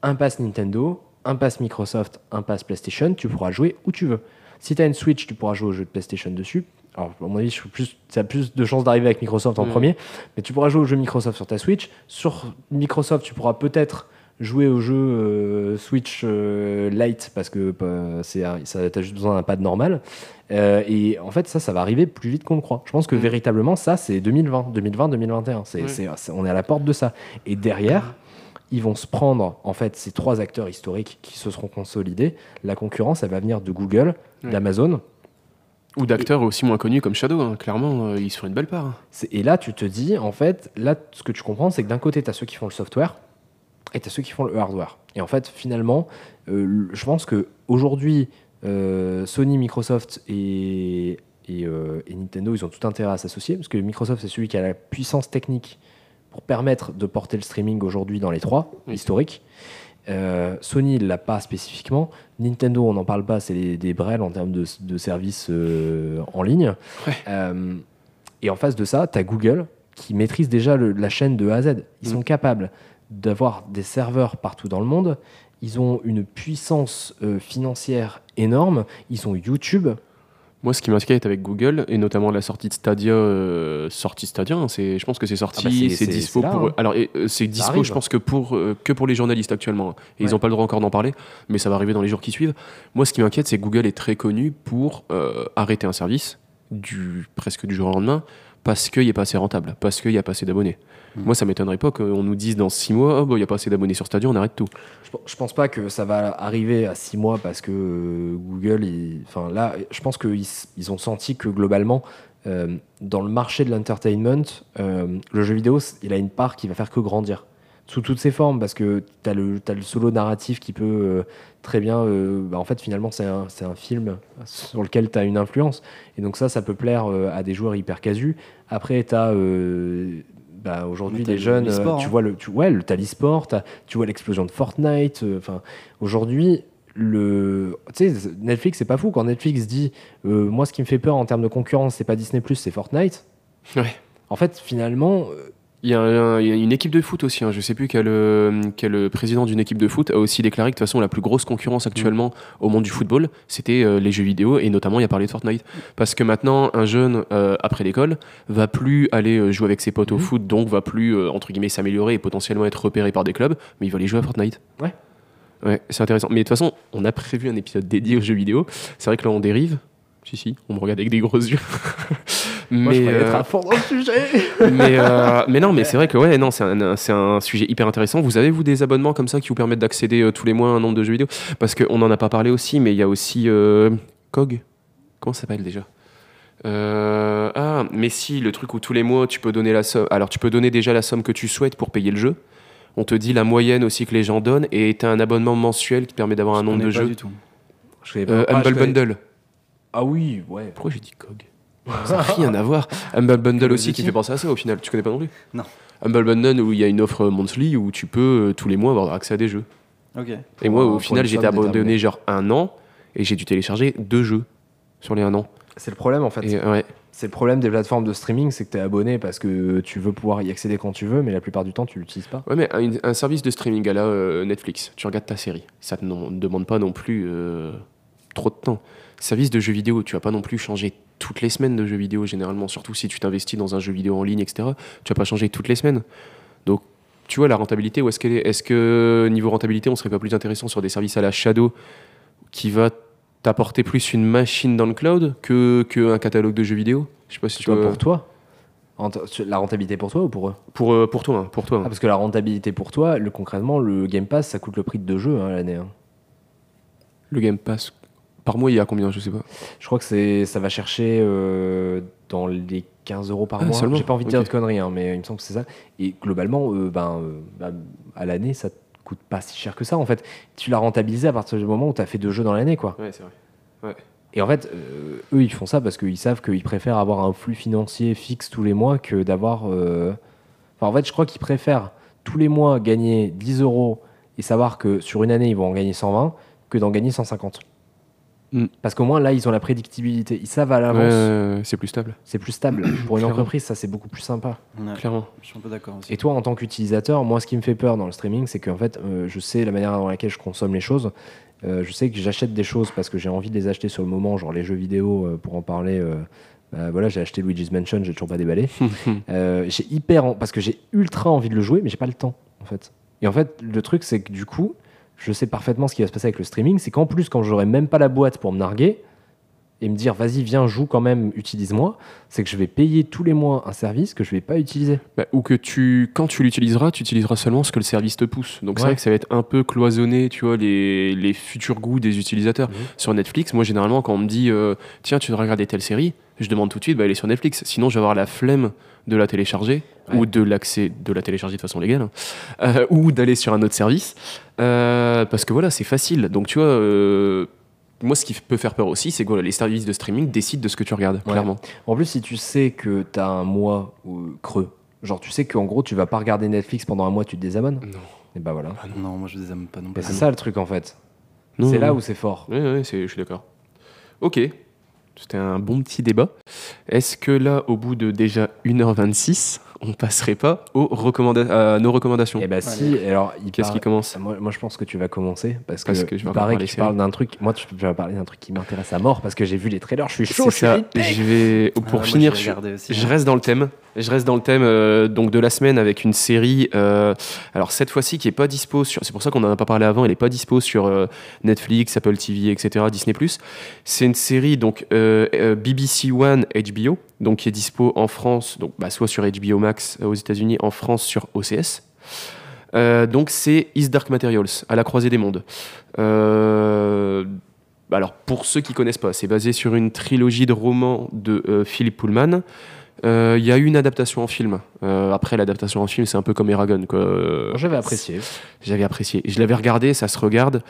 [0.03, 4.21] un pass Nintendo, un pass Microsoft, un pass PlayStation, tu pourras jouer où tu veux.
[4.61, 6.65] Si tu as une Switch, tu pourras jouer aux jeux de PlayStation dessus.
[6.97, 9.59] Alors, à mon avis, je suis plus, ça a plus de chances d'arriver avec Microsoft
[9.61, 9.71] en Mhm.
[9.71, 9.97] premier,
[10.37, 11.91] mais tu pourras jouer aux jeux Microsoft sur ta Switch.
[12.09, 14.09] Sur Microsoft, tu pourras peut-être
[14.41, 18.43] jouer au jeu euh, Switch euh, Lite parce que euh, c'est
[18.93, 20.01] t'as juste besoin d'un pad normal.
[20.51, 22.83] Euh, et en fait, ça, ça va arriver plus vite qu'on le croit.
[22.87, 23.21] Je pense que Mhm.
[23.21, 25.63] véritablement, ça, c'est 2020, 2020, 2021.
[25.65, 27.13] C'est, on est à la porte de ça.
[27.47, 28.15] Et derrière,
[28.71, 32.35] ils vont se prendre en fait ces trois acteurs historiques qui se seront consolidés.
[32.65, 35.01] La concurrence, elle va venir de Google, d'Amazon.
[35.97, 37.57] Ou d'acteurs aussi moins connus comme Shadow, hein.
[37.59, 38.85] clairement, ils se font une belle part.
[38.87, 38.95] hein.
[39.33, 41.99] Et là, tu te dis, en fait, là, ce que tu comprends, c'est que d'un
[41.99, 43.17] côté, tu as ceux qui font le software
[43.95, 44.99] et tu as ceux qui font le hardware.
[45.15, 46.07] Et en fait, finalement,
[46.49, 48.29] euh, je pense que aujourd'hui,
[48.65, 53.69] euh, Sony, Microsoft et, et, euh, et Nintendo, ils ont tout intérêt à s'associer parce
[53.69, 55.79] que Microsoft, c'est celui qui a la puissance technique
[56.31, 58.95] pour permettre de porter le streaming aujourd'hui dans les trois Oui.
[58.95, 59.43] historiques.
[60.09, 62.11] Euh, Sony, il l'a pas spécifiquement.
[62.39, 66.21] Nintendo, on n'en parle pas, c'est les- des brels en termes de, de services euh,
[66.33, 66.75] en ligne.
[67.07, 67.13] Ouais.
[67.29, 67.75] Euh,
[68.43, 71.51] et en face de ça, tu as Google qui maîtrise déjà le- la chaîne de
[71.51, 71.85] A à Z.
[72.03, 72.13] Ils Mm.
[72.13, 72.71] sont capables
[73.11, 75.17] d'avoir des serveurs partout dans le monde.
[75.63, 78.85] Ils ont une puissance euh, financière énorme.
[79.11, 79.89] Ils ont YouTube.
[80.65, 84.57] Moi, ce qui m'inquiète avec Google, et notamment la sortie de Stadia, euh, sortie Stadia,
[84.57, 86.67] hein, c'est, je pense que c'est sorti, Ah bah c'est- dispo là, pour.
[86.67, 86.73] hein.
[86.77, 87.85] Alors, euh, c'est dispo, arrive.
[87.85, 89.95] je pense que pour euh, que pour les journalistes actuellement.
[90.19, 91.15] Et ils n'ont pas le droit encore d'en parler,
[91.49, 92.55] mais ça va arriver dans les jours qui suivent.
[92.97, 95.05] Moi, ce qui m'inquiète, c'est que Google est très connu pour
[95.55, 96.39] arrêter un service
[96.73, 98.23] du presque du jour au lendemain
[98.69, 100.77] parce qu'il n'est pas assez rentable, parce qu'il n'y a pas assez d'abonnés.
[101.17, 101.23] Hmm.
[101.23, 103.47] Moi, ça m'étonnerait pas qu'on nous dise dans six mois, oh, bah, il n'y a
[103.47, 104.67] pas assez d'abonnés sur Stadia, on arrête tout.
[105.05, 108.37] Je, pe- je pense pas que ça va arriver à six mois parce que euh,
[108.37, 108.87] Google,
[109.27, 110.45] enfin là, je pense qu'ils
[110.77, 112.03] ils ont senti que globalement,
[112.47, 114.45] euh, dans le marché de l'entertainment,
[114.79, 117.47] euh, le jeu vidéo, il a une part qui va faire que grandir
[117.91, 120.85] sous toutes ses formes parce que tu as le, t'as le solo narratif qui peut
[120.85, 121.23] euh,
[121.63, 121.99] très bien.
[122.01, 125.83] euh, bah, en fait, finalement, c'est un, un film sur lequel tu as une influence.
[126.19, 128.37] Et donc, ça, ça peut plaire euh, à des joueurs hyper casus.
[128.69, 129.33] Après, tu as.
[130.87, 132.09] aujourd'hui, Mais t'as les jeunes, tu hein.
[132.09, 135.25] vois le, tu, ouais, le, t'as- tu vois l'explosion de Fortnite.
[135.39, 135.63] Enfin,
[136.03, 139.93] aujourd'hui, le, tu sais, Netflix, c'est pas fou quand Netflix dit,
[140.25, 143.25] moi, ce qui me fait peur en termes de concurrence, c'est pas Disney c'est Fortnite.
[143.77, 143.95] Ouais.
[144.29, 145.27] En fait, finalement,
[145.85, 147.53] Il y, a un- il y a une équipe de foot aussi, hein.
[147.53, 150.75] je sais plus quel, euh, quel président d'une équipe de foot a aussi déclaré que
[150.75, 154.11] de toute façon la plus grosse concurrence actuellement au monde du football, c'était euh, les
[154.11, 155.65] jeux vidéo et notamment il a parlé de Fortnite.
[155.95, 158.17] Parce que maintenant un jeune euh, après l'école
[158.49, 161.53] va plus aller euh, jouer avec ses potes au foot, donc va plus euh, entre
[161.53, 164.23] guillemets s'améliorer et potentiellement être repéré par des clubs, mais il va aller jouer à
[164.23, 164.61] Fortnite.
[164.81, 164.93] Ouais.
[165.65, 166.27] Ouais, c'est intéressant.
[166.31, 168.67] Mais de toute façon, on a prévu un épisode dédié aux jeux vidéo.
[168.99, 169.79] C'est vrai que là on dérive.
[170.25, 171.59] Si si, on me regarde avec des gros yeux.
[172.71, 174.13] moi, je Mais, pourrais être euh, à fond dans le sujet.
[174.73, 177.65] mais, euh, mais non, mais c'est vrai que ouais, non, c'est un, c'est un sujet
[177.69, 178.21] hyper intéressant.
[178.21, 180.69] Vous avez vous des abonnements comme ça qui vous permettent d'accéder euh, tous les mois
[180.69, 181.27] à un nombre de jeux vidéo?
[181.59, 183.91] Parce qu'on n'en a pas parlé aussi, mais il y a aussi euh,
[184.33, 184.61] COG.
[185.21, 185.87] Comment ça s'appelle déjà?
[186.67, 190.07] Euh, Ah, mais si, le truc où tous les mois tu peux donner la somme.
[190.11, 192.35] Alors tu peux donner déjà la somme que tu souhaites pour payer le jeu.
[192.97, 195.55] On te dit la moyenne aussi que les gens donnent et tu as un abonnement
[195.55, 197.09] mensuel qui te permet d'avoir un nombre de connais pas jeux.
[197.09, 197.31] du tout.
[198.03, 198.33] Je connais pas.
[198.33, 199.17] Euh, Ah, je Humble Bundle.
[199.93, 200.73] Ah oui, ouais.
[200.75, 201.45] Pourquoi j'ai dit COG?
[202.05, 202.89] Ça n'a rien à voir.
[203.15, 204.81] Humble Bundle aussi qui fait penser à ça au final.
[204.81, 205.31] Tu connais pas non plus?
[205.55, 205.65] Non.
[206.03, 208.77] Humble Bundle où il y a une offre monthly où tu peux euh, tous les
[208.77, 209.65] mois avoir accès à des jeux.
[210.19, 210.31] Ok.
[210.63, 212.75] Et moi, au pour final, j'étais abonné genre un an
[213.17, 214.45] et j'ai dû télécharger deux jeux
[215.01, 215.47] sur les un an.
[215.77, 216.45] C'est le problème en fait.
[216.45, 216.85] Et, ouais.
[217.11, 219.99] C'est le problème des plateformes de streaming, c'est que tu es abonné parce que tu
[219.99, 222.45] veux pouvoir y accéder quand tu veux, mais la plupart du temps, tu l'utilises pas.
[222.47, 225.65] ouais, mais un, un service de streaming à la euh, Netflix, tu regardes ta série,
[225.81, 227.73] ça ne demande pas non plus euh,
[228.37, 228.81] trop de temps.
[229.21, 231.97] Service de jeux vidéo, tu vas pas non plus changer toutes les semaines de jeux
[231.97, 234.69] vidéo généralement, surtout si tu t'investis dans un jeu vidéo en ligne, etc.
[235.05, 236.03] Tu vas pas changer toutes les semaines.
[236.67, 236.83] Donc,
[237.27, 240.19] tu vois, la rentabilité, où est-ce qu'elle est Est-ce que niveau rentabilité, on serait pas
[240.19, 241.75] plus intéressant sur des services à la Shadow
[242.53, 242.91] qui va
[243.43, 247.09] t'apporter plus une machine dans le cloud que, que un catalogue de jeux vidéo?
[247.29, 248.29] Je sais pas si tu, vois, pour toi?
[249.47, 250.55] La rentabilité pour toi ou pour eux?
[250.75, 251.83] Pour, euh, pour toi, hein, pour toi.
[251.85, 254.83] Ah, parce que la rentabilité pour toi, le, concrètement, le Game Pass, ça coûte le
[254.83, 255.75] prix de deux jeux hein, à l'année.
[255.75, 255.89] hein.
[257.31, 257.93] Le Game Pass,
[258.49, 259.43] par mois, il y a combien Je sais pas.
[259.79, 262.01] Je crois que c'est, ça va chercher euh,
[262.31, 263.79] dans les 15 euros par Ah, mois.
[263.95, 265.65] J'ai pas envie de dire de conneries, hein, mais il me semble que c'est ça.
[265.99, 267.75] Et globalement, euh, ben, euh, ben,
[268.17, 269.99] à l'année, ça te coûte pas si cher que ça.
[269.99, 270.25] En fait,
[270.57, 272.79] tu l'as rentabilisé à partir du moment où tu as fait deux jeux dans l'année,
[272.79, 272.97] quoi.
[272.99, 273.95] Ouais, c'est vrai.
[274.33, 274.71] Et en fait,
[275.33, 278.63] eux, ils font ça parce qu'ils savent qu'ils préfèrent avoir un flux financier fixe tous
[278.63, 279.65] les mois que d'avoir.
[279.65, 280.17] Enfin,
[280.81, 281.93] en fait, je crois qu'ils préfèrent
[282.25, 284.01] tous les mois gagner 10 euros
[284.39, 286.35] et savoir que sur une année, ils vont en gagner 120
[286.69, 287.61] que d'en gagner 150.
[288.53, 288.65] Mm.
[288.81, 290.39] Parce qu'au moins, là, ils ont la prédictibilité.
[290.41, 291.13] Ils savent à l'avance.
[291.13, 292.83] ouais, ouais, c'est plus stable, C'est plus stable.
[293.07, 293.29] Pour une Clairement.
[293.35, 294.59] entreprise, ça, c'est beaucoup plus sympa.
[294.79, 295.27] Ouais, clairement.
[295.43, 296.13] Je suis un peu d'accord aussi.
[296.13, 298.59] Et toi, en tant qu'utilisateur, moi, ce qui me fait peur dans le streaming, c'est
[298.61, 301.11] qu'en fait, euh, je sais la manière dans laquelle je consomme les choses.
[301.65, 304.03] Euh, je sais que j'achète des choses parce que j'ai envie de les acheter sur
[304.03, 305.99] le moment, genre les jeux vidéo, euh, pour en parler.
[305.99, 306.15] euh,
[306.73, 308.69] bah, voilà, j'ai acheté Luigi's Mansion, j'ai toujours pas déballé.
[309.31, 312.07] Euh, j'ai hyper, en- parce que j'ai ultra envie de le jouer, mais j'ai pas
[312.07, 312.93] le temps, en fait.
[313.23, 314.75] Et en fait, le truc, c'est que du coup,
[315.19, 316.79] je sais parfaitement ce qui va se passer avec le streaming.
[316.79, 319.03] C'est qu'en plus, quand j'aurai même pas la boîte pour me narguer,
[319.81, 323.23] et me dire vas-y viens joue quand même utilise-moi c'est que je vais payer tous
[323.23, 326.43] les mois un service que je vais pas utiliser Bah, ou que tu, quand tu
[326.43, 328.59] l'utiliseras, tu utiliseras seulement ce que le service te pousse.
[328.63, 331.81] Donc c'est vrai que ça va être un peu cloisonné, tu vois, les, les futurs
[331.81, 332.69] goûts des utilisateurs.
[332.69, 332.77] Mhm.
[332.97, 336.15] Sur Netflix, moi généralement quand on me dit euh, tiens tu devrais regarder telle série,
[336.41, 337.63] je demande tout de suite bah elle est sur Netflix.
[337.65, 338.73] Sinon je vais avoir la flemme
[339.09, 340.17] de la télécharger Ouais.
[340.17, 342.11] ou de l'accès de la télécharger de façon légale hein,
[342.63, 344.15] euh, ou d'aller sur un autre service
[344.61, 346.29] Euh, parce que voilà c'est facile.
[346.29, 346.67] Donc tu vois.
[346.69, 347.47] euh,
[348.01, 350.63] moi, ce qui peut faire peur aussi, c'est que voilà, les services de streaming décident
[350.63, 351.33] de ce que tu regardes, Ouais.
[351.33, 351.57] clairement.
[351.87, 354.11] en plus si tu sais que tu as un mois euh,
[354.41, 354.71] creux
[355.03, 357.41] genre tu sais qu'en gros tu vas pas regarder Netflix pendant un mois tu te
[357.43, 357.99] désabonnes Non.
[358.37, 360.03] et bah voilà Non, moi je aime pas non plus.
[360.03, 360.97] c'est ça le truc en fait
[361.61, 363.45] c'est là où c'est fort Oui, oui, c'est- je suis d'accord.
[364.21, 364.39] Ok,
[365.21, 366.29] c'était un bon petit débat.
[366.89, 371.93] Est-ce que là, au bout de déjà 1h26, on passerait pas aux recommanda- à nos
[371.93, 375.09] recommandations et bah si alors Qu'est-ce qui commence moi, moi, je pense que tu vas
[375.09, 376.81] commencer parce que, Parce que je vais il paraît parler que tu série.
[376.81, 379.45] parles d'un truc moi tu, vas parler d'un truc qui m'intéresse à mort parce que
[379.45, 381.03] j'ai vu les trailers je suis chaud C'est je ça.
[381.13, 383.09] Je vais, Ah, pour finir, je je, vais regarder aussi, je hein.
[383.09, 383.69] reste dans le thème.
[383.97, 386.69] Je reste dans le thème euh, donc de la semaine avec une série.
[386.75, 387.15] euh,
[387.55, 389.03] alors cette fois-ci qui est pas dispo sur.
[389.05, 390.05] C'est pour ça qu'on en a pas parlé avant.
[390.05, 391.07] Elle est pas dispo sur euh,
[391.43, 392.85] Netflix, Apple TV, etc.
[392.93, 393.15] Disney+.
[393.85, 398.59] C'est une série donc euh, euh, BBC One HBO, donc qui est dispo en France,
[398.59, 401.83] donc bah, soit sur HBO Max euh, aux États-Unis, en France sur OCS.
[402.75, 405.43] Euh, donc c'est Is Dark Materials, à la croisée des mondes.
[405.99, 407.25] Euh,
[407.91, 411.65] alors pour ceux qui connaissent pas, c'est basé sur une trilogie de romans de euh,
[411.65, 412.43] Philip Pullman.
[413.05, 414.59] Il y a eu une adaptation en film.
[414.83, 416.85] Après l'adaptation en film, c'est un peu comme Eragon.
[417.55, 418.19] j'avais apprécié
[418.61, 419.23] J'avais apprécié.
[419.25, 420.63] Je l'avais regardé, ça se regarde,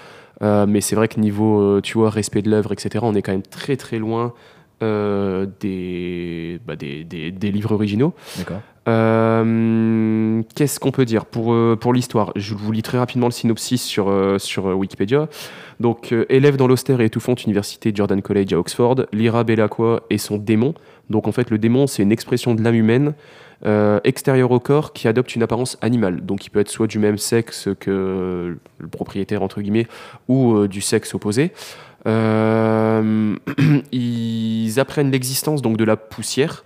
[0.42, 3.40] mais c'est vrai que niveau, tu vois, respect de l'œuvre, etc., on est quand même
[3.40, 4.34] très très loin
[4.82, 8.14] euh, des, bah, des, des- des livres originaux.
[8.88, 12.32] Euh, Qu'est-ce qu'on peut dire pour, euh, pour l'histoire?
[12.36, 15.28] Je vous lis très rapidement le synopsis sur, sur Wikipédia.
[15.80, 20.36] Donc, élève dans l'austère et étouffante université Jordan College à Oxford, Lyra Belacqua et son
[20.38, 20.74] démon.
[21.10, 23.14] Donc, en fait, le démon, c'est une expression de l'âme humaine
[23.66, 26.20] euh, extérieure au corps qui adopte une apparence animale.
[26.24, 29.86] Donc, il peut être soit du même sexe que le propriétaire, entre guillemets,
[30.28, 31.52] ou euh, du sexe opposé.
[32.06, 33.36] Euh,
[33.92, 36.64] ils apprennent l'existence donc de la poussière.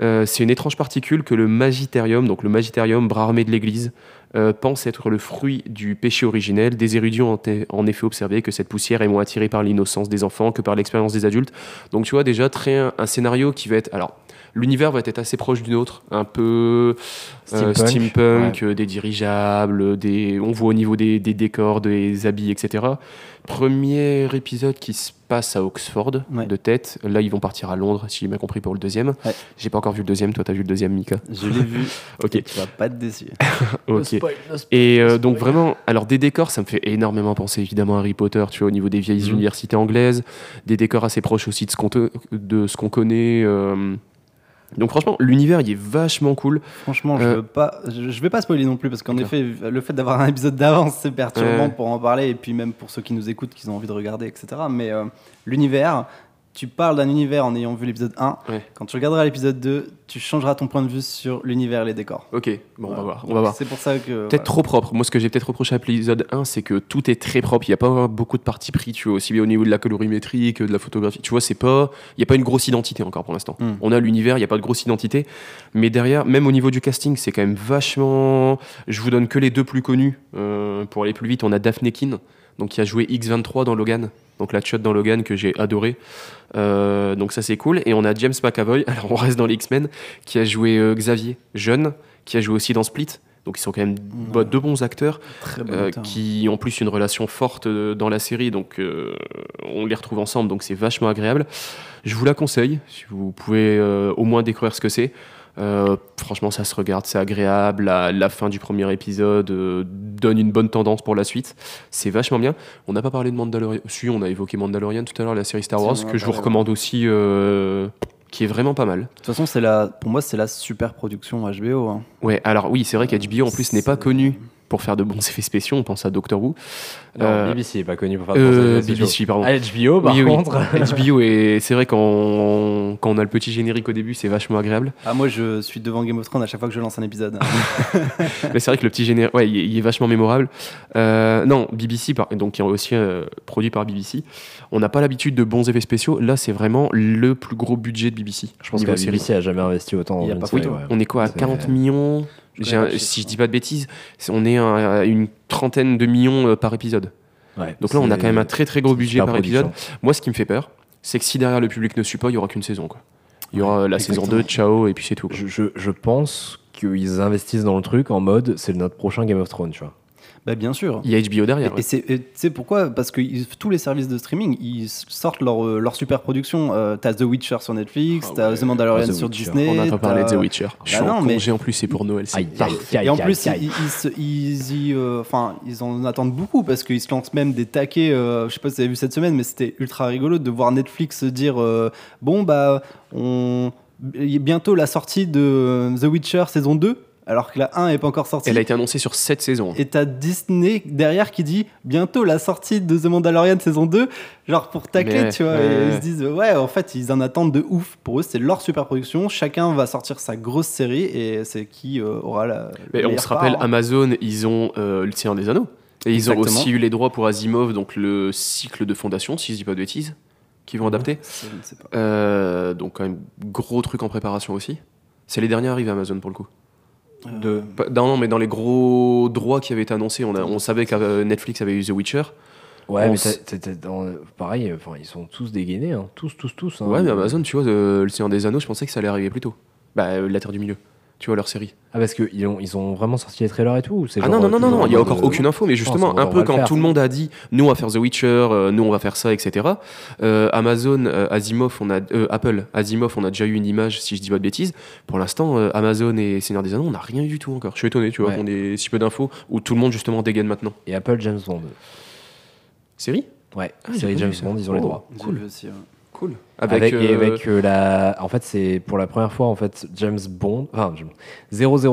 [0.00, 3.92] Euh, c'est une étrange particule que le Magitarium, donc le Magitarium, bras armé de l'Église,
[4.36, 6.76] euh, pense être le fruit du péché originel.
[6.76, 7.38] Des érudits ont
[7.70, 10.74] en- effet observé que cette poussière est moins attirée par l'innocence des enfants que par
[10.74, 11.52] l'expérience des adultes.
[11.92, 14.16] Donc tu vois déjà très un, un scénario qui va être alors
[14.56, 16.94] l'univers va être assez proche du nôtre, un peu
[17.52, 22.50] euh, Steampunk, euh, des dirigeables, des on voit au niveau des, des décors, des habits,
[22.52, 22.84] etc.
[23.48, 26.46] Premier épisode qui se passe à Oxford Ouais.
[26.46, 26.98] de tête.
[27.02, 29.08] Là ils vont partir à Londres, si j'ai bien compris pour le deuxième.
[29.24, 29.34] Ouais.
[29.58, 30.32] J'ai pas encore vu le deuxième.
[30.32, 31.80] Toi t'as vu le deuxième, Mika Je l'ai vu.
[32.24, 32.36] Ok.
[32.36, 33.26] Et tu vas pas être déçu.
[33.88, 34.18] Ok.
[34.70, 38.14] Et euh, donc vraiment, alors des décors, ça me fait énormément penser évidemment à Harry
[38.14, 39.34] Potter, tu vois, au niveau des vieilles Mhm.
[39.34, 40.22] universités anglaises,
[40.66, 43.42] des décors assez proches aussi de ce qu'on te- de ce qu'on connaît.
[43.44, 43.94] euh.
[44.76, 46.60] Donc franchement, l'univers, il est vachement cool.
[46.82, 49.44] Franchement, je Euh, veux pas, je, je vais pas spoiler non plus parce qu'en effet,
[49.62, 52.90] le fait d'avoir un épisode d'avance, c'est perturbant pour en parler et puis même pour
[52.90, 54.46] ceux qui nous écoutent, qui ont envie de regarder, etc.
[54.68, 55.04] Mais euh,
[55.46, 56.06] l'univers,
[56.54, 58.38] tu parles d'un univers en ayant vu l'épisode 1.
[58.48, 58.62] Ouais.
[58.74, 61.94] Quand tu regarderas l'épisode 2, tu changeras ton point de vue sur l'univers et les
[61.94, 62.28] décors.
[62.32, 62.48] Ok,
[62.78, 63.24] bon, on va voir.
[63.28, 63.54] On va voir.
[63.56, 64.28] C'est pour ça que.
[64.28, 64.44] Peut-être voilà.
[64.44, 64.94] trop propre.
[64.94, 67.68] Moi, ce que j'ai peut-être reproché à l'épisode 1, c'est que tout est très propre.
[67.68, 69.70] Il n'y a pas beaucoup de parties pris, tu vois, aussi bien au niveau de
[69.70, 71.20] la colorimétrie que de la photographie.
[71.20, 73.56] Tu vois, c'est pas, il n'y a pas une grosse identité encore pour l'instant.
[73.58, 73.72] Mm.
[73.80, 75.26] On a l'univers, il n'y a pas de grosse identité.
[75.74, 78.60] Mais derrière, même au niveau du casting, c'est quand même vachement.
[78.86, 80.20] Je vous donne que les deux plus connus.
[80.36, 82.18] Euh, pour aller plus vite, on a Daphne Keane,
[82.58, 84.10] donc qui a joué X23 dans Logan.
[84.38, 85.96] Donc la shot dans Logan que j'ai adoré.
[86.56, 87.82] Euh, donc ça c'est cool.
[87.86, 89.88] Et on a James McAvoy, alors on reste dans les X-Men,
[90.24, 91.92] qui a joué euh, Xavier, jeune,
[92.24, 93.06] qui a joué aussi dans Split.
[93.44, 95.20] Donc ils sont quand même deux bons acteurs
[95.68, 98.80] euh, qui ont en plus une relation forte dans la série, donc
[99.62, 101.44] on les retrouve ensemble, donc c'est vachement agréable.
[102.04, 103.78] Je vous la conseille, si vous pouvez
[104.16, 105.12] au moins découvrir ce que c'est.
[105.56, 107.84] Euh, franchement, ça se regarde, c'est agréable.
[107.84, 111.54] La, la fin du premier épisode euh, donne une bonne tendance pour la suite.
[111.90, 112.54] C'est vachement bien.
[112.88, 113.80] On n'a pas parlé de Mandalorian.
[113.86, 116.32] Si, on a évoqué Mandalorian tout à l'heure, la série Star Wars, que je vous
[116.32, 117.88] recommande aussi, euh,
[118.30, 119.00] qui est vraiment pas mal.
[119.02, 121.88] De toute façon, c'est la, pour moi, c'est la super production HBO.
[121.88, 122.02] hein.
[122.22, 125.18] Ouais, alors oui, c'est vrai qu'HBO en plus n'est pas connu pour faire de bons
[125.28, 125.76] effets spéciaux.
[125.76, 126.54] On pense à Doctor Who.
[127.18, 128.50] Non, Euh, BBC est pas connu pour faire de Euh,
[128.80, 129.44] bons effets BBC, pardon.
[129.44, 129.94] spéciaux.
[129.94, 130.30] HBO, par Oui, oui.
[130.30, 130.58] contre.
[130.96, 134.26] HBO et c'est vrai quand on, quand on a le petit générique au début c'est
[134.28, 136.80] vachement agréable Ah, moi, je suis devant Game of Thrones à chaque fois que je
[136.80, 137.38] lance un épisode.
[138.52, 140.48] mais c'est vrai que le petit générique ouais il est, il est vachement mémorable
[140.96, 144.22] Euh, non BBC par- donc qui est aussi euh, produit par BBC
[144.72, 148.10] on n'a pas l'habitude de bons effets spéciaux là c'est vraiment le plus gros budget
[148.10, 148.96] de BBC Je pense que la.
[148.96, 150.62] BBC a jamais investi autant dans Il y a une pas série.
[150.62, 150.74] photo.
[150.74, 150.82] ouais.
[150.90, 152.26] on est quoi à C'est- 40 millions
[152.60, 153.86] Je un- si je dis pas de bêtises
[154.28, 157.12] on est à une trentaine de millions euh, par épisode
[157.56, 159.68] Ouais, donc là on a quand même un très très gros budget par production.
[159.68, 160.70] épisode moi ce qui me fait peur
[161.02, 162.88] c'est que si derrière le public ne suit pas, il y aura qu'une saison.
[162.88, 163.00] Quoi.
[163.52, 165.28] Il y aura la saison 2, ciao, et puis c'est tout.
[165.28, 165.36] quoi.
[165.36, 169.38] Je, je, je pense qu'ils investissent dans le truc en mode c'est notre prochain Game
[169.40, 169.92] of Thrones, tu vois.
[170.46, 171.00] Bah, bien sûr.
[171.04, 171.72] Il y a HBO derrière.
[171.78, 172.90] Et, c'est tu sais pourquoi?
[172.90, 176.74] Parce que ils- tous les services de streaming, ils sortent leur, euh, leur super production.
[176.74, 178.56] Euh, t'as The Witcher sur Netflix, Ah t'as ouais.
[178.58, 179.44] The Mandalorian Ah, The sur Witcher.
[179.52, 179.68] Disney.
[179.70, 180.68] On n'a pas parlé de The Witcher.
[180.84, 182.26] Je suis Bah en non, mais- congé en plus, c'est pour Noël.
[182.26, 183.70] c'est- Aïe, aïe, aïe, Et en plus, aïe.
[184.18, 188.10] ils, ils euh, enfin, ils en attendent beaucoup parce qu'ils se lancent même des taquets.
[188.12, 190.50] euh, je sais pas si vous avez vu cette semaine, mais c'était ultra rigolo de
[190.50, 191.90] voir Netflix se dire euh,
[192.20, 192.82] bon bah
[193.14, 193.72] on
[194.14, 197.88] il y a bientôt la sortie de The Witcher saison 2 alors que la 1
[197.88, 198.50] est pas encore sortie.
[198.50, 199.72] Elle a été annoncée sur 7 saisons.
[199.76, 204.08] Et t'as Disney derrière qui dit bientôt la sortie de The Mandalorian saison 2,
[204.46, 205.56] genre pour tacler, Mais, tu vois.
[205.56, 207.96] et ils se disent, ouais, en fait, ils en attendent de ouf.
[208.04, 209.28] Pour eux, c'est leur super production.
[209.28, 212.70] Chacun va sortir sa grosse série et c'est qui euh, aura la.
[212.92, 213.64] Mais on se rappelle, part, hein.
[213.64, 215.66] Amazon, ils ont euh, le Seigneur des Anneaux.
[216.06, 219.52] Et ils ont aussi eu les droits pour Asimov, donc le cycle de fondation, si
[219.52, 220.14] je dis pas de bêtises,
[220.66, 221.18] qui vont adapter.
[221.22, 221.88] Je ne sais pas.
[221.96, 224.78] Euh, donc quand même, gros truc en préparation aussi.
[225.26, 226.46] C'est les derniers arrivés Amazon pour le coup.
[227.30, 227.62] De...
[227.76, 230.58] Pas- Non, non, mais dans les gros droits qui avaient été annoncés, on, a- on
[230.58, 232.22] savait que euh, Netflix avait eu The Witcher.
[232.88, 234.04] Ouais, On mais s- t'as- t'as- t'as- dans-
[234.36, 236.08] pareil, enfin, ils sont tous dégainés, hein.
[236.14, 236.82] tous, tous, tous.
[236.82, 236.86] hein.
[236.86, 239.08] Ouais, mais Amazon, tu vois, euh, le Seigneur des Anneaux, je pensais que ça allait
[239.08, 239.54] arriver plus tôt.
[239.96, 240.76] Bah, euh, La Terre du Milieu.
[241.24, 241.72] Tu vois, leur série.
[241.94, 244.26] Ah, parce qu'ils ont, ils ont vraiment sorti les trailers et tout ou c'est Ah
[244.26, 246.18] genre, non, non, non, euh, non, non, il n'y a encore aucune info, mais justement,
[246.18, 246.66] un peu quand faire.
[246.68, 248.98] tout le monde a dit, nous on va faire The Witcher, euh, nous on va
[248.98, 249.66] faire ça, etc.
[250.22, 254.02] euh, Amazon, euh, Asimov, on a, euh, Apple, Asimov, on a déjà eu une image,
[254.02, 254.74] si je dis pas de bêtises.
[255.06, 257.72] Pour l'instant, euh, Amazon et Seigneur des Anneaux, on n'a rien eu du tout encore.
[257.72, 258.36] Je suis étonné, tu vois, Ouais.
[258.36, 260.74] qu'on ait si peu d'infos, où tout le monde justement dégaine maintenant.
[260.86, 261.62] Et Apple James Bond.
[262.98, 263.24] Série?
[263.56, 264.34] Ouais, Ah, série James.
[264.42, 264.82] Bond, ils ont les Oh.
[264.82, 265.08] droits.
[265.18, 265.36] Cool.
[265.36, 265.72] vu aussi, ouais.
[266.14, 266.32] Cool.
[266.58, 268.16] Avec, et euh, avec euh, la.
[268.20, 270.68] En fait, c'est pour la première fois, en fait, James Bond.
[270.72, 271.10] Enfin, James-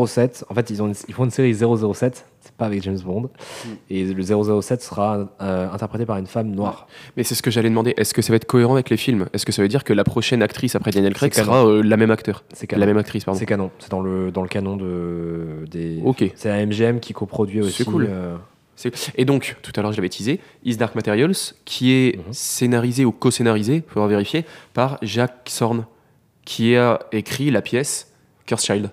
[0.06, 0.46] 007.
[0.50, 2.26] En fait, ils, ont une- ils font une série 007.
[2.40, 3.24] C'est pas avec James Bond.
[3.66, 3.70] Hmm.
[3.90, 4.22] Et le
[4.62, 6.88] 007 sera euh, interprété par une femme noire.
[7.18, 7.96] Mais c'est ce que j'allais demander.
[7.98, 9.26] Est-ce que ça va être cohérent avec les films?
[9.34, 11.98] Est-ce que ça veut dire que la prochaine actrice après Daniel Craig sera euh, la
[11.98, 12.44] même acteur?
[12.54, 12.80] C'est canon.
[12.82, 13.40] La même actrice, pardon.
[13.40, 13.72] C'est canon.
[13.80, 16.00] C'est dans le, dans le canon de, des.
[16.06, 16.24] Ok.
[16.36, 17.84] C'est la MGM qui coproduit aussi.
[17.84, 18.08] C'est cool.
[19.16, 21.36] Et donc, tout à l'heure, je l'avais teasé, Is Dark Materials,
[21.66, 22.24] qui est Mhm.
[22.34, 25.86] scénarisé ou co-scénarisé, il faudra vérifier, par Jacques Sorn,
[26.46, 28.12] qui a écrit la pièce
[28.46, 28.90] Curse Child.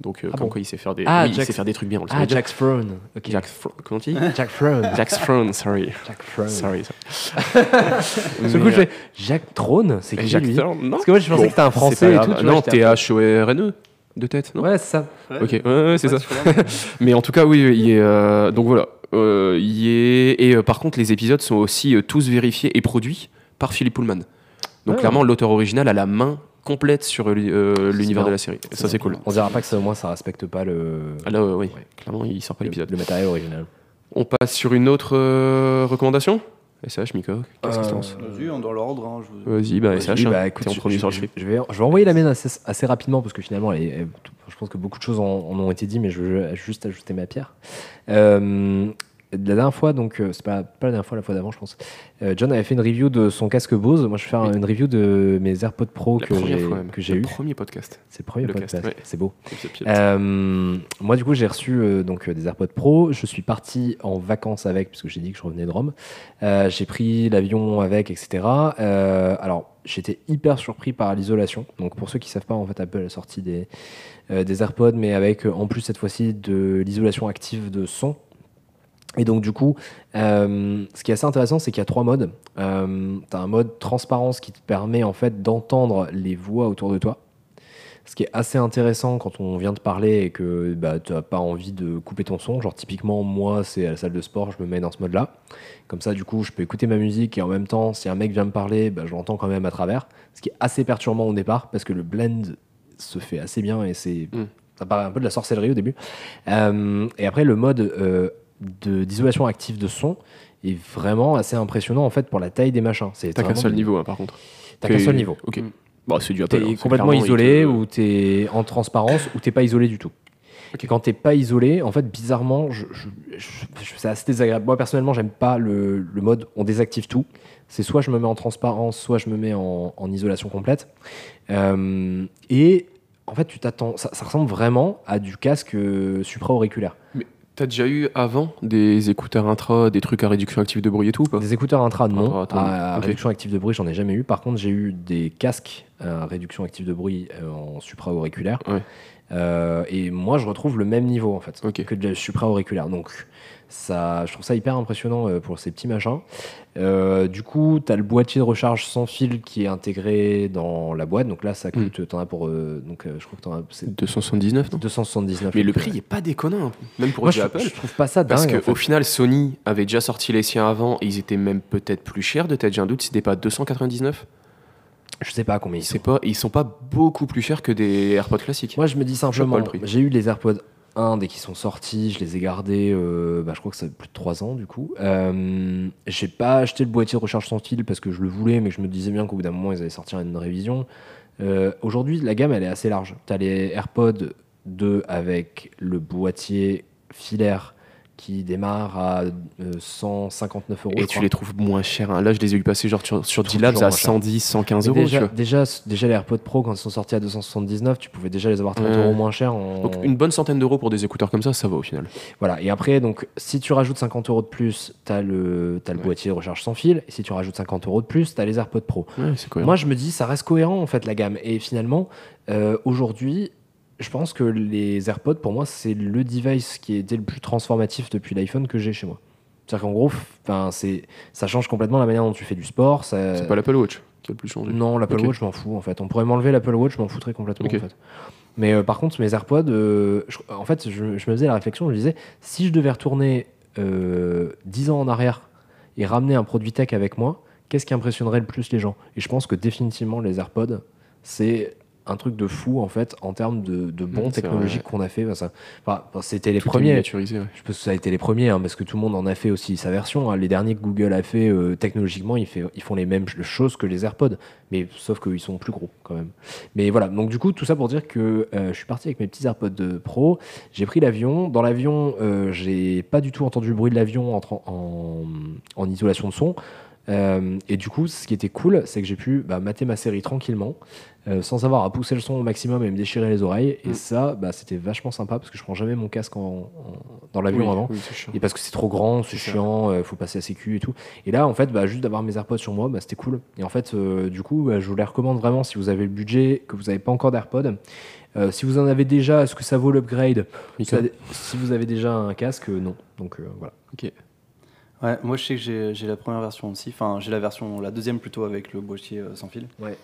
[0.00, 1.52] Donc, euh, Ah comme bon quoi il sait faire des, Ah, oui, il Jack- sait
[1.52, 2.24] faire des trucs bien, on le Ah.
[2.26, 2.96] Jack Throne.
[3.14, 3.24] Ok.
[3.28, 4.90] Jack Fro- Comment tu dis Jack Throne.
[4.96, 5.92] Jack Throne, sorry.
[6.06, 6.48] Jack Throne.
[6.48, 6.82] Sorry.
[7.10, 7.66] sorry.
[8.48, 11.20] Ce coup, je fais Jack Throne C'est qui Jack lui Throne, non Parce que moi,
[11.20, 12.34] je pensais Bon, que c'était un français et tout.
[12.34, 13.74] tu Non, T-H-O-R-N-E,
[14.20, 15.06] de tête, non Ouais, c'est ça.
[15.40, 16.52] Ok, ouais, ouais, c'est Ouais, ça.
[17.00, 17.98] Mais en tout cas, oui, il est.
[17.98, 18.86] euh, donc voilà.
[19.14, 22.80] euh, il est, et euh, par contre, les épisodes sont aussi euh, tous vérifiés et
[22.80, 23.28] produits
[23.58, 24.20] par Philippe Pullman.
[24.86, 25.00] Donc Ah.
[25.00, 28.58] clairement, l'auteur original a la main complète sur euh, l'univers de la série.
[28.72, 29.16] Ça, c'est cool.
[29.26, 31.66] On dira pas que ça, au moins, ça respecte pas le, Ah là, euh, oui,
[31.74, 31.86] Ouais.
[31.96, 32.90] clairement, il sort pas le, l'épisode.
[32.90, 33.64] le matériel original.
[34.14, 36.40] On passe sur une autre euh, recommandation?
[36.86, 37.32] SH, Miko,
[37.62, 39.06] qu'est-ce qui se Euh, lance Vas-y, on dans l'ordre.
[39.06, 41.08] hein, je vous- Vas-y, bah SH, bah, hein, écoute, t'es en je, premier je- sur
[41.08, 41.46] le je- vais, je
[41.78, 44.08] vais envoyer la mienne assez, assez rapidement parce que finalement, elle est- elle-
[44.48, 46.86] je pense que beaucoup de choses en, en ont été dites, mais je veux juste
[46.86, 47.54] ajouter ma pierre.
[48.08, 48.90] Euh,
[49.32, 51.58] la dernière fois, donc euh, c'est pas, pas la dernière fois, la fois d'avant, je
[51.58, 51.76] pense.
[52.22, 54.04] euh, John avait fait une review de son casque Bose.
[54.06, 54.56] Moi, je vais faire Oui.
[54.56, 57.22] une review de mes AirPods Pro La que j'ai que j'ai Le eu.
[57.22, 58.00] premier podcast.
[58.08, 58.84] C'est le premier le podcast.
[58.84, 58.96] ouais.
[59.04, 59.32] C'est beau.
[59.86, 63.12] Euh, moi, du coup, j'ai reçu euh, donc des AirPods Pro.
[63.12, 65.92] Je suis parti en vacances avec, puisque j'ai dit que je revenais de Rome.
[66.42, 68.42] J'ai pris l'avion avec, etc.
[68.44, 71.66] Alors, j'étais hyper surpris par l'isolation.
[71.78, 73.68] Donc, pour ceux qui savent pas, en fait, Apple a sorti des,
[74.30, 78.16] des AirPods, mais avec en plus cette fois-ci de l'isolation active de son.
[79.16, 79.76] Et donc, du coup,
[80.14, 82.30] euh, ce qui est assez intéressant, c'est qu'il y a trois modes.
[82.58, 86.92] Euh, tu as un mode transparence qui te permet en fait d'entendre les voix autour
[86.92, 87.18] de toi.
[88.06, 91.22] Ce qui est assez intéressant quand on vient de parler et que bah, tu n'as
[91.22, 92.60] pas envie de couper ton son.
[92.60, 95.34] Genre, typiquement, moi, c'est à la salle de sport, je me mets dans ce mode-là.
[95.86, 98.14] Comme ça, du coup, je peux écouter ma musique et en même temps, si un
[98.14, 100.08] mec vient me parler, bah, je l'entends quand même à travers.
[100.34, 102.42] Ce qui est assez perturbant au départ parce que le blend
[102.98, 104.28] se fait assez bien et c'est.
[104.32, 104.46] Mm.
[104.76, 105.94] Ça paraît un peu de la sorcellerie au début.
[106.48, 108.30] Euh, et après, le mode euh,
[108.60, 110.16] d'isolation active de son
[110.64, 113.10] est vraiment assez impressionnant en fait pour la taille des machins.
[113.14, 114.38] C'est T'as qu'un seul niveau, hein, par contre.
[114.80, 115.36] T'as qu'un seul niveau.
[115.46, 115.58] Ok.
[115.58, 115.70] Mm.
[116.08, 116.58] Bah, c'est du Apple.
[116.58, 120.10] T'es hein, complètement isolé te- ou t'es en transparence ou t'es pas isolé du tout.
[120.82, 124.64] Et quand t'es pas isolé, en fait, bizarrement, je, je- je- je- c'est assez désagréable.
[124.66, 127.24] Moi, personnellement, j'aime pas le, le mode on désactive tout.
[127.68, 130.88] C'est soit je me mets en transparence, soit je me mets en, en isolation complète.
[131.50, 132.86] Euh, et
[133.26, 133.96] en fait, tu t'attends.
[133.96, 136.96] Ça, ça ressemble vraiment à du casque euh, supra-auriculaire.
[137.60, 141.12] T'as déjà eu avant des écouteurs intra, des trucs à réduction active de bruit et
[141.12, 141.40] tout pas?
[141.40, 142.38] Des écouteurs intra, non.
[142.38, 143.04] Ah, attends, à ok.
[143.04, 144.24] réduction active de bruit, j'en ai jamais eu.
[144.24, 148.60] Par contre, j'ai eu des casques à réduction active de bruit euh, en supra-auriculaire.
[148.66, 148.80] Ouais.
[149.32, 151.84] Euh, et moi, je retrouve le même niveau en fait Ok.
[151.84, 152.88] que de supra-auriculaire.
[152.88, 153.10] Donc,
[153.70, 156.18] ça, je trouve ça hyper impressionnant euh, pour ces petits machins.
[156.76, 160.92] Euh, du coup, tu as le boîtier de recharge sans fil qui est intégré dans
[160.92, 161.26] la boîte.
[161.28, 161.84] Donc là, ça Hmm.
[161.84, 162.46] coûte, t'en as pour.
[162.48, 163.62] euh, donc, euh, je crois que t'en as.
[163.70, 164.78] c'est 279, non?
[164.78, 165.54] 279.
[165.54, 166.72] Mais le prix est pas déconnant, hein.
[166.98, 167.58] même pour moi, je, Apple.
[167.60, 168.28] je trouve pas ça dingue.
[168.36, 168.82] Parce en qu'au fait.
[168.82, 172.48] final, Sony avait déjà sorti les siens avant et ils étaient même peut-être plus chers
[172.48, 172.72] de tête.
[172.74, 174.26] J'ai un doute, c'était pas 299
[175.22, 175.98] Je sais pas combien ils sont.
[175.98, 178.76] Pas, ils sont pas beaucoup plus chers que des AirPods classiques.
[178.76, 180.58] Moi, je me dis simplement, j'ai eu les AirPods
[180.96, 183.86] 1 dès qu'ils sont sortis, je les ai gardés, euh, bah, je crois que ça
[183.86, 184.94] fait plus de 3 ans du coup.
[185.00, 188.60] Euh, j'ai pas acheté le boîtier de recharge sans fil parce que je le voulais,
[188.60, 190.86] mais je me disais bien qu'au bout d'un moment, ils allaient sortir une révision.
[191.40, 193.16] Euh, Aujourd'hui, la gamme, elle est assez large.
[193.26, 194.30] Tu as les AirPods
[194.66, 197.74] 2 avec le boîtier filaire
[198.20, 200.94] qui démarre à euh, 159 euros.
[200.98, 202.10] Et tu les trouves moins chers.
[202.10, 202.20] hein.
[202.20, 203.98] Là, je les ai eu passer genre sur, sur D-Labs à moins cher.
[204.12, 205.00] 110, 115 Mais euros.
[205.00, 208.50] déjà, déjà, déjà, les AirPods Pro, quand ils sont sortis à 279, tu pouvais déjà
[208.50, 208.96] les avoir 30 Ouais.
[208.96, 209.54] euros moins cher.
[209.54, 209.80] En...
[209.82, 212.06] Donc une bonne centaine d'euros pour des écouteurs comme ça, ça va au final.
[212.40, 215.92] Voilà, et après, donc, si tu rajoutes 50 euros de plus, tu as le, t'as
[215.92, 216.04] le Ouais.
[216.04, 218.44] boîtier de recharge sans fil, et si tu rajoutes 50 euros de plus, tu as
[218.44, 219.06] les AirPods Pro.
[219.18, 219.62] Ouais.
[219.62, 221.36] Moi, je me dis, ça reste cohérent, en fait, la gamme.
[221.42, 222.08] Et finalement,
[222.50, 223.50] euh, aujourd'hui,
[224.00, 228.10] je pense que les AirPods, pour moi, c'est le device qui était le plus transformatif
[228.10, 229.20] depuis l'iPhone que j'ai chez moi.
[229.66, 230.10] C'est-à-dire qu'en gros,
[231.32, 233.04] ça change complètement la manière dont tu fais du sport.
[233.04, 233.36] Ça...
[233.36, 234.72] c'est pas l'Apple Watch qui a le plus changé.
[234.72, 235.20] Non, l'Apple.
[235.24, 236.00] Watch, je m'en fous en fait.
[236.00, 237.74] On pourrait m'enlever l'Apple Watch, je m'en foutrais complètement Ok.
[237.74, 237.96] en fait.
[238.56, 241.54] Mais euh, par contre, mes AirPods, euh, je- en fait, je, je me faisais la
[241.54, 243.46] réflexion, je me disais, si je devais retourner
[243.78, 245.48] euh, 10 ans en arrière
[245.96, 248.96] et ramener un produit tech avec moi, qu'est-ce qui impressionnerait le plus les gens?
[249.16, 250.80] Et je pense que définitivement, les AirPods,
[251.22, 255.08] c'est un truc de fou en fait en termes de, de bons technologiques qu'on a
[255.08, 255.32] fait.
[255.34, 255.52] Ça-
[255.86, 256.88] enfin, c'était les Tout premiers.
[256.94, 257.02] ouais.
[257.54, 259.26] Je pense que ça a été les premiers, hein, parce que tout le monde en
[259.26, 260.30] a fait aussi sa version.
[260.30, 260.36] hein.
[260.36, 263.42] Les derniers que Google a fait, euh, technologiquement, ils, fait- ils font les mêmes ch-
[263.46, 264.36] choses que les AirPods,
[264.72, 266.30] mais sauf qu'ils sont plus gros quand même.
[266.74, 269.20] Mais voilà, donc du coup, tout ça pour dire que euh, je suis parti avec
[269.20, 270.38] mes petits AirPods de Pro,
[270.72, 271.48] j'ai pris l'avion.
[271.48, 275.24] Dans l'avion, euh, j'ai pas du tout entendu le bruit de l'avion en,
[275.76, 276.54] en isolation de son.
[277.08, 279.96] Euh, et du coup, ce qui était cool, c'est que j'ai pu bah, mater ma
[279.96, 280.76] série tranquillement,
[281.28, 283.78] euh, sans avoir à pousser le son au maximum et me déchirer les oreilles.
[283.84, 283.94] Et Mm.
[283.94, 286.70] ça, bah, c'était vachement sympa parce que je prends jamais mon casque en- en-
[287.32, 287.88] dans l'avion Oui, avant.
[287.90, 287.98] oui.
[288.34, 290.94] Et parce que c'est trop grand, c'est chiant, euh, faut passer à sécu et tout.
[291.26, 293.40] Et là, en fait, bah, juste d'avoir mes AirPods sur moi, bah, c'était cool.
[293.58, 296.04] Et en fait, euh, du coup, bah, je vous les recommande vraiment si vous avez
[296.04, 297.74] le budget, que vous n'avez pas encore d'AirPods.
[298.36, 300.46] Euh, si vous en avez déjà, est-ce que ça vaut l'upgrade?
[301.32, 302.94] Si vous avez déjà un casque, non.
[303.18, 303.72] Donc euh, voilà.
[305.02, 307.80] Ouais, moi je sais que j'ai j'ai la première version aussi, enfin j'ai la version,
[307.80, 309.96] la deuxième plutôt avec le boîtier euh, sans fil, Ouais.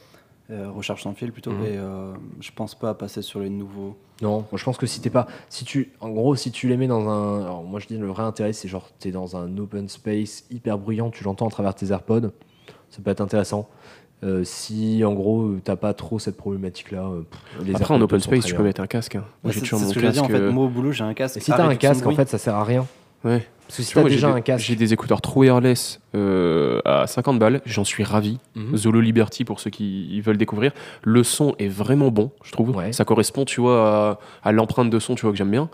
[0.49, 1.65] Euh, recharge sans fil plutôt, Mhm.
[1.65, 3.97] et euh, je pense pas passer sur les nouveaux.
[4.23, 5.27] Non, moi je pense que si t'es pas.
[5.49, 7.43] Si tu, en gros, si tu les mets dans un.
[7.43, 10.79] Alors moi je dis le vrai intérêt, c'est genre t'es dans un open space hyper
[10.79, 12.31] bruyant, tu l'entends à travers tes AirPods,
[12.91, 13.69] ça peut être intéressant.
[14.23, 17.11] Euh, si en gros t'as pas trop cette problématique là.
[17.75, 19.17] Après, en open space, tu peux mettre un casque.
[19.17, 19.25] hein.
[19.43, 20.33] Moi, j'ai toujours c'est mon ce que je veux dire, casque.
[20.33, 21.39] en fait, euh, moi au boulot j'ai un casque.
[21.39, 22.17] Et si t'as un casque, en bruit.
[22.17, 22.87] fait, ça sert à rien.
[23.25, 23.45] Ouais.
[23.67, 24.65] Parce que si Tu vois, déjà j'ai un des- casque.
[24.67, 27.61] J'ai des écouteurs True Wireless euh, à 50 balles.
[27.67, 28.39] J'en suis ravi.
[28.55, 28.77] Mhm.
[28.77, 30.73] Zolo Liberty pour ceux qui veulent découvrir.
[31.03, 32.75] Le son est vraiment bon, je trouve.
[32.77, 32.93] Ouais.
[32.93, 35.69] Ça correspond, tu vois, à, à l'empreinte de son, tu vois, que j'aime bien.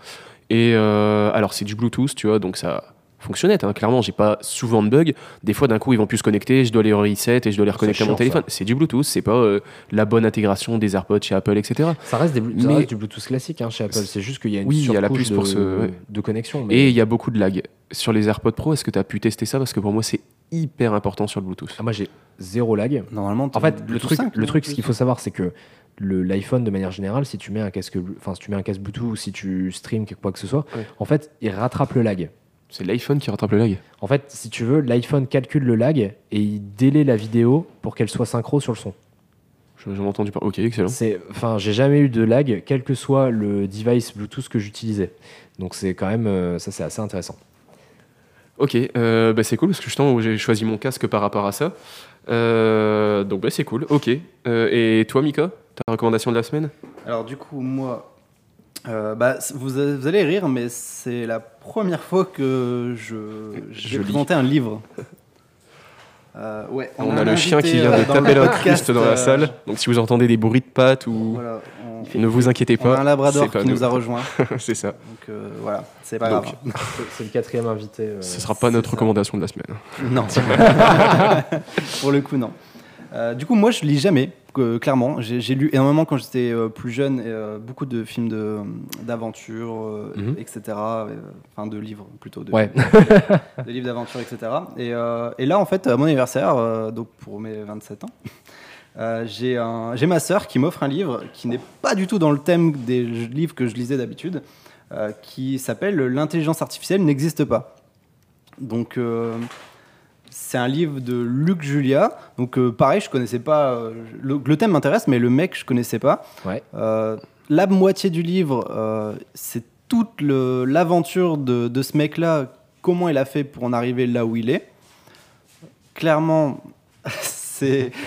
[0.51, 2.92] Et euh, alors, c'est du Bluetooth, tu vois, donc ça
[3.23, 3.65] fonctionnette.
[3.65, 3.73] Hein.
[3.73, 5.13] Clairement, j'ai pas souvent de bugs.
[5.43, 6.65] Des fois, d'un coup, ils vont plus se connecter.
[6.65, 8.43] Je dois les reset et je dois les reconnecter à mon téléphone.
[8.49, 9.05] C'est du Bluetooth.
[9.05, 11.91] C'est pas euh, la bonne intégration des AirPods chez Apple, etc.
[12.05, 13.95] Ça reste, des, Blu- ça Mais- reste du Bluetooth classique hein, chez Apple.
[13.95, 15.91] C'est juste qu'il y a une Oui, y a la surcouche puce de, pour ce-
[16.09, 16.65] de connexion.
[16.65, 17.63] mais- Et il y a beaucoup de lag.
[17.91, 19.59] Sur les AirPods Pro, est-ce que tu as pu tester ça?
[19.59, 20.21] Parce que pour moi, c'est
[20.51, 21.75] hyper important sur le Bluetooth.
[21.79, 22.09] Ah, moi j'ai
[22.39, 23.05] zéro lag.
[23.13, 25.53] Normalement, En fait, le truc, 5, le truc, ce qu'il faut savoir, c'est que
[25.99, 28.63] le- l'iPhone, de manière générale, si tu mets un casque, enfin si tu mets un
[28.63, 30.87] casque Bluetooth ou si tu streams quelque quoi que ce soit, Ouais.
[30.99, 32.31] en fait, il rattrape le lag.
[32.73, 33.77] C'est l'iPhone qui rattrape le lag.
[34.01, 37.95] En fait, si tu veux, l'iPhone calcule le lag et il délaie la vidéo pour
[37.95, 38.95] qu'elle soit synchro sur le son.
[39.77, 40.49] Je- J'en ai entendu parler.
[40.49, 40.89] Ok, excellent.
[40.89, 45.13] C'est, enfin, j'ai jamais eu de lag, quel que soit le device Bluetooth que j'utilisais.
[45.59, 47.37] Donc c'est quand même, euh, ça c'est assez intéressant.
[48.59, 51.53] Ok, euh, bah, c'est cool parce que justement, j'ai choisi mon casque par rapport à
[51.53, 51.75] ça.
[52.29, 54.09] Euh, donc bah, c'est cool, ok.
[54.47, 54.69] Euh,
[55.01, 56.71] et toi, Mika, ta recommandation de la semaine?
[57.05, 58.12] Alors du coup, moi,
[58.89, 64.43] euh, bah, vous, allez rire, mais c'est la première fois que je, vais présenter un
[64.43, 64.83] livre.
[66.35, 69.03] Euh, ouais, On, a, le chien qui invité, vient euh, de taper le cruste dans
[69.05, 69.51] la euh, salle.
[69.67, 71.35] Donc si vous entendez des bruits de pattes ou...
[71.35, 73.01] Voilà, on, Ne vous inquiétez on a pas.
[73.01, 74.23] un labrador pas qui nous a rejoint.
[74.59, 74.89] c'est ça.
[74.89, 76.55] Donc euh, voilà, c'est pas Donc, grave.
[77.17, 78.03] C'est, le quatrième invité.
[78.05, 78.97] euh, Ce sera pas notre ça.
[78.97, 79.77] recommandation de la semaine.
[80.11, 80.27] Non.
[82.01, 82.51] Pour le coup, non.
[83.13, 85.21] Euh, du coup, moi, je lis jamais, que- clairement.
[85.21, 88.59] J'ai lu énormément quand j'étais euh, plus jeune, et, euh, beaucoup de films de-
[89.03, 90.35] d'aventure, euh, Mhm.
[90.39, 90.61] etc.
[90.69, 91.17] euh,
[91.57, 92.45] Enfin, de livres plutôt.
[92.45, 92.71] De, Ouais.
[93.67, 94.39] de livres d'aventure, etc.
[94.77, 98.11] Et, euh, et là, en fait, à mon anniversaire, euh, donc pour mes 27 ans,
[98.99, 102.39] Euh, j'ai ma sœur qui m'offre un livre qui n'est pas du tout dans le
[102.39, 104.43] thème des livres que je lisais d'habitude,
[104.93, 107.75] euh, qui s'appelle L'intelligence artificielle n'existe pas.
[108.61, 109.33] Donc, euh,
[110.53, 112.11] c'est un livre de Luc Julia.
[112.37, 113.73] Donc, euh, pareil, je connaissais pas.
[113.73, 113.93] euh,
[114.23, 116.27] le, le thème m'intéresse, mais le mec, je connaissais pas.
[116.45, 116.63] Ouais.
[116.75, 117.17] Euh,
[117.49, 122.53] la moitié du livre, euh, c'est toute le- l'aventure de, de ce mec-là,
[122.83, 124.69] comment il a fait pour en arriver là où il est.
[125.95, 126.61] Clairement,
[127.23, 127.91] c'est.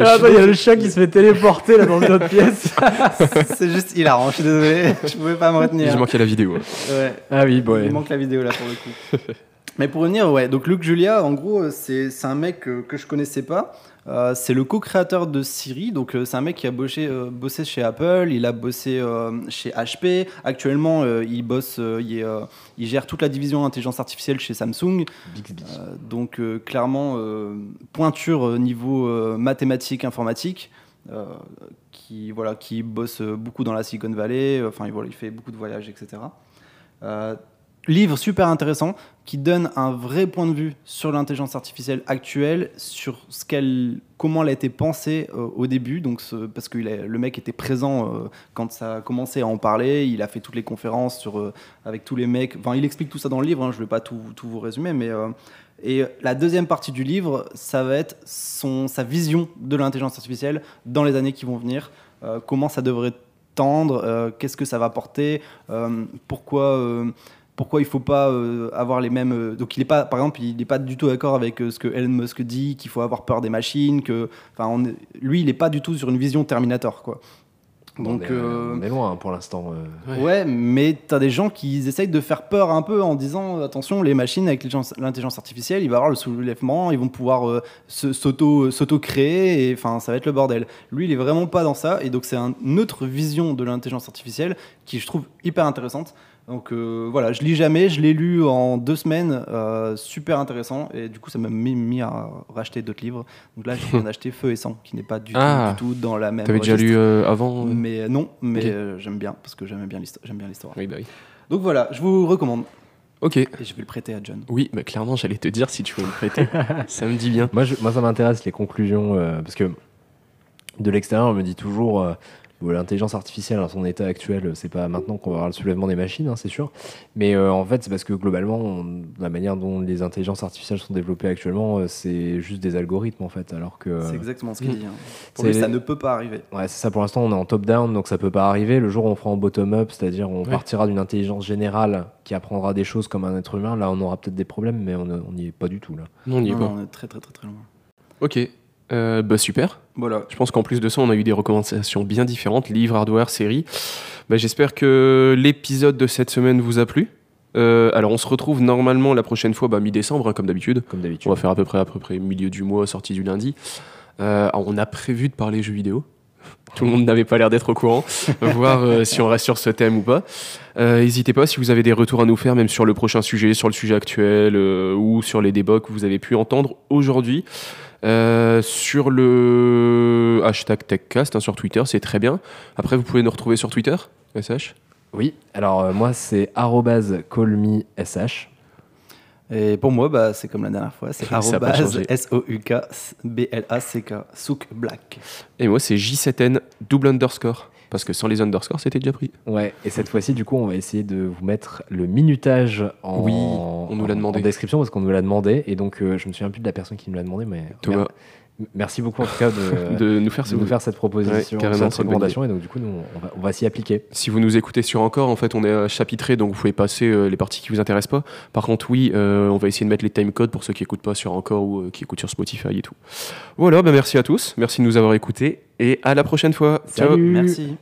[0.00, 2.28] Ah, attends, il y a le chat qui se fait téléporter là dans une autre
[2.28, 2.74] pièce.
[3.56, 5.90] c'est juste hilarant, je suis désolé, je pouvais pas me retenir.
[5.92, 6.54] J'ai manqué la vidéo.
[6.90, 7.12] Ouais.
[7.30, 7.86] Ah oui, bon, ouais.
[7.86, 9.32] Il manque la vidéo là pour le coup.
[9.78, 13.06] Mais pour revenir, ouais, donc Luc Julia, en gros, c'est un mec euh, que je
[13.06, 13.74] connaissais pas.
[14.08, 17.28] Euh, c'est le co-créateur de Siri, donc euh, c'est un mec qui a bossé, euh,
[17.28, 19.02] bossé chez Apple, il a bossé
[19.48, 20.28] chez HP.
[20.44, 22.24] Actuellement, il bosse, il, est,
[22.78, 25.04] il gère toute la division intelligence artificielle chez Samsung.
[25.34, 25.64] Bixby.
[26.08, 27.18] Donc clairement
[27.92, 30.70] pointure niveau mathématiques, informatique,
[31.90, 34.62] qui voilà, qui bosse beaucoup dans la Silicon Valley.
[34.66, 36.18] Enfin, voilà, il fait beaucoup de voyages, etc.
[37.88, 43.24] Livre super intéressant qui donne un vrai point de vue sur l'intelligence artificielle actuelle, sur
[43.28, 46.00] ce qu'elle, comment elle a été pensée euh, au début.
[46.00, 49.56] Donc, ce- parce que le mec était présent euh, quand ça a commencé à en
[49.56, 50.06] parler.
[50.06, 51.52] Il a fait toutes les conférences sur, euh,
[51.84, 52.56] avec tous les mecs.
[52.58, 53.62] Enfin, il explique tout ça dans le livre.
[53.64, 55.10] hein, je ne vais pas tout, tout vous résumer, mais
[55.82, 60.62] et la deuxième partie du livre, ça va être son, sa vision de l'intelligence artificielle
[60.86, 61.90] dans les années qui vont venir.
[62.46, 63.12] Comment ça devrait
[63.54, 65.42] tendre, qu'est-ce que ça va porter,
[66.28, 67.04] pourquoi,
[67.56, 69.32] pourquoi il faut pas euh, avoir les mêmes.
[69.32, 71.70] euh, donc il est pas, par exemple, il n'est pas du tout d'accord avec euh,
[71.70, 74.82] ce que Elon Musk dit, qu'il faut avoir peur des machines, que, enfin,
[75.20, 77.20] lui, il n'est pas du tout sur une vision Terminator, quoi.
[77.98, 79.72] Donc, on, est, euh, on est loin hein, pour l'instant.
[79.72, 80.22] euh.
[80.22, 84.02] Ouais, mais t'as des gens qui essayent de faire peur un peu en disant attention,
[84.02, 84.64] les machines avec
[84.98, 87.62] l'intelligence- artificielle, il va y avoir le soulèvement, ils vont pouvoir euh,
[88.70, 90.66] s'auto-créer, et enfin, ça va être le bordel.
[90.92, 93.64] Lui, il est vraiment pas dans ça, et donc c'est un- une autre vision de
[93.64, 96.14] l'intelligence artificielle qui je trouve hyper intéressante.
[96.48, 100.88] Donc euh, voilà, je lis jamais, je l'ai lu en deux semaines, euh, super intéressant,
[100.94, 103.24] et du coup ça m'a mis, mis à racheter d'autres livres.
[103.56, 105.74] Donc là, je viens d'acheter Feu et Sang, qui n'est pas du, Ah.
[105.76, 106.46] tout, du tout dans la même.
[106.46, 109.98] T'avais déjà lu euh, avant Mais non, mais euh, j'aime bien parce que j'aime bien
[109.98, 110.24] l'histoire.
[110.24, 110.72] J'aime bien l'histoire.
[110.76, 111.06] Oui, bah oui.
[111.50, 112.62] Donc voilà, je vous recommande
[113.22, 113.38] Ok.
[113.38, 114.42] et je vais le prêter à John.
[114.48, 116.46] Oui, bah clairement, j'allais te dire si tu veux me prêter.
[116.86, 117.50] ça me dit bien.
[117.52, 119.72] Moi, je- moi, ça m'intéresse les conclusions euh, parce que
[120.78, 122.12] de l'extérieur, on me dit toujours euh,
[122.60, 125.86] bon, l'intelligence artificielle à son état actuel, c'est pas maintenant qu'on va avoir le soulèvement
[125.86, 126.70] des machines, hein, c'est sûr.
[127.14, 130.78] Mais euh, en fait, c'est parce que globalement, on- la manière dont les intelligences artificielles
[130.78, 134.62] sont développées actuellement, euh, c'est juste des algorithmes en fait, alors que C'est exactement ce
[134.62, 134.76] qu'il Mm.
[134.76, 134.86] dit.
[134.86, 134.90] hein.
[135.34, 136.40] Pour lui, ça ne peut pas arriver.
[136.52, 138.80] Ouais, c'est ça pour l'instant, on est en top-down, donc ça peut pas arriver.
[138.80, 140.50] Le jour où on fera en bottom-up, c'est-à-dire on Ouais.
[140.50, 144.16] partira d'une intelligence générale qui apprendra des choses comme un être humain, là on aura
[144.16, 146.04] peut-être des problèmes, mais on n'y est pas du tout là.
[146.26, 146.64] Non, on y est Non, pas.
[146.76, 147.56] on est très très très très loin.
[148.20, 148.38] Ok.
[148.92, 149.80] Euh, bah super.
[149.96, 150.26] Voilà.
[150.28, 153.30] Je pense qu'en plus de ça, on a eu des recommandations bien différentes, livres, hardware,
[153.30, 153.64] séries.
[154.28, 157.08] Bah, J'espère que l'épisode de cette semaine vous a plu.
[157.56, 160.82] Euh, alors on se retrouve normalement la prochaine fois, bah, mi-décembre, hein, comme d'habitude.
[160.88, 161.28] Comme d'habitude.
[161.30, 163.54] On va faire à peu près à peu près milieu du mois, sortie du lundi.
[164.20, 166.04] Euh, on a prévu de parler jeux vidéo.
[166.74, 168.04] Tout le monde n'avait pas l'air d'être au courant.
[168.40, 170.22] voir euh, si on reste sur ce thème ou pas.
[170.78, 173.54] N'hésitez pas si vous avez des retours à nous faire, même sur le prochain sujet,
[173.54, 177.44] sur le sujet actuel ou sur les débats que vous avez pu entendre aujourd'hui.
[178.06, 182.40] Euh, sur le hashtag TechCast hein, sur Twitter, c'est très bien.
[182.76, 183.96] Après, vous pouvez nous retrouver sur Twitter,
[184.40, 184.74] SH.
[185.12, 186.52] Oui, alors euh, moi c'est
[187.28, 188.48] callmesh.
[189.50, 191.30] Et pour moi, bah, c'est comme la dernière fois, c'est.
[192.10, 195.20] S-O-U-K-B-L-A-C-K, Souk Black.
[195.58, 196.58] Et moi, c'est J7N
[196.88, 197.70] double underscore.
[197.90, 199.30] Parce que sans les underscores, c'était déjà pris.
[199.46, 203.20] Ouais, et cette fois-ci, du coup, on va essayer de vous mettre le minutage en,
[203.20, 204.40] Oui, on nous l'a demandé.
[204.40, 205.64] en description parce qu'on nous l'a demandé.
[205.66, 207.64] Et donc, euh, je me souviens plus de la personne qui nous l'a demandé, mais
[207.82, 208.08] Thomas.
[208.74, 211.58] Merci beaucoup en tout cas de, de nous faire de ce nous faire cette proposition,
[211.58, 212.44] Ouais, cette recommandation.
[212.44, 214.04] Et donc, du coup, nous, on va, on va s'y appliquer.
[214.10, 216.72] Si vous nous écoutez sur encore, en fait, on est euh, chapitré, donc vous pouvez
[216.72, 218.28] passer euh, les parties qui vous intéressent pas.
[218.52, 221.02] Par contre, oui, euh, on va essayer de mettre les timecodes pour ceux qui écoutent
[221.02, 222.94] pas sur encore ou euh, qui écoutent sur Spotify et tout.
[223.56, 226.82] Voilà, bah merci à tous, merci de nous avoir écoutés et à la prochaine fois.
[226.94, 227.10] Ciao.
[227.10, 227.30] Salut.
[227.30, 227.76] Merci.